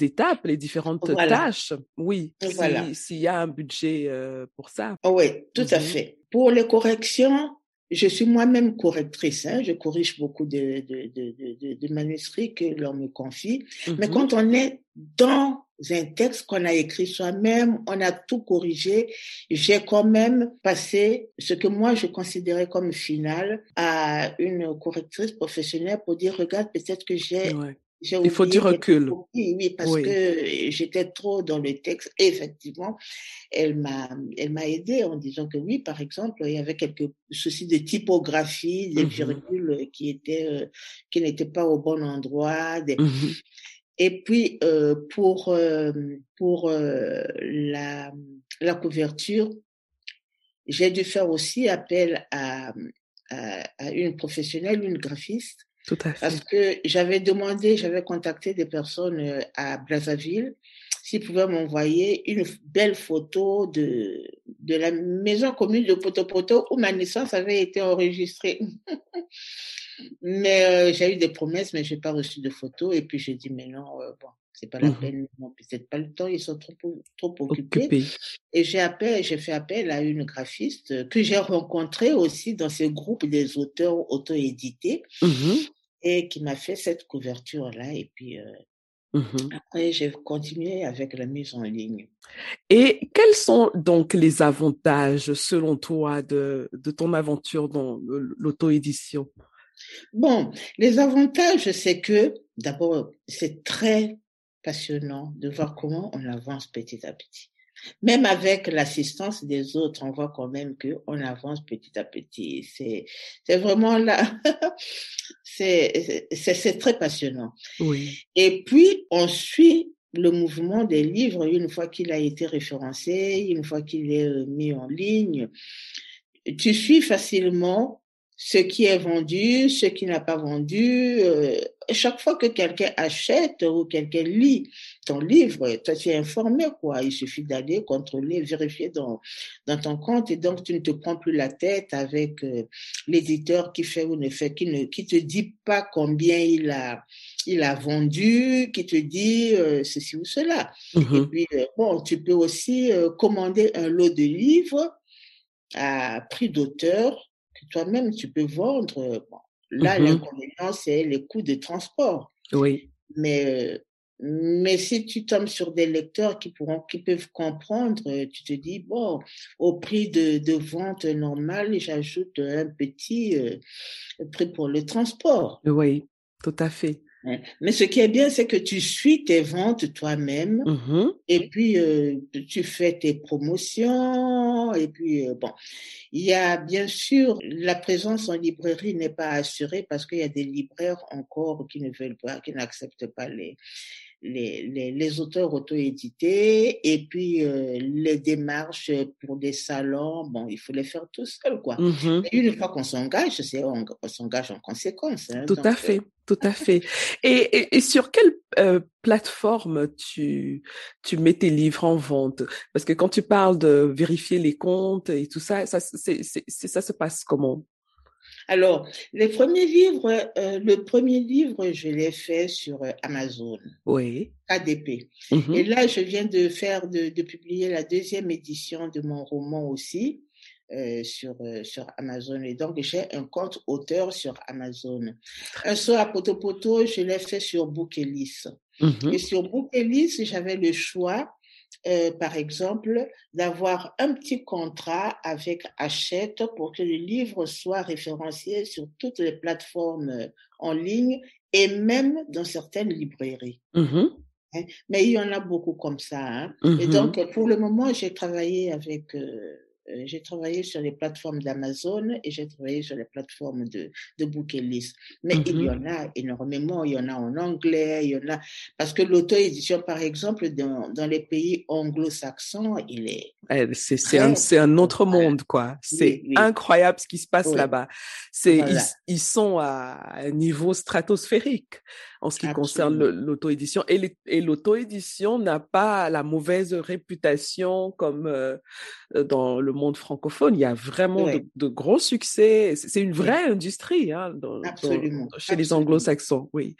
étapes, 0.00 0.46
les 0.46 0.56
différentes 0.56 1.04
Voilà, 1.10 1.28
tâches. 1.28 1.74
Oui, 1.98 2.32
voilà. 2.56 2.86
si, 2.86 2.94
s'il 2.94 3.18
y 3.18 3.28
a 3.28 3.38
un 3.38 3.46
budget 3.46 4.06
euh, 4.08 4.46
pour 4.56 4.70
ça. 4.70 4.96
Oui, 5.04 5.26
tout 5.54 5.66
à 5.70 5.78
Mhm. 5.78 5.84
fait. 5.84 6.18
Pour 6.30 6.50
les 6.50 6.66
corrections, 6.66 7.50
je 7.90 8.06
suis 8.08 8.24
moi-même 8.24 8.76
correctrice. 8.78 9.44
Hein, 9.44 9.62
je 9.62 9.72
corrige 9.72 10.18
beaucoup 10.18 10.46
de, 10.46 10.80
de, 10.80 11.74
de, 11.74 11.92
manuscrits 11.92 12.54
que 12.54 12.64
l'on 12.64 12.94
me 12.94 13.08
confie. 13.08 13.66
Mais 13.98 14.08
Mhm. 14.08 14.14
quand 14.14 14.32
on 14.32 14.50
est 14.54 14.80
dans 14.94 15.66
un 15.90 16.04
texte 16.06 16.46
qu'on 16.46 16.64
a 16.64 16.72
écrit 16.72 17.06
soi-même, 17.06 17.80
on 17.88 18.00
a 18.00 18.12
tout 18.12 18.40
corrigé, 18.42 19.12
j'ai 19.50 19.80
quand 19.84 20.04
même 20.04 20.52
passé 20.62 21.30
ce 21.38 21.54
que 21.54 21.68
moi 21.68 21.94
je 21.94 22.06
considérais 22.06 22.68
comme 22.68 22.92
final 22.92 23.64
à 23.76 24.34
une 24.38 24.78
correctrice 24.78 25.32
professionnelle 25.32 26.00
pour 26.04 26.16
dire, 26.16 26.36
regarde, 26.36 26.68
peut-être 26.72 27.04
que 27.04 27.16
j'ai 27.16 27.52
Ouais. 27.54 27.76
Il 28.24 28.30
faut 28.30 28.46
du 28.46 28.58
recul. 28.58 29.08
copies, 29.10 29.54
oui, 29.56 29.70
parce 29.70 29.88
Oui. 29.92 30.02
que 30.02 30.44
j'étais 30.70 31.04
trop 31.12 31.40
dans 31.40 31.60
le 31.60 31.72
texte. 31.82 32.10
Et 32.18 32.26
effectivement, 32.26 32.96
elle 33.52 33.76
m'a, 33.76 34.08
elle 34.36 34.50
m'a 34.50 34.66
aidé 34.66 35.04
en 35.04 35.14
disant 35.14 35.46
que 35.46 35.56
oui, 35.56 35.78
par 35.78 36.00
exemple, 36.00 36.42
il 36.44 36.50
y 36.54 36.58
avait 36.58 36.74
quelques 36.74 37.08
soucis 37.30 37.68
de 37.68 37.76
typographie, 37.76 38.88
des 38.92 39.04
Mhm. 39.04 39.08
virgules 39.08 39.90
qui 39.92 40.10
étaient, 40.10 40.48
euh, 40.50 40.66
qui 41.12 41.20
n'étaient 41.20 41.44
pas 41.44 41.64
au 41.64 41.78
bon 41.78 42.02
endroit. 42.02 42.80
Des... 42.80 42.96
Mhm. 42.96 43.34
Et 44.04 44.10
puis 44.24 44.58
euh, 44.64 44.96
pour 45.10 45.50
euh, 45.50 45.92
pour 46.36 46.68
euh, 46.68 47.22
la 47.40 48.12
la 48.60 48.74
couverture, 48.74 49.48
j'ai 50.66 50.90
dû 50.90 51.04
faire 51.04 51.30
aussi 51.30 51.68
appel 51.68 52.26
à, 52.32 52.72
à, 53.30 53.62
à 53.78 53.90
une 53.92 54.16
professionnelle, 54.16 54.82
une 54.82 54.98
graphiste, 54.98 55.68
Tout 55.86 55.98
à 56.04 56.12
parce 56.14 56.40
fait. 56.40 56.80
que 56.82 56.88
j'avais 56.88 57.20
demandé, 57.20 57.76
j'avais 57.76 58.02
contacté 58.02 58.54
des 58.54 58.66
personnes 58.66 59.44
à 59.54 59.78
Brazzaville 59.78 60.56
s'ils 61.04 61.24
pouvaient 61.24 61.46
m'envoyer 61.46 62.28
une 62.28 62.44
belle 62.64 62.96
photo 62.96 63.68
de, 63.68 64.26
de 64.46 64.74
la 64.74 64.90
maison 64.90 65.52
commune 65.52 65.84
de 65.84 65.94
Potopoto 65.94 66.66
où 66.72 66.76
ma 66.76 66.90
naissance 66.90 67.34
avait 67.34 67.62
été 67.62 67.80
enregistrée. 67.80 68.58
mais 70.20 70.64
euh, 70.64 70.92
j'ai 70.92 71.14
eu 71.14 71.16
des 71.16 71.28
promesses, 71.28 71.72
mais 71.72 71.84
j'ai 71.84 71.96
pas 71.96 72.12
reçu 72.12 72.40
de 72.40 72.50
photos. 72.50 72.94
Et 72.94 73.02
puis 73.02 73.18
j'ai 73.18 73.34
dit, 73.34 73.50
mais 73.50 73.66
non, 73.66 74.00
euh, 74.00 74.12
bon, 74.20 74.28
c'est 74.52 74.68
pas 74.70 74.78
la 74.80 74.90
Mhm. 74.90 75.00
peine, 75.00 75.26
peut-être 75.38 75.88
pas 75.88 75.98
le 75.98 76.12
temps, 76.12 76.26
ils 76.26 76.40
sont 76.40 76.58
trop, 76.58 77.02
trop 77.16 77.34
occupés. 77.40 77.86
Occupé. 77.86 78.04
Et 78.52 78.64
j'ai 78.64 78.86
j'ai 79.22 79.38
fait 79.38 79.52
appel 79.52 79.90
à 79.90 80.02
une 80.02 80.24
graphiste 80.24 81.08
que 81.08 81.22
j'ai 81.22 81.38
rencontrée 81.38 82.12
aussi 82.12 82.54
dans 82.54 82.68
ce 82.68 82.84
groupe 82.84 83.24
des 83.26 83.56
auteurs 83.58 84.10
auto-édités 84.10 85.02
Mhm. 85.22 85.56
et 86.02 86.28
qui 86.28 86.42
m'a 86.42 86.56
fait 86.56 86.76
cette 86.76 87.06
couverture-là. 87.06 87.92
Et 87.94 88.10
puis 88.14 88.38
euh, 88.38 88.44
Mhm. 89.14 89.50
après, 89.54 89.92
j'ai 89.92 90.10
continué 90.10 90.84
avec 90.84 91.12
la 91.18 91.26
mise 91.26 91.54
en 91.54 91.62
ligne. 91.62 92.08
Et 92.70 93.10
quels 93.14 93.34
sont 93.34 93.70
donc 93.74 94.14
les 94.14 94.40
avantages, 94.40 95.32
selon 95.34 95.76
toi, 95.76 96.22
de, 96.22 96.70
de 96.72 96.90
ton 96.90 97.12
aventure 97.12 97.68
dans 97.68 98.00
l'auto-édition? 98.38 99.28
Bon, 100.12 100.52
les 100.78 100.98
avantages, 100.98 101.70
c'est 101.72 102.00
que 102.00 102.34
d'abord, 102.56 103.10
c'est 103.26 103.64
très 103.64 104.16
passionnant 104.62 105.32
de 105.36 105.48
voir 105.48 105.74
comment 105.74 106.10
on 106.14 106.24
avance 106.26 106.66
petit 106.66 107.04
à 107.06 107.12
petit. 107.12 107.50
Même 108.02 108.26
avec 108.26 108.68
l'assistance 108.68 109.44
des 109.44 109.76
autres, 109.76 110.04
on 110.04 110.12
voit 110.12 110.32
quand 110.34 110.48
même 110.48 110.76
que 110.76 110.98
on 111.06 111.20
avance 111.20 111.64
petit 111.64 111.98
à 111.98 112.04
petit. 112.04 112.64
C'est, 112.64 113.06
c'est 113.44 113.56
vraiment 113.56 113.98
là, 113.98 114.38
c'est, 115.42 116.28
c'est, 116.30 116.54
c'est 116.54 116.78
très 116.78 116.98
passionnant. 116.98 117.52
Oui. 117.80 118.20
Et 118.36 118.62
puis, 118.64 119.06
on 119.10 119.26
suit 119.26 119.92
le 120.14 120.30
mouvement 120.30 120.84
des 120.84 121.02
livres 121.02 121.46
une 121.46 121.70
fois 121.70 121.88
qu'il 121.88 122.12
a 122.12 122.18
été 122.18 122.46
référencé, 122.46 123.46
une 123.48 123.64
fois 123.64 123.82
qu'il 123.82 124.12
est 124.12 124.46
mis 124.46 124.72
en 124.74 124.86
ligne. 124.86 125.48
Tu 126.58 126.74
suis 126.74 127.00
facilement 127.00 128.01
ce 128.44 128.58
qui 128.58 128.86
est 128.86 128.98
vendu, 128.98 129.70
ce 129.70 129.86
qui 129.86 130.04
n'a 130.04 130.18
pas 130.18 130.36
vendu. 130.36 131.20
Euh, 131.20 131.60
chaque 131.92 132.20
fois 132.20 132.34
que 132.34 132.46
quelqu'un 132.46 132.90
achète 132.96 133.62
ou 133.62 133.84
quelqu'un 133.84 134.24
lit 134.24 134.68
ton 135.06 135.20
livre, 135.20 135.76
toi 135.76 135.94
tu 135.94 136.08
es 136.08 136.16
informé 136.16 136.64
quoi. 136.80 137.02
Il 137.02 137.12
suffit 137.12 137.44
d'aller 137.44 137.84
contrôler, 137.84 138.42
vérifier 138.42 138.88
dans 138.88 139.20
dans 139.66 139.78
ton 139.78 139.96
compte 139.96 140.32
et 140.32 140.36
donc 140.36 140.64
tu 140.64 140.74
ne 140.74 140.80
te 140.80 140.90
prends 140.90 141.16
plus 141.16 141.30
la 141.30 141.48
tête 141.48 141.94
avec 141.94 142.42
euh, 142.42 142.64
l'éditeur 143.06 143.72
qui 143.72 143.84
fait 143.84 144.04
ou 144.04 144.16
ne 144.16 144.28
fait, 144.28 144.54
qui 144.54 144.66
ne 144.66 144.84
qui 144.86 145.06
te 145.06 145.16
dit 145.16 145.54
pas 145.64 145.82
combien 145.82 146.38
il 146.38 146.68
a 146.72 147.04
il 147.46 147.62
a 147.62 147.76
vendu, 147.76 148.72
qui 148.74 148.86
te 148.86 148.96
dit 148.96 149.54
euh, 149.54 149.84
ceci 149.84 150.16
ou 150.16 150.24
cela. 150.24 150.72
Mhm. 150.96 151.16
Et 151.16 151.26
puis 151.26 151.46
bon, 151.76 152.00
tu 152.00 152.20
peux 152.20 152.34
aussi 152.34 152.90
commander 153.18 153.70
un 153.76 153.86
lot 153.86 154.10
de 154.10 154.24
livres 154.24 154.92
à 155.74 156.20
prix 156.28 156.48
d'auteur 156.48 157.31
toi-même 157.68 158.14
tu 158.14 158.30
peux 158.30 158.44
vendre. 158.46 159.26
Bon, 159.30 159.38
là, 159.70 159.98
Mhm. 159.98 160.04
l'inconvénient 160.06 160.72
c'est 160.72 161.04
les 161.04 161.26
coûts 161.26 161.42
de 161.42 161.54
transport. 161.54 162.32
Oui. 162.52 162.90
Mais 163.16 163.44
euh, 163.74 163.78
mais 164.24 164.78
si 164.78 165.04
tu 165.04 165.26
tombes 165.26 165.48
sur 165.48 165.72
des 165.72 165.86
lecteurs 165.86 166.38
qui 166.38 166.50
pourront, 166.52 166.80
qui 166.88 166.98
peuvent 167.00 167.28
comprendre, 167.32 168.00
euh, 168.06 168.24
tu 168.32 168.44
te 168.44 168.52
dis 168.52 168.78
bon, 168.78 169.18
au 169.58 169.80
prix 169.80 170.10
de, 170.10 170.38
de 170.38 170.52
vente 170.52 171.04
normal, 171.06 171.76
j'ajoute 171.80 172.38
un 172.38 172.66
petit 172.66 173.36
euh, 173.36 173.56
prix 174.30 174.46
pour 174.52 174.68
le 174.68 174.86
transport. 174.86 175.60
Oui. 175.64 176.06
Tout 176.44 176.54
à 176.58 176.70
fait. 176.70 177.00
Mais 177.60 177.72
ce 177.72 177.84
qui 177.84 178.00
est 178.00 178.08
bien, 178.08 178.30
c'est 178.30 178.46
que 178.46 178.56
tu 178.56 178.80
suis 178.80 179.24
tes 179.24 179.40
ventes 179.40 179.92
toi-même 179.94 180.62
Mhm. 180.66 181.12
et 181.28 181.48
puis 181.48 181.78
euh, 181.78 182.16
tu 182.48 182.62
fais 182.64 182.98
tes 182.98 183.14
promotions 183.14 184.74
et 184.74 184.88
puis 184.88 185.28
euh, 185.28 185.34
bon, 185.34 185.52
il 186.10 186.22
y 186.22 186.32
a 186.32 186.56
bien 186.56 186.86
sûr 186.88 187.38
la 187.42 187.74
présence 187.74 188.28
en 188.28 188.34
librairie 188.34 188.94
n'est 188.94 189.08
pas 189.08 189.30
assurée 189.30 189.86
parce 189.88 190.06
qu'il 190.06 190.18
y 190.18 190.22
a 190.22 190.28
des 190.28 190.44
libraires 190.44 191.04
encore 191.10 191.66
qui 191.70 191.80
ne 191.80 191.90
veulent 191.90 192.16
pas, 192.16 192.40
qui 192.40 192.52
n'acceptent 192.52 193.06
pas 193.06 193.28
les 193.28 193.56
les, 194.22 194.68
les, 194.68 194.92
les 194.92 195.20
auteurs 195.20 195.52
auto-édités 195.52 196.80
et 196.92 197.06
puis 197.06 197.44
euh, 197.44 197.78
les 197.80 198.18
démarches 198.18 198.90
pour 199.20 199.36
des 199.36 199.52
salons, 199.52 200.26
bon, 200.28 200.46
il 200.48 200.58
faut 200.58 200.72
les 200.72 200.84
faire 200.84 201.06
tout 201.12 201.26
seul, 201.26 201.60
quoi. 201.60 201.76
Mhm. 201.78 202.22
Et 202.30 202.36
une 202.38 202.56
fois 202.56 202.68
qu'on 202.68 202.84
s'engage, 202.84 203.40
c'est 203.42 203.64
on, 203.64 203.84
on 204.00 204.08
s'engage 204.08 204.50
en 204.52 204.60
conséquence. 204.60 205.30
Hein, 205.30 205.44
Tout 205.46 205.56
donc, 205.56 205.66
à 205.66 205.70
euh, 205.70 205.74
fait, 205.74 206.00
tout 206.24 206.38
à 206.42 206.52
fait. 206.52 206.82
Et, 207.22 207.30
et, 207.30 207.76
et 207.76 207.80
sur 207.80 208.10
quelle 208.10 208.36
euh, 208.58 208.80
plateforme 209.02 209.88
tu 209.96 210.62
tu 211.02 211.16
mets 211.16 211.34
tes 211.34 211.50
livres 211.50 211.84
en 211.84 211.96
vente? 211.96 212.44
Parce 212.72 212.84
que 212.84 212.92
quand 212.92 213.08
tu 213.08 213.22
parles 213.22 213.58
de 213.58 213.92
vérifier 213.96 214.38
les 214.38 214.56
comptes 214.56 215.10
et 215.10 215.26
tout 215.26 215.40
ça, 215.40 215.66
ça 215.66 215.80
c'est- 215.80 216.22
ça 216.46 216.80
se 216.80 216.92
passe 216.92 217.24
comment? 217.24 217.64
Alors, 218.48 218.88
les 219.12 219.28
premiers 219.28 219.66
livres, 219.66 220.10
euh, 220.38 220.58
le 220.58 220.84
premier 220.84 221.20
livre, 221.20 221.70
je 221.72 221.88
l'ai 221.88 222.10
fait 222.12 222.48
sur 222.48 222.82
euh, 222.82 222.90
Amazon, 223.02 223.58
Oui. 223.86 224.32
KDP. 224.48 225.08
Mhm. 225.30 225.54
Et 225.54 225.64
là, 225.64 225.86
je 225.86 226.00
viens 226.00 226.24
de 226.24 226.48
faire, 226.48 226.88
de, 226.88 227.08
de 227.08 227.22
publier 227.22 227.68
la 227.68 227.82
deuxième 227.82 228.30
édition 228.30 228.88
de 228.88 229.00
mon 229.00 229.24
roman 229.24 229.68
aussi 229.68 230.22
euh, 230.72 231.04
sur, 231.04 231.34
euh, 231.42 231.62
sur 231.64 231.86
Amazon. 231.98 232.40
Et 232.42 232.54
donc, 232.54 232.80
j'ai 232.80 233.12
un 233.14 233.24
compte 233.24 233.58
auteur 233.66 234.12
sur 234.12 234.34
Amazon. 234.46 235.02
Un 235.64 235.76
saut 235.76 235.96
à 235.96 236.06
potopoto, 236.06 236.86
je 236.86 237.02
l'ai 237.02 237.18
fait 237.18 237.40
sur 237.40 237.66
Bookelis. 237.66 238.44
Mhm. 238.80 239.12
Et 239.12 239.18
sur 239.18 239.42
Bookelis, 239.42 240.24
j'avais 240.24 240.56
le 240.56 240.72
choix, 240.72 241.30
euh, 241.86 242.10
par 242.12 242.36
exemple, 242.36 243.08
d'avoir 243.34 243.94
un 243.98 244.14
petit 244.14 244.44
contrat 244.44 245.16
avec 245.24 245.62
Hachette 245.76 246.42
pour 246.56 246.72
que 246.72 246.82
le 246.82 246.96
livre 246.96 247.46
soit 247.46 247.82
référencié 247.82 248.64
sur 248.64 248.86
toutes 248.98 249.18
les 249.18 249.32
plateformes 249.32 250.08
euh, 250.10 250.26
en 250.58 250.72
ligne 250.72 251.20
et 251.52 251.68
même 251.68 252.18
dans 252.28 252.44
certaines 252.44 252.90
librairies. 252.90 253.60
Mhm. 253.74 254.10
hein. 254.54 254.62
Mais 254.88 255.04
il 255.04 255.10
y 255.10 255.18
en 255.18 255.32
a 255.32 255.40
beaucoup 255.40 255.74
comme 255.74 255.98
ça. 255.98 256.20
hein. 256.20 256.54
Et 256.80 256.86
Mhm. 256.86 256.92
donc, 256.92 257.32
pour 257.32 257.48
le 257.48 257.56
moment, 257.56 257.92
j'ai 257.92 258.12
travaillé 258.14 258.72
avec... 258.72 259.14
euh, 259.14 259.56
j'ai 260.04 260.22
travaillé 260.22 260.62
sur 260.62 260.80
les 260.80 260.92
plateformes 260.92 261.40
d'Amazon 261.42 262.08
et 262.24 262.30
j'ai 262.30 262.46
travaillé 262.48 262.82
sur 262.82 262.96
les 262.96 263.04
plateformes 263.04 263.68
de, 263.68 263.90
de 264.18 264.24
Bookelis. 264.24 264.92
Mais 265.22 265.34
il 265.46 265.60
y 265.62 265.68
Mhm. 265.68 265.86
en 265.86 265.90
a 265.90 266.10
énormément. 266.14 266.84
Il 266.84 266.92
y 266.92 266.98
en 266.98 267.08
a 267.08 267.14
en 267.14 267.36
anglais, 267.36 268.04
il 268.04 268.10
y 268.10 268.16
en 268.16 268.34
a. 268.34 268.40
Parce 268.78 268.92
que 268.92 269.02
l'auto-édition, 269.02 269.82
par 269.82 269.98
exemple, 270.00 270.48
dans, 270.50 270.88
dans 270.90 271.06
les 271.06 271.20
pays 271.20 271.64
anglo-saxons, 271.68 272.76
il 272.88 273.08
est. 273.08 273.34
Eh, 273.50 273.66
C'est 273.74 274.18
un, 274.18 274.34
un 274.60 274.78
autre 274.78 275.04
monde, 275.04 275.42
quoi. 275.44 275.76
C'est 275.82 276.20
Oui, 276.22 276.22
oui. 276.28 276.34
incroyable 276.36 276.98
ce 277.00 277.08
qui 277.08 277.18
se 277.18 277.26
passe 277.28 277.46
Oui. 277.46 277.56
là-bas. 277.56 277.88
C'est, 278.30 278.58
ils, 278.58 278.78
ils 279.06 279.20
sont 279.20 279.58
à 279.58 280.18
un 280.26 280.30
niveau 280.30 280.74
stratosphérique 280.74 281.74
en 282.22 282.30
ce 282.30 282.38
qui 282.38 282.50
concerne 282.52 283.04
l'auto-édition. 283.04 283.82
Et, 283.88 284.40
l'auto-édition 284.40 285.38
n'a 285.40 285.58
pas 285.58 286.08
la 286.08 286.22
mauvaise 286.22 286.72
réputation 286.72 287.90
comme 287.90 288.28
euh, 288.28 288.56
euh, 289.16 289.24
dans 289.24 289.60
le 289.60 289.72
monde 289.72 289.96
francophone. 289.96 290.54
Il 290.54 290.60
y 290.60 290.64
a 290.64 290.72
vraiment 290.72 291.26
de, 291.56 291.66
gros 291.66 291.98
succès. 291.98 292.74
C'est 292.76 293.00
une 293.00 293.12
vraie 293.12 293.50
industrie 293.50 294.12
hein, 294.12 294.32
dans, 294.34 294.60
dans- 294.60 294.68
Absolument. 294.68 295.26
chez 295.36 295.56
les 295.56 295.72
anglo-saxons, 295.72 296.48
oui. 296.52 296.76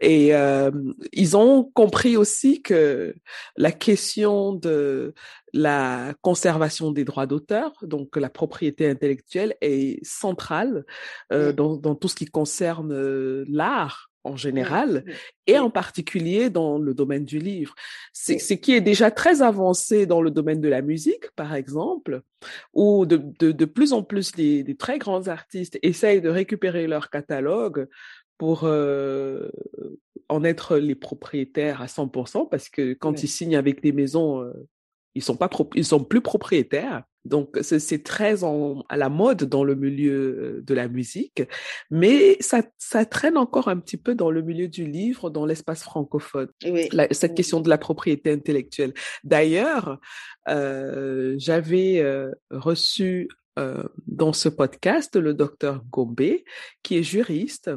Et 0.00 0.34
euh, 0.34 0.70
ils 1.12 1.36
ont 1.36 1.64
compris 1.64 2.16
aussi 2.16 2.62
que 2.62 3.14
la 3.58 3.72
question 3.72 4.54
de 4.54 5.12
la 5.52 6.14
conservation 6.22 6.92
des 6.92 7.04
droits 7.04 7.26
d'auteur, 7.26 7.72
donc 7.82 8.16
la 8.16 8.30
propriété 8.30 8.88
intellectuelle, 8.88 9.54
est 9.60 10.02
centrale 10.02 10.86
euh, 11.30 11.52
dans, 11.52 11.76
dans 11.76 11.94
tout 11.94 12.08
ce 12.08 12.14
qui 12.14 12.26
concerne 12.26 13.44
l'art 13.48 14.07
en 14.24 14.32
mm, 14.32 14.38
général 14.38 15.04
mm. 15.06 15.10
et 15.46 15.58
en 15.58 15.70
particulier 15.70 16.50
dans 16.50 16.78
le 16.78 16.94
domaine 16.94 17.24
du 17.24 17.38
livre. 17.38 17.74
C'est 18.12 18.38
ce 18.38 18.54
qui 18.54 18.74
est 18.74 18.80
déjà 18.80 19.10
très 19.10 19.42
avancé 19.42 20.06
dans 20.06 20.22
le 20.22 20.30
domaine 20.30 20.60
de 20.60 20.68
la 20.68 20.82
musique, 20.82 21.30
par 21.36 21.54
exemple, 21.54 22.22
où 22.72 23.06
de, 23.06 23.16
de, 23.38 23.52
de 23.52 23.64
plus 23.64 23.92
en 23.92 24.02
plus 24.02 24.36
les, 24.36 24.62
les 24.62 24.76
très 24.76 24.98
grands 24.98 25.28
artistes 25.28 25.78
essayent 25.82 26.20
de 26.20 26.28
récupérer 26.28 26.86
leur 26.86 27.10
catalogue 27.10 27.88
pour 28.38 28.62
euh, 28.64 29.50
en 30.28 30.44
être 30.44 30.76
les 30.76 30.94
propriétaires 30.94 31.82
à 31.82 31.86
100%, 31.86 32.48
parce 32.48 32.68
que 32.68 32.94
quand 32.94 33.22
ils 33.22 33.28
signent 33.28 33.56
avec 33.56 33.82
des 33.82 33.92
maisons, 33.92 34.42
euh, 34.42 34.52
ils 35.18 35.22
sont 35.22 35.36
pas 35.36 35.50
ils 35.74 35.84
sont 35.84 36.02
plus 36.12 36.20
propriétaires. 36.20 37.02
Donc 37.24 37.58
c'est 37.62 38.02
très 38.04 38.42
en, 38.42 38.84
à 38.88 38.96
la 38.96 39.10
mode 39.10 39.42
dans 39.44 39.64
le 39.64 39.74
milieu 39.74 40.14
euh, 40.14 40.62
de 40.64 40.72
la 40.74 40.88
musique, 40.88 41.42
mais 41.90 42.36
ça 42.40 42.62
ça 42.78 43.04
traîne 43.04 43.36
encore 43.36 43.68
un 43.68 43.78
petit 43.78 43.98
peu 43.98 44.14
dans 44.14 44.30
le 44.30 44.40
milieu 44.40 44.68
du 44.68 44.84
livre, 44.86 45.28
dans 45.28 45.44
l'espace 45.44 45.82
francophone. 45.82 46.48
Oui, 46.64 46.88
La- 46.92 47.08
cette 47.10 47.32
oui. 47.32 47.36
question 47.40 47.60
de 47.60 47.68
la 47.68 47.76
propriété 47.76 48.30
intellectuelle. 48.32 48.94
D'ailleurs, 49.24 49.98
euh, 50.48 51.34
j'avais 51.38 51.98
euh, 52.00 52.30
reçu 52.50 53.28
euh, 53.58 53.82
dans 54.06 54.32
ce 54.32 54.48
podcast 54.48 55.16
le 55.16 55.34
docteur 55.34 55.82
Gombe, 55.90 56.20
qui 56.82 56.96
est 56.96 57.02
juriste, 57.02 57.70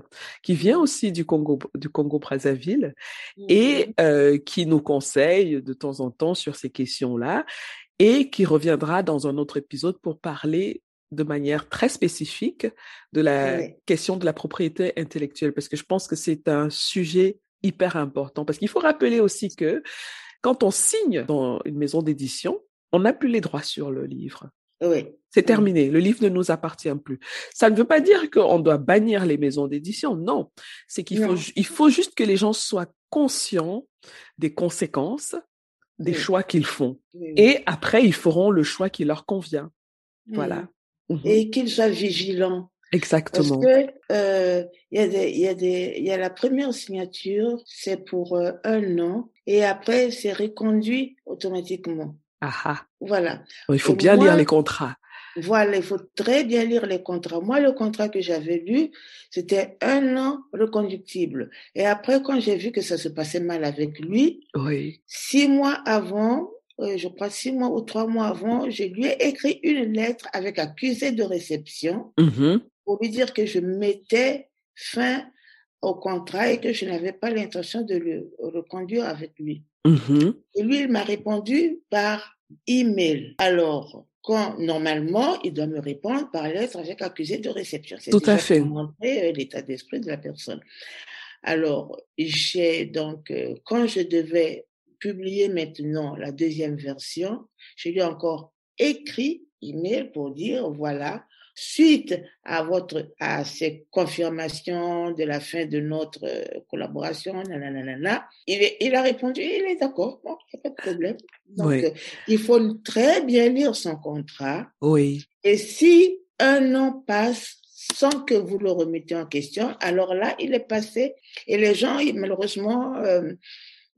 qui 0.44 0.54
vient 0.54 0.80
aussi 0.80 1.12
du 1.12 1.26
Congo, 1.26 1.60
du 1.76 1.90
Congo-Brazzaville 1.90 2.94
et 3.50 3.88
Mhm. 3.88 3.94
euh, 4.00 4.38
qui 4.38 4.66
nous 4.66 4.82
conseille 4.82 5.62
de 5.62 5.74
temps 5.74 6.00
en 6.00 6.12
temps 6.12 6.36
sur 6.36 6.56
ces 6.56 6.70
questions-là 6.70 7.46
et 8.00 8.30
qui 8.30 8.46
reviendra 8.46 9.04
dans 9.04 9.28
un 9.28 9.38
autre 9.38 9.58
épisode 9.58 9.98
pour 10.00 10.20
parler 10.20 10.82
de 11.12 11.24
manière 11.24 11.68
très 11.68 11.90
spécifique 11.90 12.68
de 13.12 13.22
la 13.22 13.58
Oui, 13.58 13.74
question 13.86 14.16
de 14.18 14.24
la 14.26 14.34
propriété 14.34 14.94
intellectuelle, 14.98 15.54
parce 15.54 15.68
que 15.68 15.76
je 15.76 15.84
pense 15.84 16.08
que 16.08 16.16
c'est 16.16 16.48
un 16.48 16.70
sujet 16.70 17.38
hyper 17.64 17.98
important, 17.98 18.46
parce 18.46 18.58
qu'il 18.60 18.70
faut 18.70 18.80
rappeler 18.80 19.20
aussi 19.20 19.54
que 19.56 19.84
quand 20.42 20.64
on 20.64 20.72
signe 20.72 21.24
dans 21.28 21.60
une 21.66 21.78
maison 21.78 22.02
d'édition, 22.02 22.62
on 22.94 23.00
n'a 23.02 23.14
plus 23.14 23.30
les 23.30 23.42
droits 23.42 23.62
sur 23.62 23.92
le 23.92 24.06
livre. 24.06 24.50
Oui. 24.82 25.08
C'est 25.34 25.44
terminé, 25.44 25.90
le 25.90 26.00
livre 26.00 26.22
ne 26.24 26.28
nous 26.30 26.52
appartient 26.52 26.94
plus. 27.06 27.18
Ça 27.54 27.70
ne 27.70 27.76
veut 27.78 27.86
pas 27.86 28.02
dire 28.02 28.30
qu'on 28.30 28.60
doit 28.60 28.78
bannir 28.78 29.26
les 29.26 29.38
maisons 29.38 29.68
d'édition, 29.68 30.16
non. 30.18 30.52
C'est 30.90 31.06
qu'il 31.06 31.24
faut, 31.24 31.36
il 31.56 31.66
faut 31.66 31.90
juste 31.90 32.16
que 32.16 32.24
les 32.24 32.36
gens 32.36 32.52
soient 32.52 32.92
conscients 33.10 33.86
des 34.38 34.54
conséquences 34.54 35.36
des 36.00 36.12
Oui, 36.12 36.18
choix 36.18 36.44
qu'ils 36.44 36.66
font. 36.66 37.00
oui. 37.14 37.34
Et 37.38 37.60
après, 37.66 38.04
ils 38.04 38.14
feront 38.14 38.52
le 38.52 38.64
choix 38.64 38.90
qui 38.90 39.06
leur 39.06 39.26
convient. 39.26 39.72
Voilà. 40.28 40.68
Mhm. 41.10 41.22
Et 41.24 41.50
qu'ils 41.50 41.70
soient 41.70 41.88
vigilants. 41.90 42.70
Parce 42.92 43.04
Exactement. 43.04 43.60
que 43.60 43.88
euh, 44.12 44.66
il 44.92 45.00
y 45.00 45.02
a 45.02 45.08
des, 45.08 45.30
il 45.30 45.40
y 45.40 45.48
a 45.48 45.54
des, 45.54 45.94
il 45.98 46.04
y 46.04 46.12
a 46.12 46.18
la 46.18 46.30
première 46.30 46.74
signature, 46.74 47.62
c'est 47.66 48.04
pour 48.04 48.36
euh, 48.36 48.52
un 48.66 49.00
an, 49.00 49.30
et 49.48 49.64
après 49.64 50.12
c'est 50.12 50.34
reconduit 50.34 51.16
automatiquement. 51.26 52.18
Ah 52.42 52.54
ah. 52.66 52.86
Voilà. 53.00 53.44
Il 53.70 53.80
faut 53.80 53.94
bien 53.96 54.16
lire 54.16 54.36
les 54.36 54.46
contrats. 54.46 54.96
voilà, 55.38 55.78
il 55.78 55.84
faut 55.84 56.00
très 56.16 56.44
bien 56.44 56.66
lire 56.66 56.86
les 56.86 57.02
contrats. 57.04 57.40
Moi, 57.40 57.60
le 57.62 57.72
contrat 57.72 58.10
que 58.10 58.20
j'avais 58.20 58.58
lu, 58.68 58.92
c'était 59.30 59.78
un 59.82 60.18
an 60.18 60.40
reconductible. 60.54 61.50
Et 61.76 61.86
après, 61.86 62.22
quand 62.22 62.40
j'ai 62.40 62.56
vu 62.58 62.72
que 62.72 62.82
ça 62.82 62.98
se 62.98 63.08
passait 63.10 63.40
mal 63.40 63.64
avec 63.64 64.00
lui, 64.00 64.48
Oui. 64.56 65.02
six 65.06 65.48
mois 65.48 65.78
avant, 65.86 66.50
euh, 66.80 66.98
je 66.98 67.08
crois 67.08 67.30
six 67.30 67.52
mois 67.54 67.70
ou 67.70 67.82
trois 67.82 68.08
mois 68.08 68.28
avant, 68.28 68.70
je 68.70 68.84
lui 68.84 69.06
ai 69.06 69.28
écrit 69.30 69.60
une 69.64 69.94
lettre 69.94 70.28
avec 70.34 70.58
accusé 70.60 71.12
de 71.12 71.24
réception 71.24 72.12
pour 72.18 72.60
pour 72.84 72.98
lui 73.02 73.10
dire 73.10 73.32
que 73.34 73.46
je 73.46 73.60
mettais 73.60 74.50
fin 74.76 75.24
au 75.82 75.96
contrat 75.96 76.52
et 76.52 76.60
que 76.60 76.74
je 76.74 76.86
n'avais 76.86 77.14
pas 77.14 77.30
l'intention 77.30 77.82
de 77.82 77.96
le 77.96 78.34
reconduire 78.40 79.06
avec 79.06 79.34
lui. 79.40 79.64
Mhm. 79.86 80.36
Et 80.56 80.64
lui, 80.64 80.82
il 80.82 80.90
m'a 80.90 81.04
répondu 81.04 81.80
par 81.90 82.38
email. 82.68 83.36
Alors, 83.40 84.06
quand 84.22 84.60
normalement, 84.60 85.42
il 85.42 85.54
doit 85.54 85.68
me 85.68 85.80
répondre 85.80 86.30
par 86.32 86.48
lettre 86.48 86.78
avec 86.78 87.02
accusé 87.02 87.40
de 87.40 87.50
réception. 87.50 87.98
C'est 88.00 88.12
Tout 88.12 88.22
à 88.26 88.38
fait. 88.38 88.60
pour 88.60 88.68
montrer 88.68 89.30
euh, 89.30 89.32
l'état 89.32 89.62
d'esprit 89.62 90.00
de 90.00 90.08
la 90.08 90.18
personne. 90.18 90.62
Alors, 91.44 91.98
j'ai 92.18 92.86
donc, 92.86 93.32
euh, 93.32 93.56
quand 93.66 93.88
je 93.88 94.02
devais 94.02 94.68
publier 95.00 95.50
maintenant 95.50 96.16
la 96.16 96.32
deuxième 96.32 96.76
version, 96.76 97.48
je 97.76 97.90
lui 97.90 97.98
ai 97.98 98.04
encore 98.04 98.54
écrit 98.78 99.48
email 99.64 100.12
pour 100.12 100.32
dire, 100.32 100.70
voilà, 100.70 101.26
suite 101.64 102.20
à 102.44 102.64
votre, 102.64 103.12
à 103.20 103.46
ces 103.46 103.86
confirmations 103.92 105.12
de 105.12 105.24
la 105.24 105.40
fin 105.40 105.66
de 105.66 105.80
notre 105.80 106.24
euh, 106.26 106.44
collaboration, 106.70 107.34
nanana, 107.44 108.28
il, 108.48 108.64
est- 108.64 108.78
il 108.82 108.96
a 108.96 109.04
répondu, 109.04 109.42
il 109.42 109.66
est 109.70 109.76
d'accord, 109.80 110.22
bon, 110.24 110.38
il 110.54 110.58
n'y 110.58 110.60
a 110.60 110.64
pas 110.64 110.70
de 110.70 110.82
problème. 110.90 111.18
Donc, 111.50 111.68
Oui. 111.68 111.86
euh, 111.86 111.92
il 112.28 112.40
faut 112.40 112.74
très 112.84 113.22
bien 113.22 113.48
lire 113.50 113.76
son 113.76 113.96
contrat. 113.96 114.68
Oui. 114.82 115.24
Et 115.44 115.58
si 115.58 116.18
un 116.40 116.74
an 116.76 117.04
passe 117.06 117.58
sans 117.94 118.22
que 118.26 118.34
vous 118.36 118.58
le 118.58 118.72
remettez 118.72 119.16
en 119.16 119.26
question, 119.28 119.76
alors 119.82 120.14
là, 120.16 120.36
il 120.40 120.54
est 120.54 120.68
passé. 120.68 121.14
Et 121.48 121.58
les 121.58 121.76
gens, 121.76 121.98
malheureusement, 122.16 122.96
euh, 122.98 123.34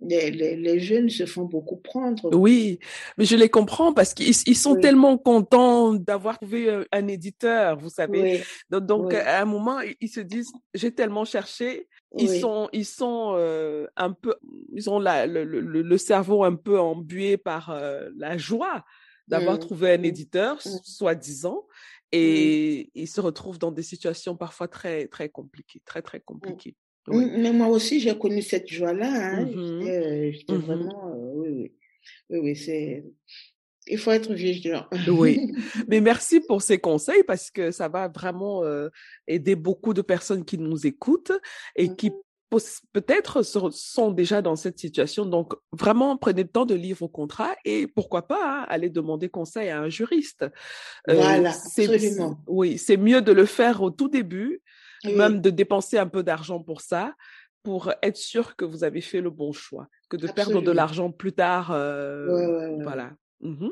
les, 0.03 0.31
les, 0.31 0.55
les 0.55 0.79
jeunes 0.79 1.09
se 1.09 1.25
font 1.25 1.45
beaucoup 1.45 1.77
prendre. 1.77 2.33
Oui, 2.35 2.79
mais 3.17 3.25
je 3.25 3.35
les 3.35 3.49
comprends 3.49 3.93
parce 3.93 4.13
qu'ils 4.13 4.33
ils 4.45 4.57
sont 4.57 4.73
Oui. 4.73 4.81
tellement 4.81 5.17
contents 5.17 5.93
d'avoir 5.93 6.37
trouvé 6.37 6.69
euh, 6.69 6.83
un 6.91 7.07
éditeur, 7.07 7.77
vous 7.77 7.89
savez. 7.89 8.21
Oui, 8.21 8.39
Donc, 8.69 8.85
donc, 8.85 9.05
Oui. 9.07 9.15
à 9.15 9.41
un 9.41 9.45
moment, 9.45 9.79
ils 10.01 10.09
se 10.09 10.19
disent, 10.19 10.51
j'ai 10.73 10.91
tellement 10.91 11.25
cherché. 11.25 11.87
Ils 12.15 12.29
sont, 12.29 12.69
ils 12.73 12.85
sont 12.85 13.33
euh, 13.37 13.87
un 13.95 14.11
peu, 14.11 14.35
ils 14.75 14.87
ont 14.87 14.99
la, 14.99 15.25
le, 15.25 15.43
le, 15.43 15.59
le 15.81 15.97
cerveau 15.97 16.43
un 16.43 16.55
peu 16.55 16.79
embué 16.79 17.37
par 17.37 17.71
euh, 17.71 18.09
la 18.15 18.37
joie 18.37 18.85
d'avoir 19.27 19.55
Mm, 19.55 19.59
trouvé 19.59 19.93
un 19.93 19.97
mm, 19.97 20.05
éditeur, 20.05 20.55
mm. 20.57 20.79
soi-disant, 20.83 21.65
et 22.11 22.91
ils 22.93 23.07
se 23.07 23.19
retrouvent 23.21 23.57
dans 23.57 23.71
des 23.71 23.81
situations 23.81 24.35
parfois 24.35 24.67
très, 24.67 25.07
très 25.07 25.29
compliquées, 25.29 25.81
très, 25.85 26.01
très 26.03 26.19
compliquées. 26.19 26.75
Oui. 27.07 27.25
Mm, 27.25 27.41
Mais 27.41 27.51
moi 27.53 27.67
aussi, 27.67 27.99
j'ai 27.99 28.17
connu 28.17 28.41
cette 28.41 28.67
joie-là. 28.67 29.11
Hein. 29.11 29.45
Mhm. 29.45 29.79
J'étais, 29.81 29.97
euh, 29.97 30.31
j'étais 30.31 30.53
Mhm. 30.53 30.59
vraiment, 30.61 31.09
euh, 31.09 31.31
oui, 31.35 31.49
oui, 31.49 31.71
oui, 32.29 32.39
oui, 32.39 32.55
c'est. 32.55 33.03
Il 33.87 33.97
faut 33.97 34.11
être 34.11 34.31
vigilant. 34.33 34.85
Oui. 35.09 35.51
Mais 35.89 35.99
merci 35.99 36.39
pour 36.39 36.61
ces 36.61 36.77
conseils 36.77 37.23
parce 37.27 37.51
que 37.51 37.71
ça 37.71 37.89
va 37.89 38.07
vraiment 38.07 38.63
euh, 38.63 38.87
aider 39.27 39.55
beaucoup 39.55 39.93
de 39.93 40.01
personnes 40.01 40.45
qui 40.45 40.57
nous 40.57 40.87
écoutent 40.87 41.33
et 41.75 41.93
qui 41.93 42.11
peut-être 42.93 43.41
sont 43.41 44.11
déjà 44.11 44.41
dans 44.41 44.55
cette 44.55 44.77
situation. 44.79 45.25
Donc, 45.25 45.53
vraiment, 45.71 46.17
prenez 46.17 46.43
le 46.43 46.49
temps 46.49 46.65
de 46.67 46.75
lire 46.75 46.95
vos 46.99 47.07
contrats 47.07 47.55
et 47.65 47.87
pourquoi 47.87 48.27
pas 48.27 48.61
hein, 48.61 48.65
aller 48.69 48.89
demander 48.91 49.27
conseil 49.27 49.69
à 49.69 49.79
un 49.81 49.89
juriste. 49.89 50.43
Euh, 51.09 51.15
Voilà, 51.15 51.49
absolument. 51.49 52.37
Oui, 52.47 52.77
c'est 52.77 52.95
mieux 52.97 53.21
de 53.21 53.31
le 53.31 53.45
faire 53.45 53.81
au 53.81 53.89
tout 53.89 54.07
début, 54.07 54.61
Oui. 55.05 55.15
même 55.15 55.41
de 55.41 55.49
dépenser 55.49 55.97
un 55.97 56.07
peu 56.07 56.23
d'argent 56.23 56.59
pour 56.61 56.81
ça, 56.81 57.13
pour 57.63 57.91
être 58.01 58.17
sûr 58.17 58.55
que 58.55 58.65
vous 58.65 58.83
avez 58.83 59.01
fait 59.01 59.21
le 59.21 59.29
bon 59.29 59.51
choix, 59.53 59.87
que 60.09 60.17
de 60.17 60.27
perdre 60.27 60.61
de 60.61 60.71
l'argent 60.71 61.11
plus 61.11 61.33
tard. 61.33 61.71
euh, 61.71 62.75
Ouais. 62.75 62.83
Voilà. 62.83 63.11
Mhm 63.45 63.71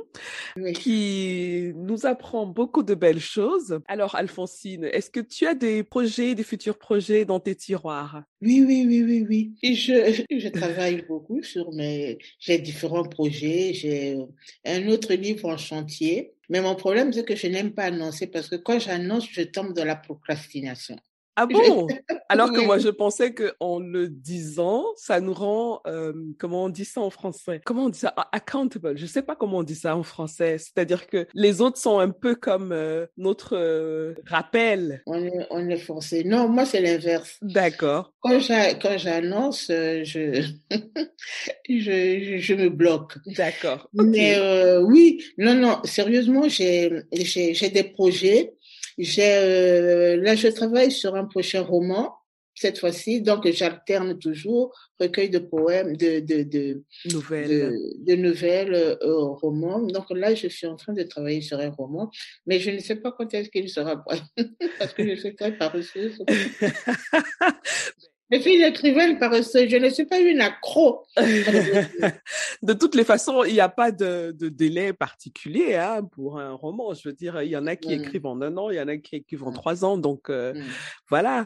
Oui. 0.58 0.74
qui 0.74 1.72
nous 1.76 2.06
apprend 2.06 2.46
beaucoup 2.46 2.84
de 2.84 2.94
belles 2.94 3.22
choses. 3.22 3.80
Alors, 3.88 4.16
Alphonsine, 4.16 4.84
est-ce 4.84 5.10
que 5.10 5.22
tu 5.22 5.46
as 5.48 5.54
des 5.56 5.84
projets, 5.84 6.36
des 6.36 6.44
futurs 6.44 6.78
projets 6.78 7.24
dans 7.24 7.40
tes 7.40 7.56
tiroirs? 7.56 8.24
Oui, 8.42 8.66
oui, 8.68 8.84
oui, 8.86 9.02
oui, 9.04 9.26
oui. 9.30 9.54
Et 9.64 9.74
je, 9.74 10.26
je 10.30 10.50
travaille 10.50 11.06
beaucoup 11.08 11.42
sur 11.42 11.72
mes, 11.72 12.18
j'ai 12.40 12.58
différents 12.60 13.06
projets. 13.06 13.74
J'ai 13.74 14.16
euh, 14.16 14.26
un 14.66 14.90
autre 14.90 15.14
livre 15.14 15.48
en 15.48 15.56
chantier. 15.58 16.34
Mais 16.50 16.62
mon 16.62 16.76
problème, 16.76 17.14
c'est 17.14 17.24
que 17.26 17.38
je 17.38 17.48
n'aime 17.48 17.72
pas 17.74 17.86
annoncer 17.86 18.28
parce 18.28 18.50
que 18.50 18.58
quand 18.58 18.78
j'annonce, 18.80 19.28
je 19.32 19.42
tombe 19.44 19.74
dans 19.74 19.86
la 19.86 19.96
procrastination. 19.96 20.98
Ah 21.36 21.46
bon? 21.46 21.88
Alors 22.30 22.52
que 22.52 22.60
moi, 22.60 22.78
je 22.78 22.90
pensais 22.90 23.34
que 23.34 23.54
en 23.60 23.80
le 23.80 24.10
disant, 24.10 24.86
ça 24.96 25.20
nous 25.22 25.34
rend, 25.34 25.82
euh, 25.88 26.14
comment 26.38 26.66
on 26.66 26.70
dit 26.70 26.86
ça 26.86 27.02
en 27.02 27.10
français? 27.10 27.62
Comment 27.66 27.86
on 27.86 27.90
dit 27.90 28.00
ça? 28.00 28.14
Ah, 28.18 28.28
Accountable. 28.34 28.98
Je 28.98 29.06
sais 29.06 29.22
pas 29.22 29.36
comment 29.36 29.60
on 29.60 29.64
dit 29.64 29.76
ça 29.76 29.96
en 29.96 30.04
français. 30.04 30.58
C'est-à-dire 30.58 31.08
que 31.08 31.28
les 31.34 31.62
autres 31.62 31.78
sont 31.78 32.00
un 32.00 32.10
peu 32.10 32.36
comme 32.36 32.72
euh, 32.74 33.06
notre 33.18 33.56
euh, 33.56 34.14
rappel. 34.28 35.02
On 35.06 35.24
est, 35.24 35.48
on 35.50 35.70
est 35.70 35.78
forcé. 35.78 36.24
Non, 36.24 36.50
moi, 36.50 36.66
c'est 36.66 36.82
l'inverse. 36.82 37.38
D'accord. 37.42 38.14
Quand 38.20 38.40
j'a- 38.40 38.74
quand 38.76 38.98
j'annonce, 38.98 39.66
je, 39.68 40.44
je, 41.70 42.38
je, 42.40 42.54
me 42.54 42.70
bloque. 42.70 43.18
D'accord. 43.38 43.90
Mais 43.94 44.38
oui, 44.80 45.24
non, 45.38 45.54
non, 45.54 45.80
sérieusement, 45.86 46.48
j'ai 46.50 46.90
des 47.12 47.84
projets. 47.84 48.54
J'ai 49.02 49.36
euh, 49.36 50.18
là, 50.18 50.36
je 50.36 50.48
travaille 50.48 50.92
sur 50.92 51.16
un 51.16 51.26
prochain 51.26 51.62
roman 51.62 52.16
cette 52.54 52.80
fois-ci, 52.80 53.22
donc 53.22 53.50
j'alterne 53.50 54.20
toujours 54.20 54.78
recueil 55.00 55.30
de 55.30 55.40
poèmes, 55.40 55.96
de 55.96 56.20
de 56.20 56.44
de 56.44 56.84
Nouvelle. 57.12 57.48
de, 57.48 58.14
de 58.14 58.16
nouvelles, 58.16 58.74
euh, 58.76 59.24
romans. 59.26 59.80
Donc 59.80 60.06
là, 60.12 60.36
je 60.36 60.48
suis 60.48 60.68
en 60.68 60.76
train 60.76 60.94
de 60.94 61.02
travailler 61.04 61.42
sur 61.42 61.60
un 61.60 61.70
roman, 61.70 62.12
mais 62.46 62.60
je 62.60 62.70
ne 62.70 62.80
sais 62.80 62.98
pas 62.98 63.12
quand 63.12 63.34
est-ce 63.34 63.50
qu'il 63.50 63.70
sera 63.70 64.04
prêt 64.04 64.22
parce 64.80 64.94
que 64.94 65.08
je 65.08 65.16
suis 65.20 65.36
très 65.36 65.58
paresseuse. 65.58 66.24
Je 68.32 68.40
suis 68.40 68.56
une 68.56 68.64
écrivaine 68.64 69.20
paresseuse. 69.20 69.68
Je 69.70 69.76
ne 69.78 69.90
suis 69.90 70.06
pas 70.06 70.20
une 70.20 70.40
accro. 70.42 71.04
de 71.18 72.74
toutes 72.74 72.96
les 72.96 73.04
façons, 73.04 73.44
il 73.44 73.54
n'y 73.54 73.60
a 73.60 73.70
pas 73.70 73.92
de, 73.92 74.32
de 74.32 74.48
délai 74.50 74.94
particulier 74.94 75.76
hein, 75.76 76.04
pour 76.04 76.40
un 76.40 76.54
roman. 76.54 76.94
Je 76.94 77.10
veux 77.10 77.14
dire, 77.14 77.42
il 77.42 77.50
y 77.50 77.58
en 77.58 77.68
a 77.68 77.76
qui 77.76 77.90
Mm. 77.90 78.02
écrivent 78.02 78.26
en 78.28 78.42
un 78.42 78.56
an, 78.58 78.70
il 78.70 78.78
y 78.78 78.82
en 78.82 78.88
a 78.88 78.98
qui 78.98 79.18
écrivent 79.18 79.44
en 79.44 79.52
Mm. 79.52 79.56
trois 79.56 79.84
ans. 79.86 79.98
Donc, 79.98 80.30
euh, 80.30 80.54
Mm. 80.54 80.64
voilà. 81.10 81.46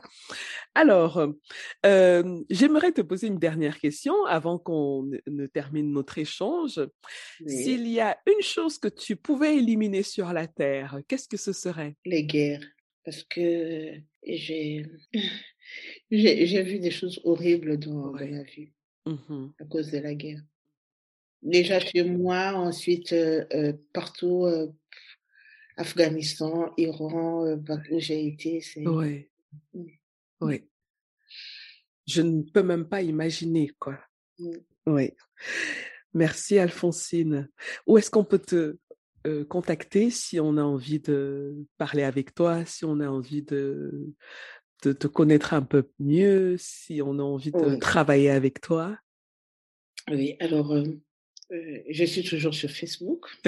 Alors, 0.76 1.26
euh, 1.86 2.40
j'aimerais 2.50 2.92
te 2.92 3.02
poser 3.02 3.28
une 3.28 3.40
dernière 3.40 3.80
question 3.80 4.14
avant 4.26 4.60
qu'on 4.60 5.04
ne, 5.04 5.18
ne 5.28 5.48
termine 5.48 5.92
notre 5.92 6.18
échange. 6.20 6.80
S'il 7.48 7.88
y 7.88 8.00
a 8.00 8.18
une 8.28 8.42
chose 8.44 8.78
que 8.78 8.88
tu 8.90 9.16
pouvais 9.16 9.58
éliminer 9.58 10.04
sur 10.04 10.32
la 10.34 10.48
Terre, 10.48 11.00
qu'est-ce 11.08 11.28
que 11.28 11.38
ce 11.38 11.52
serait? 11.54 11.96
Les 12.06 12.24
guerres 12.26 12.62
parce 13.04 13.22
que 13.24 13.92
j'ai 14.26 14.86
j'ai 16.12 16.64
vu 16.64 16.80
des 16.80 16.92
choses 16.92 17.20
horribles 17.24 17.78
dans, 17.78 18.12
Ouais. 18.14 18.30
dans 18.30 18.36
ma 18.38 18.44
vie 18.44 18.72
Mhm. 19.06 19.54
à 19.60 19.66
cause 19.66 19.92
de 19.92 20.00
la 20.00 20.16
guerre. 20.16 20.42
Déjà 21.42 21.80
chez 21.80 22.04
moi, 22.04 22.54
ensuite 22.54 23.14
euh, 23.14 23.46
euh, 23.54 23.74
partout, 23.94 24.46
euh, 24.46 24.68
Afghanistan, 25.78 26.74
Iran, 26.78 27.46
euh, 27.46 27.58
par- 27.58 27.80
où 27.92 28.00
j'ai 28.00 28.26
été, 28.28 28.64
Oui, 28.86 29.28
oui. 30.42 30.62
Je 32.08 32.22
ne 32.22 32.44
peux 32.44 32.64
même 32.64 32.88
pas 32.88 33.02
imaginer, 33.02 33.72
quoi. 33.80 34.00
Mm. 34.40 34.52
Oui. 34.88 35.12
Merci, 36.14 36.58
Alphonsine. 36.60 37.50
Où 37.88 37.98
est-ce 37.98 38.10
qu'on 38.12 38.24
peut 38.24 38.40
te 38.40 38.78
euh, 39.28 39.44
contacter 39.44 40.12
si 40.12 40.40
on 40.40 40.56
a 40.58 40.64
envie 40.64 41.00
de 41.00 41.56
parler 41.78 42.04
avec 42.04 42.34
toi, 42.36 42.64
si 42.66 42.86
on 42.86 43.00
a 43.00 43.08
envie 43.10 43.42
de, 43.42 43.92
de 44.84 44.92
te 44.94 45.08
connaître 45.08 45.54
un 45.54 45.62
peu 45.62 45.84
mieux, 46.00 46.56
si 46.58 47.02
on 47.02 47.18
a 47.20 47.24
envie 47.24 47.52
de 47.52 47.58
Oui. 47.58 47.80
travailler 47.80 48.30
avec 48.30 48.62
toi? 48.62 48.98
oui. 50.12 50.36
Alors 50.40 50.72
euh, 50.74 50.84
euh, 51.52 51.80
je 51.90 52.04
suis 52.06 52.24
toujours 52.24 52.54
sur 52.54 52.70
Facebook. 52.70 53.26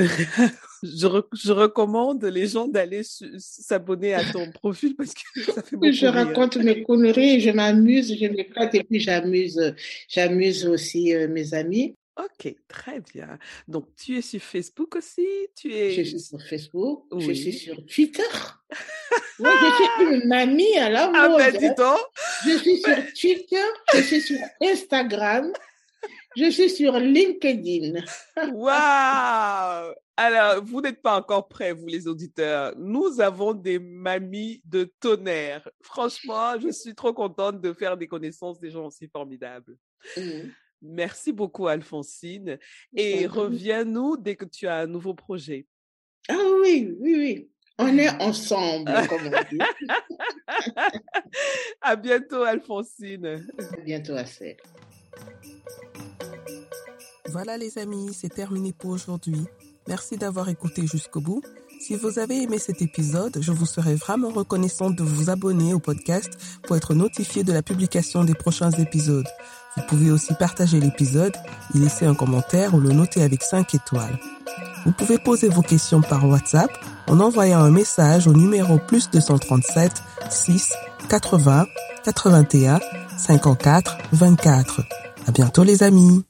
Je, 0.84 1.08
re- 1.08 1.26
je 1.34 1.52
recommande 1.52 2.24
les 2.24 2.46
gens 2.48 2.68
d'aller 2.68 3.02
s'abonner 3.04 4.14
à 4.14 4.24
ton 4.24 4.52
profil 4.52 4.96
parce 4.96 5.12
que 5.16 5.42
ça 5.52 5.64
fait 5.64 5.76
beaucoup 5.76 5.92
Je 5.92 6.06
rire. 6.06 6.28
raconte 6.28 6.58
mes 6.58 6.84
conneries, 6.84 7.40
je 7.42 7.50
m'amuse, 7.50 8.16
je 8.16 8.28
m'éclate 8.28 8.76
et 8.76 8.84
puis 8.84 9.00
j'amuse 9.00 9.74
j'amuse 10.08 10.68
aussi 10.68 11.16
euh, 11.16 11.28
mes 11.28 11.56
amis. 11.56 11.96
Ok, 12.18 12.56
très 12.68 13.00
bien. 13.00 13.38
Donc, 13.68 13.88
tu 13.96 14.18
es 14.18 14.22
sur 14.22 14.42
Facebook 14.42 14.96
aussi? 14.96 15.28
Tu 15.56 15.70
Je 15.70 16.02
suis 16.04 16.20
sur 16.20 16.42
Facebook, 16.42 17.06
je 17.18 17.32
suis 17.32 17.54
sur 17.54 17.86
Twitter. 17.86 18.24
Moi, 19.40 19.52
je 19.62 19.76
suis 20.06 20.16
une 20.16 20.28
mamie 20.28 20.76
à 20.78 20.90
la 20.90 21.12
Ah 21.14 21.30
mode. 21.30 21.38
ben, 21.38 21.58
dis 21.58 21.66
hein. 21.68 21.74
donc! 21.78 22.00
Je 22.46 22.58
suis 22.58 22.78
sur 22.78 22.96
Twitter, 23.14 23.66
je 23.94 24.02
suis 24.02 24.22
sur 24.22 24.38
Instagram, 24.64 25.52
je 26.36 26.50
suis 26.50 26.70
sur 26.72 26.98
LinkedIn. 27.00 28.02
Waouh! 28.52 29.94
Alors, 30.20 30.64
vous 30.66 30.82
n'êtes 30.82 31.02
pas 31.04 31.16
encore 31.18 31.48
prêts, 31.48 31.74
vous 31.74 31.86
les 31.86 32.08
auditeurs. 32.08 32.74
Nous 32.78 33.22
avons 33.22 33.54
des 33.54 33.78
mamies 33.78 34.60
de 34.66 34.92
tonnerre. 35.00 35.70
Franchement, 35.82 36.60
je 36.60 36.70
suis 36.72 36.96
trop 36.96 37.14
contente 37.14 37.62
de 37.62 37.72
faire 37.74 37.96
des 37.96 38.08
connaissances 38.08 38.60
des 38.60 38.72
gens 38.72 38.88
aussi 38.88 39.08
formidables. 39.08 39.78
Merci 40.82 41.32
beaucoup, 41.32 41.68
Alphonsine. 41.68 42.58
Et 42.96 43.28
reviens-nous 43.28 44.18
dès 44.18 44.36
que 44.36 44.46
tu 44.46 44.68
as 44.68 44.78
un 44.78 44.88
nouveau 44.88 45.14
projet. 45.14 45.68
Ah 46.30 46.36
oui, 46.62 46.96
oui, 47.00 47.16
oui. 47.16 47.50
On 47.80 47.98
est 47.98 48.10
ensemble, 48.22 48.92
comme 49.08 49.28
on 49.28 49.50
dit. 49.50 49.60
à 51.82 51.96
bientôt, 51.96 52.44
Alphonsine. 52.44 53.46
À 53.58 53.82
bientôt, 53.82 54.14
Assel. 54.14 54.58
Voilà 57.30 57.58
les 57.58 57.78
amis, 57.78 58.14
c'est 58.14 58.34
terminé 58.34 58.74
pour 58.74 58.92
aujourd'hui. 58.92 59.46
Merci 59.88 60.18
d'avoir 60.18 60.50
écouté 60.50 60.88
jusqu'au 60.88 61.22
bout. 61.22 61.42
Si 61.80 61.96
vous 61.96 62.20
avez 62.20 62.42
aimé 62.42 62.58
cet 62.58 62.82
épisode, 62.82 63.38
je 63.40 63.52
vous 63.52 63.66
serais 63.66 63.96
vraiment 63.96 64.30
reconnaissante 64.30 64.96
de 64.96 65.04
vous 65.04 65.30
abonner 65.30 65.74
au 65.74 65.80
podcast 65.80 66.32
pour 66.64 66.76
être 66.76 66.96
notifié 66.96 67.44
de 67.44 67.54
la 67.54 67.62
publication 67.62 68.24
des 68.24 68.34
prochains 68.34 68.72
épisodes. 68.72 69.28
Vous 69.78 69.84
pouvez 69.84 70.12
aussi 70.12 70.34
partager 70.34 70.80
l'épisode, 70.80 71.34
y 71.74 71.80
laisser 71.80 72.06
un 72.06 72.16
commentaire 72.16 72.74
ou 72.74 72.80
le 72.80 72.90
noter 72.90 73.24
avec 73.24 73.44
5 73.44 73.76
étoiles. 73.76 74.18
Vous 74.86 74.92
pouvez 74.92 75.20
poser 75.20 75.50
vos 75.50 75.62
questions 75.62 76.02
par 76.02 76.28
WhatsApp 76.28 76.72
en 77.08 77.20
envoyant 77.20 77.60
un 77.60 77.70
message 77.70 78.28
au 78.28 78.34
numéro 78.34 78.80
plus 78.80 79.10
237 79.12 79.92
6 80.30 80.74
80 81.10 81.68
81 82.04 82.80
54 83.18 83.98
24. 84.14 84.82
À 85.28 85.32
bientôt 85.32 85.64
les 85.64 85.84
amis. 85.84 86.24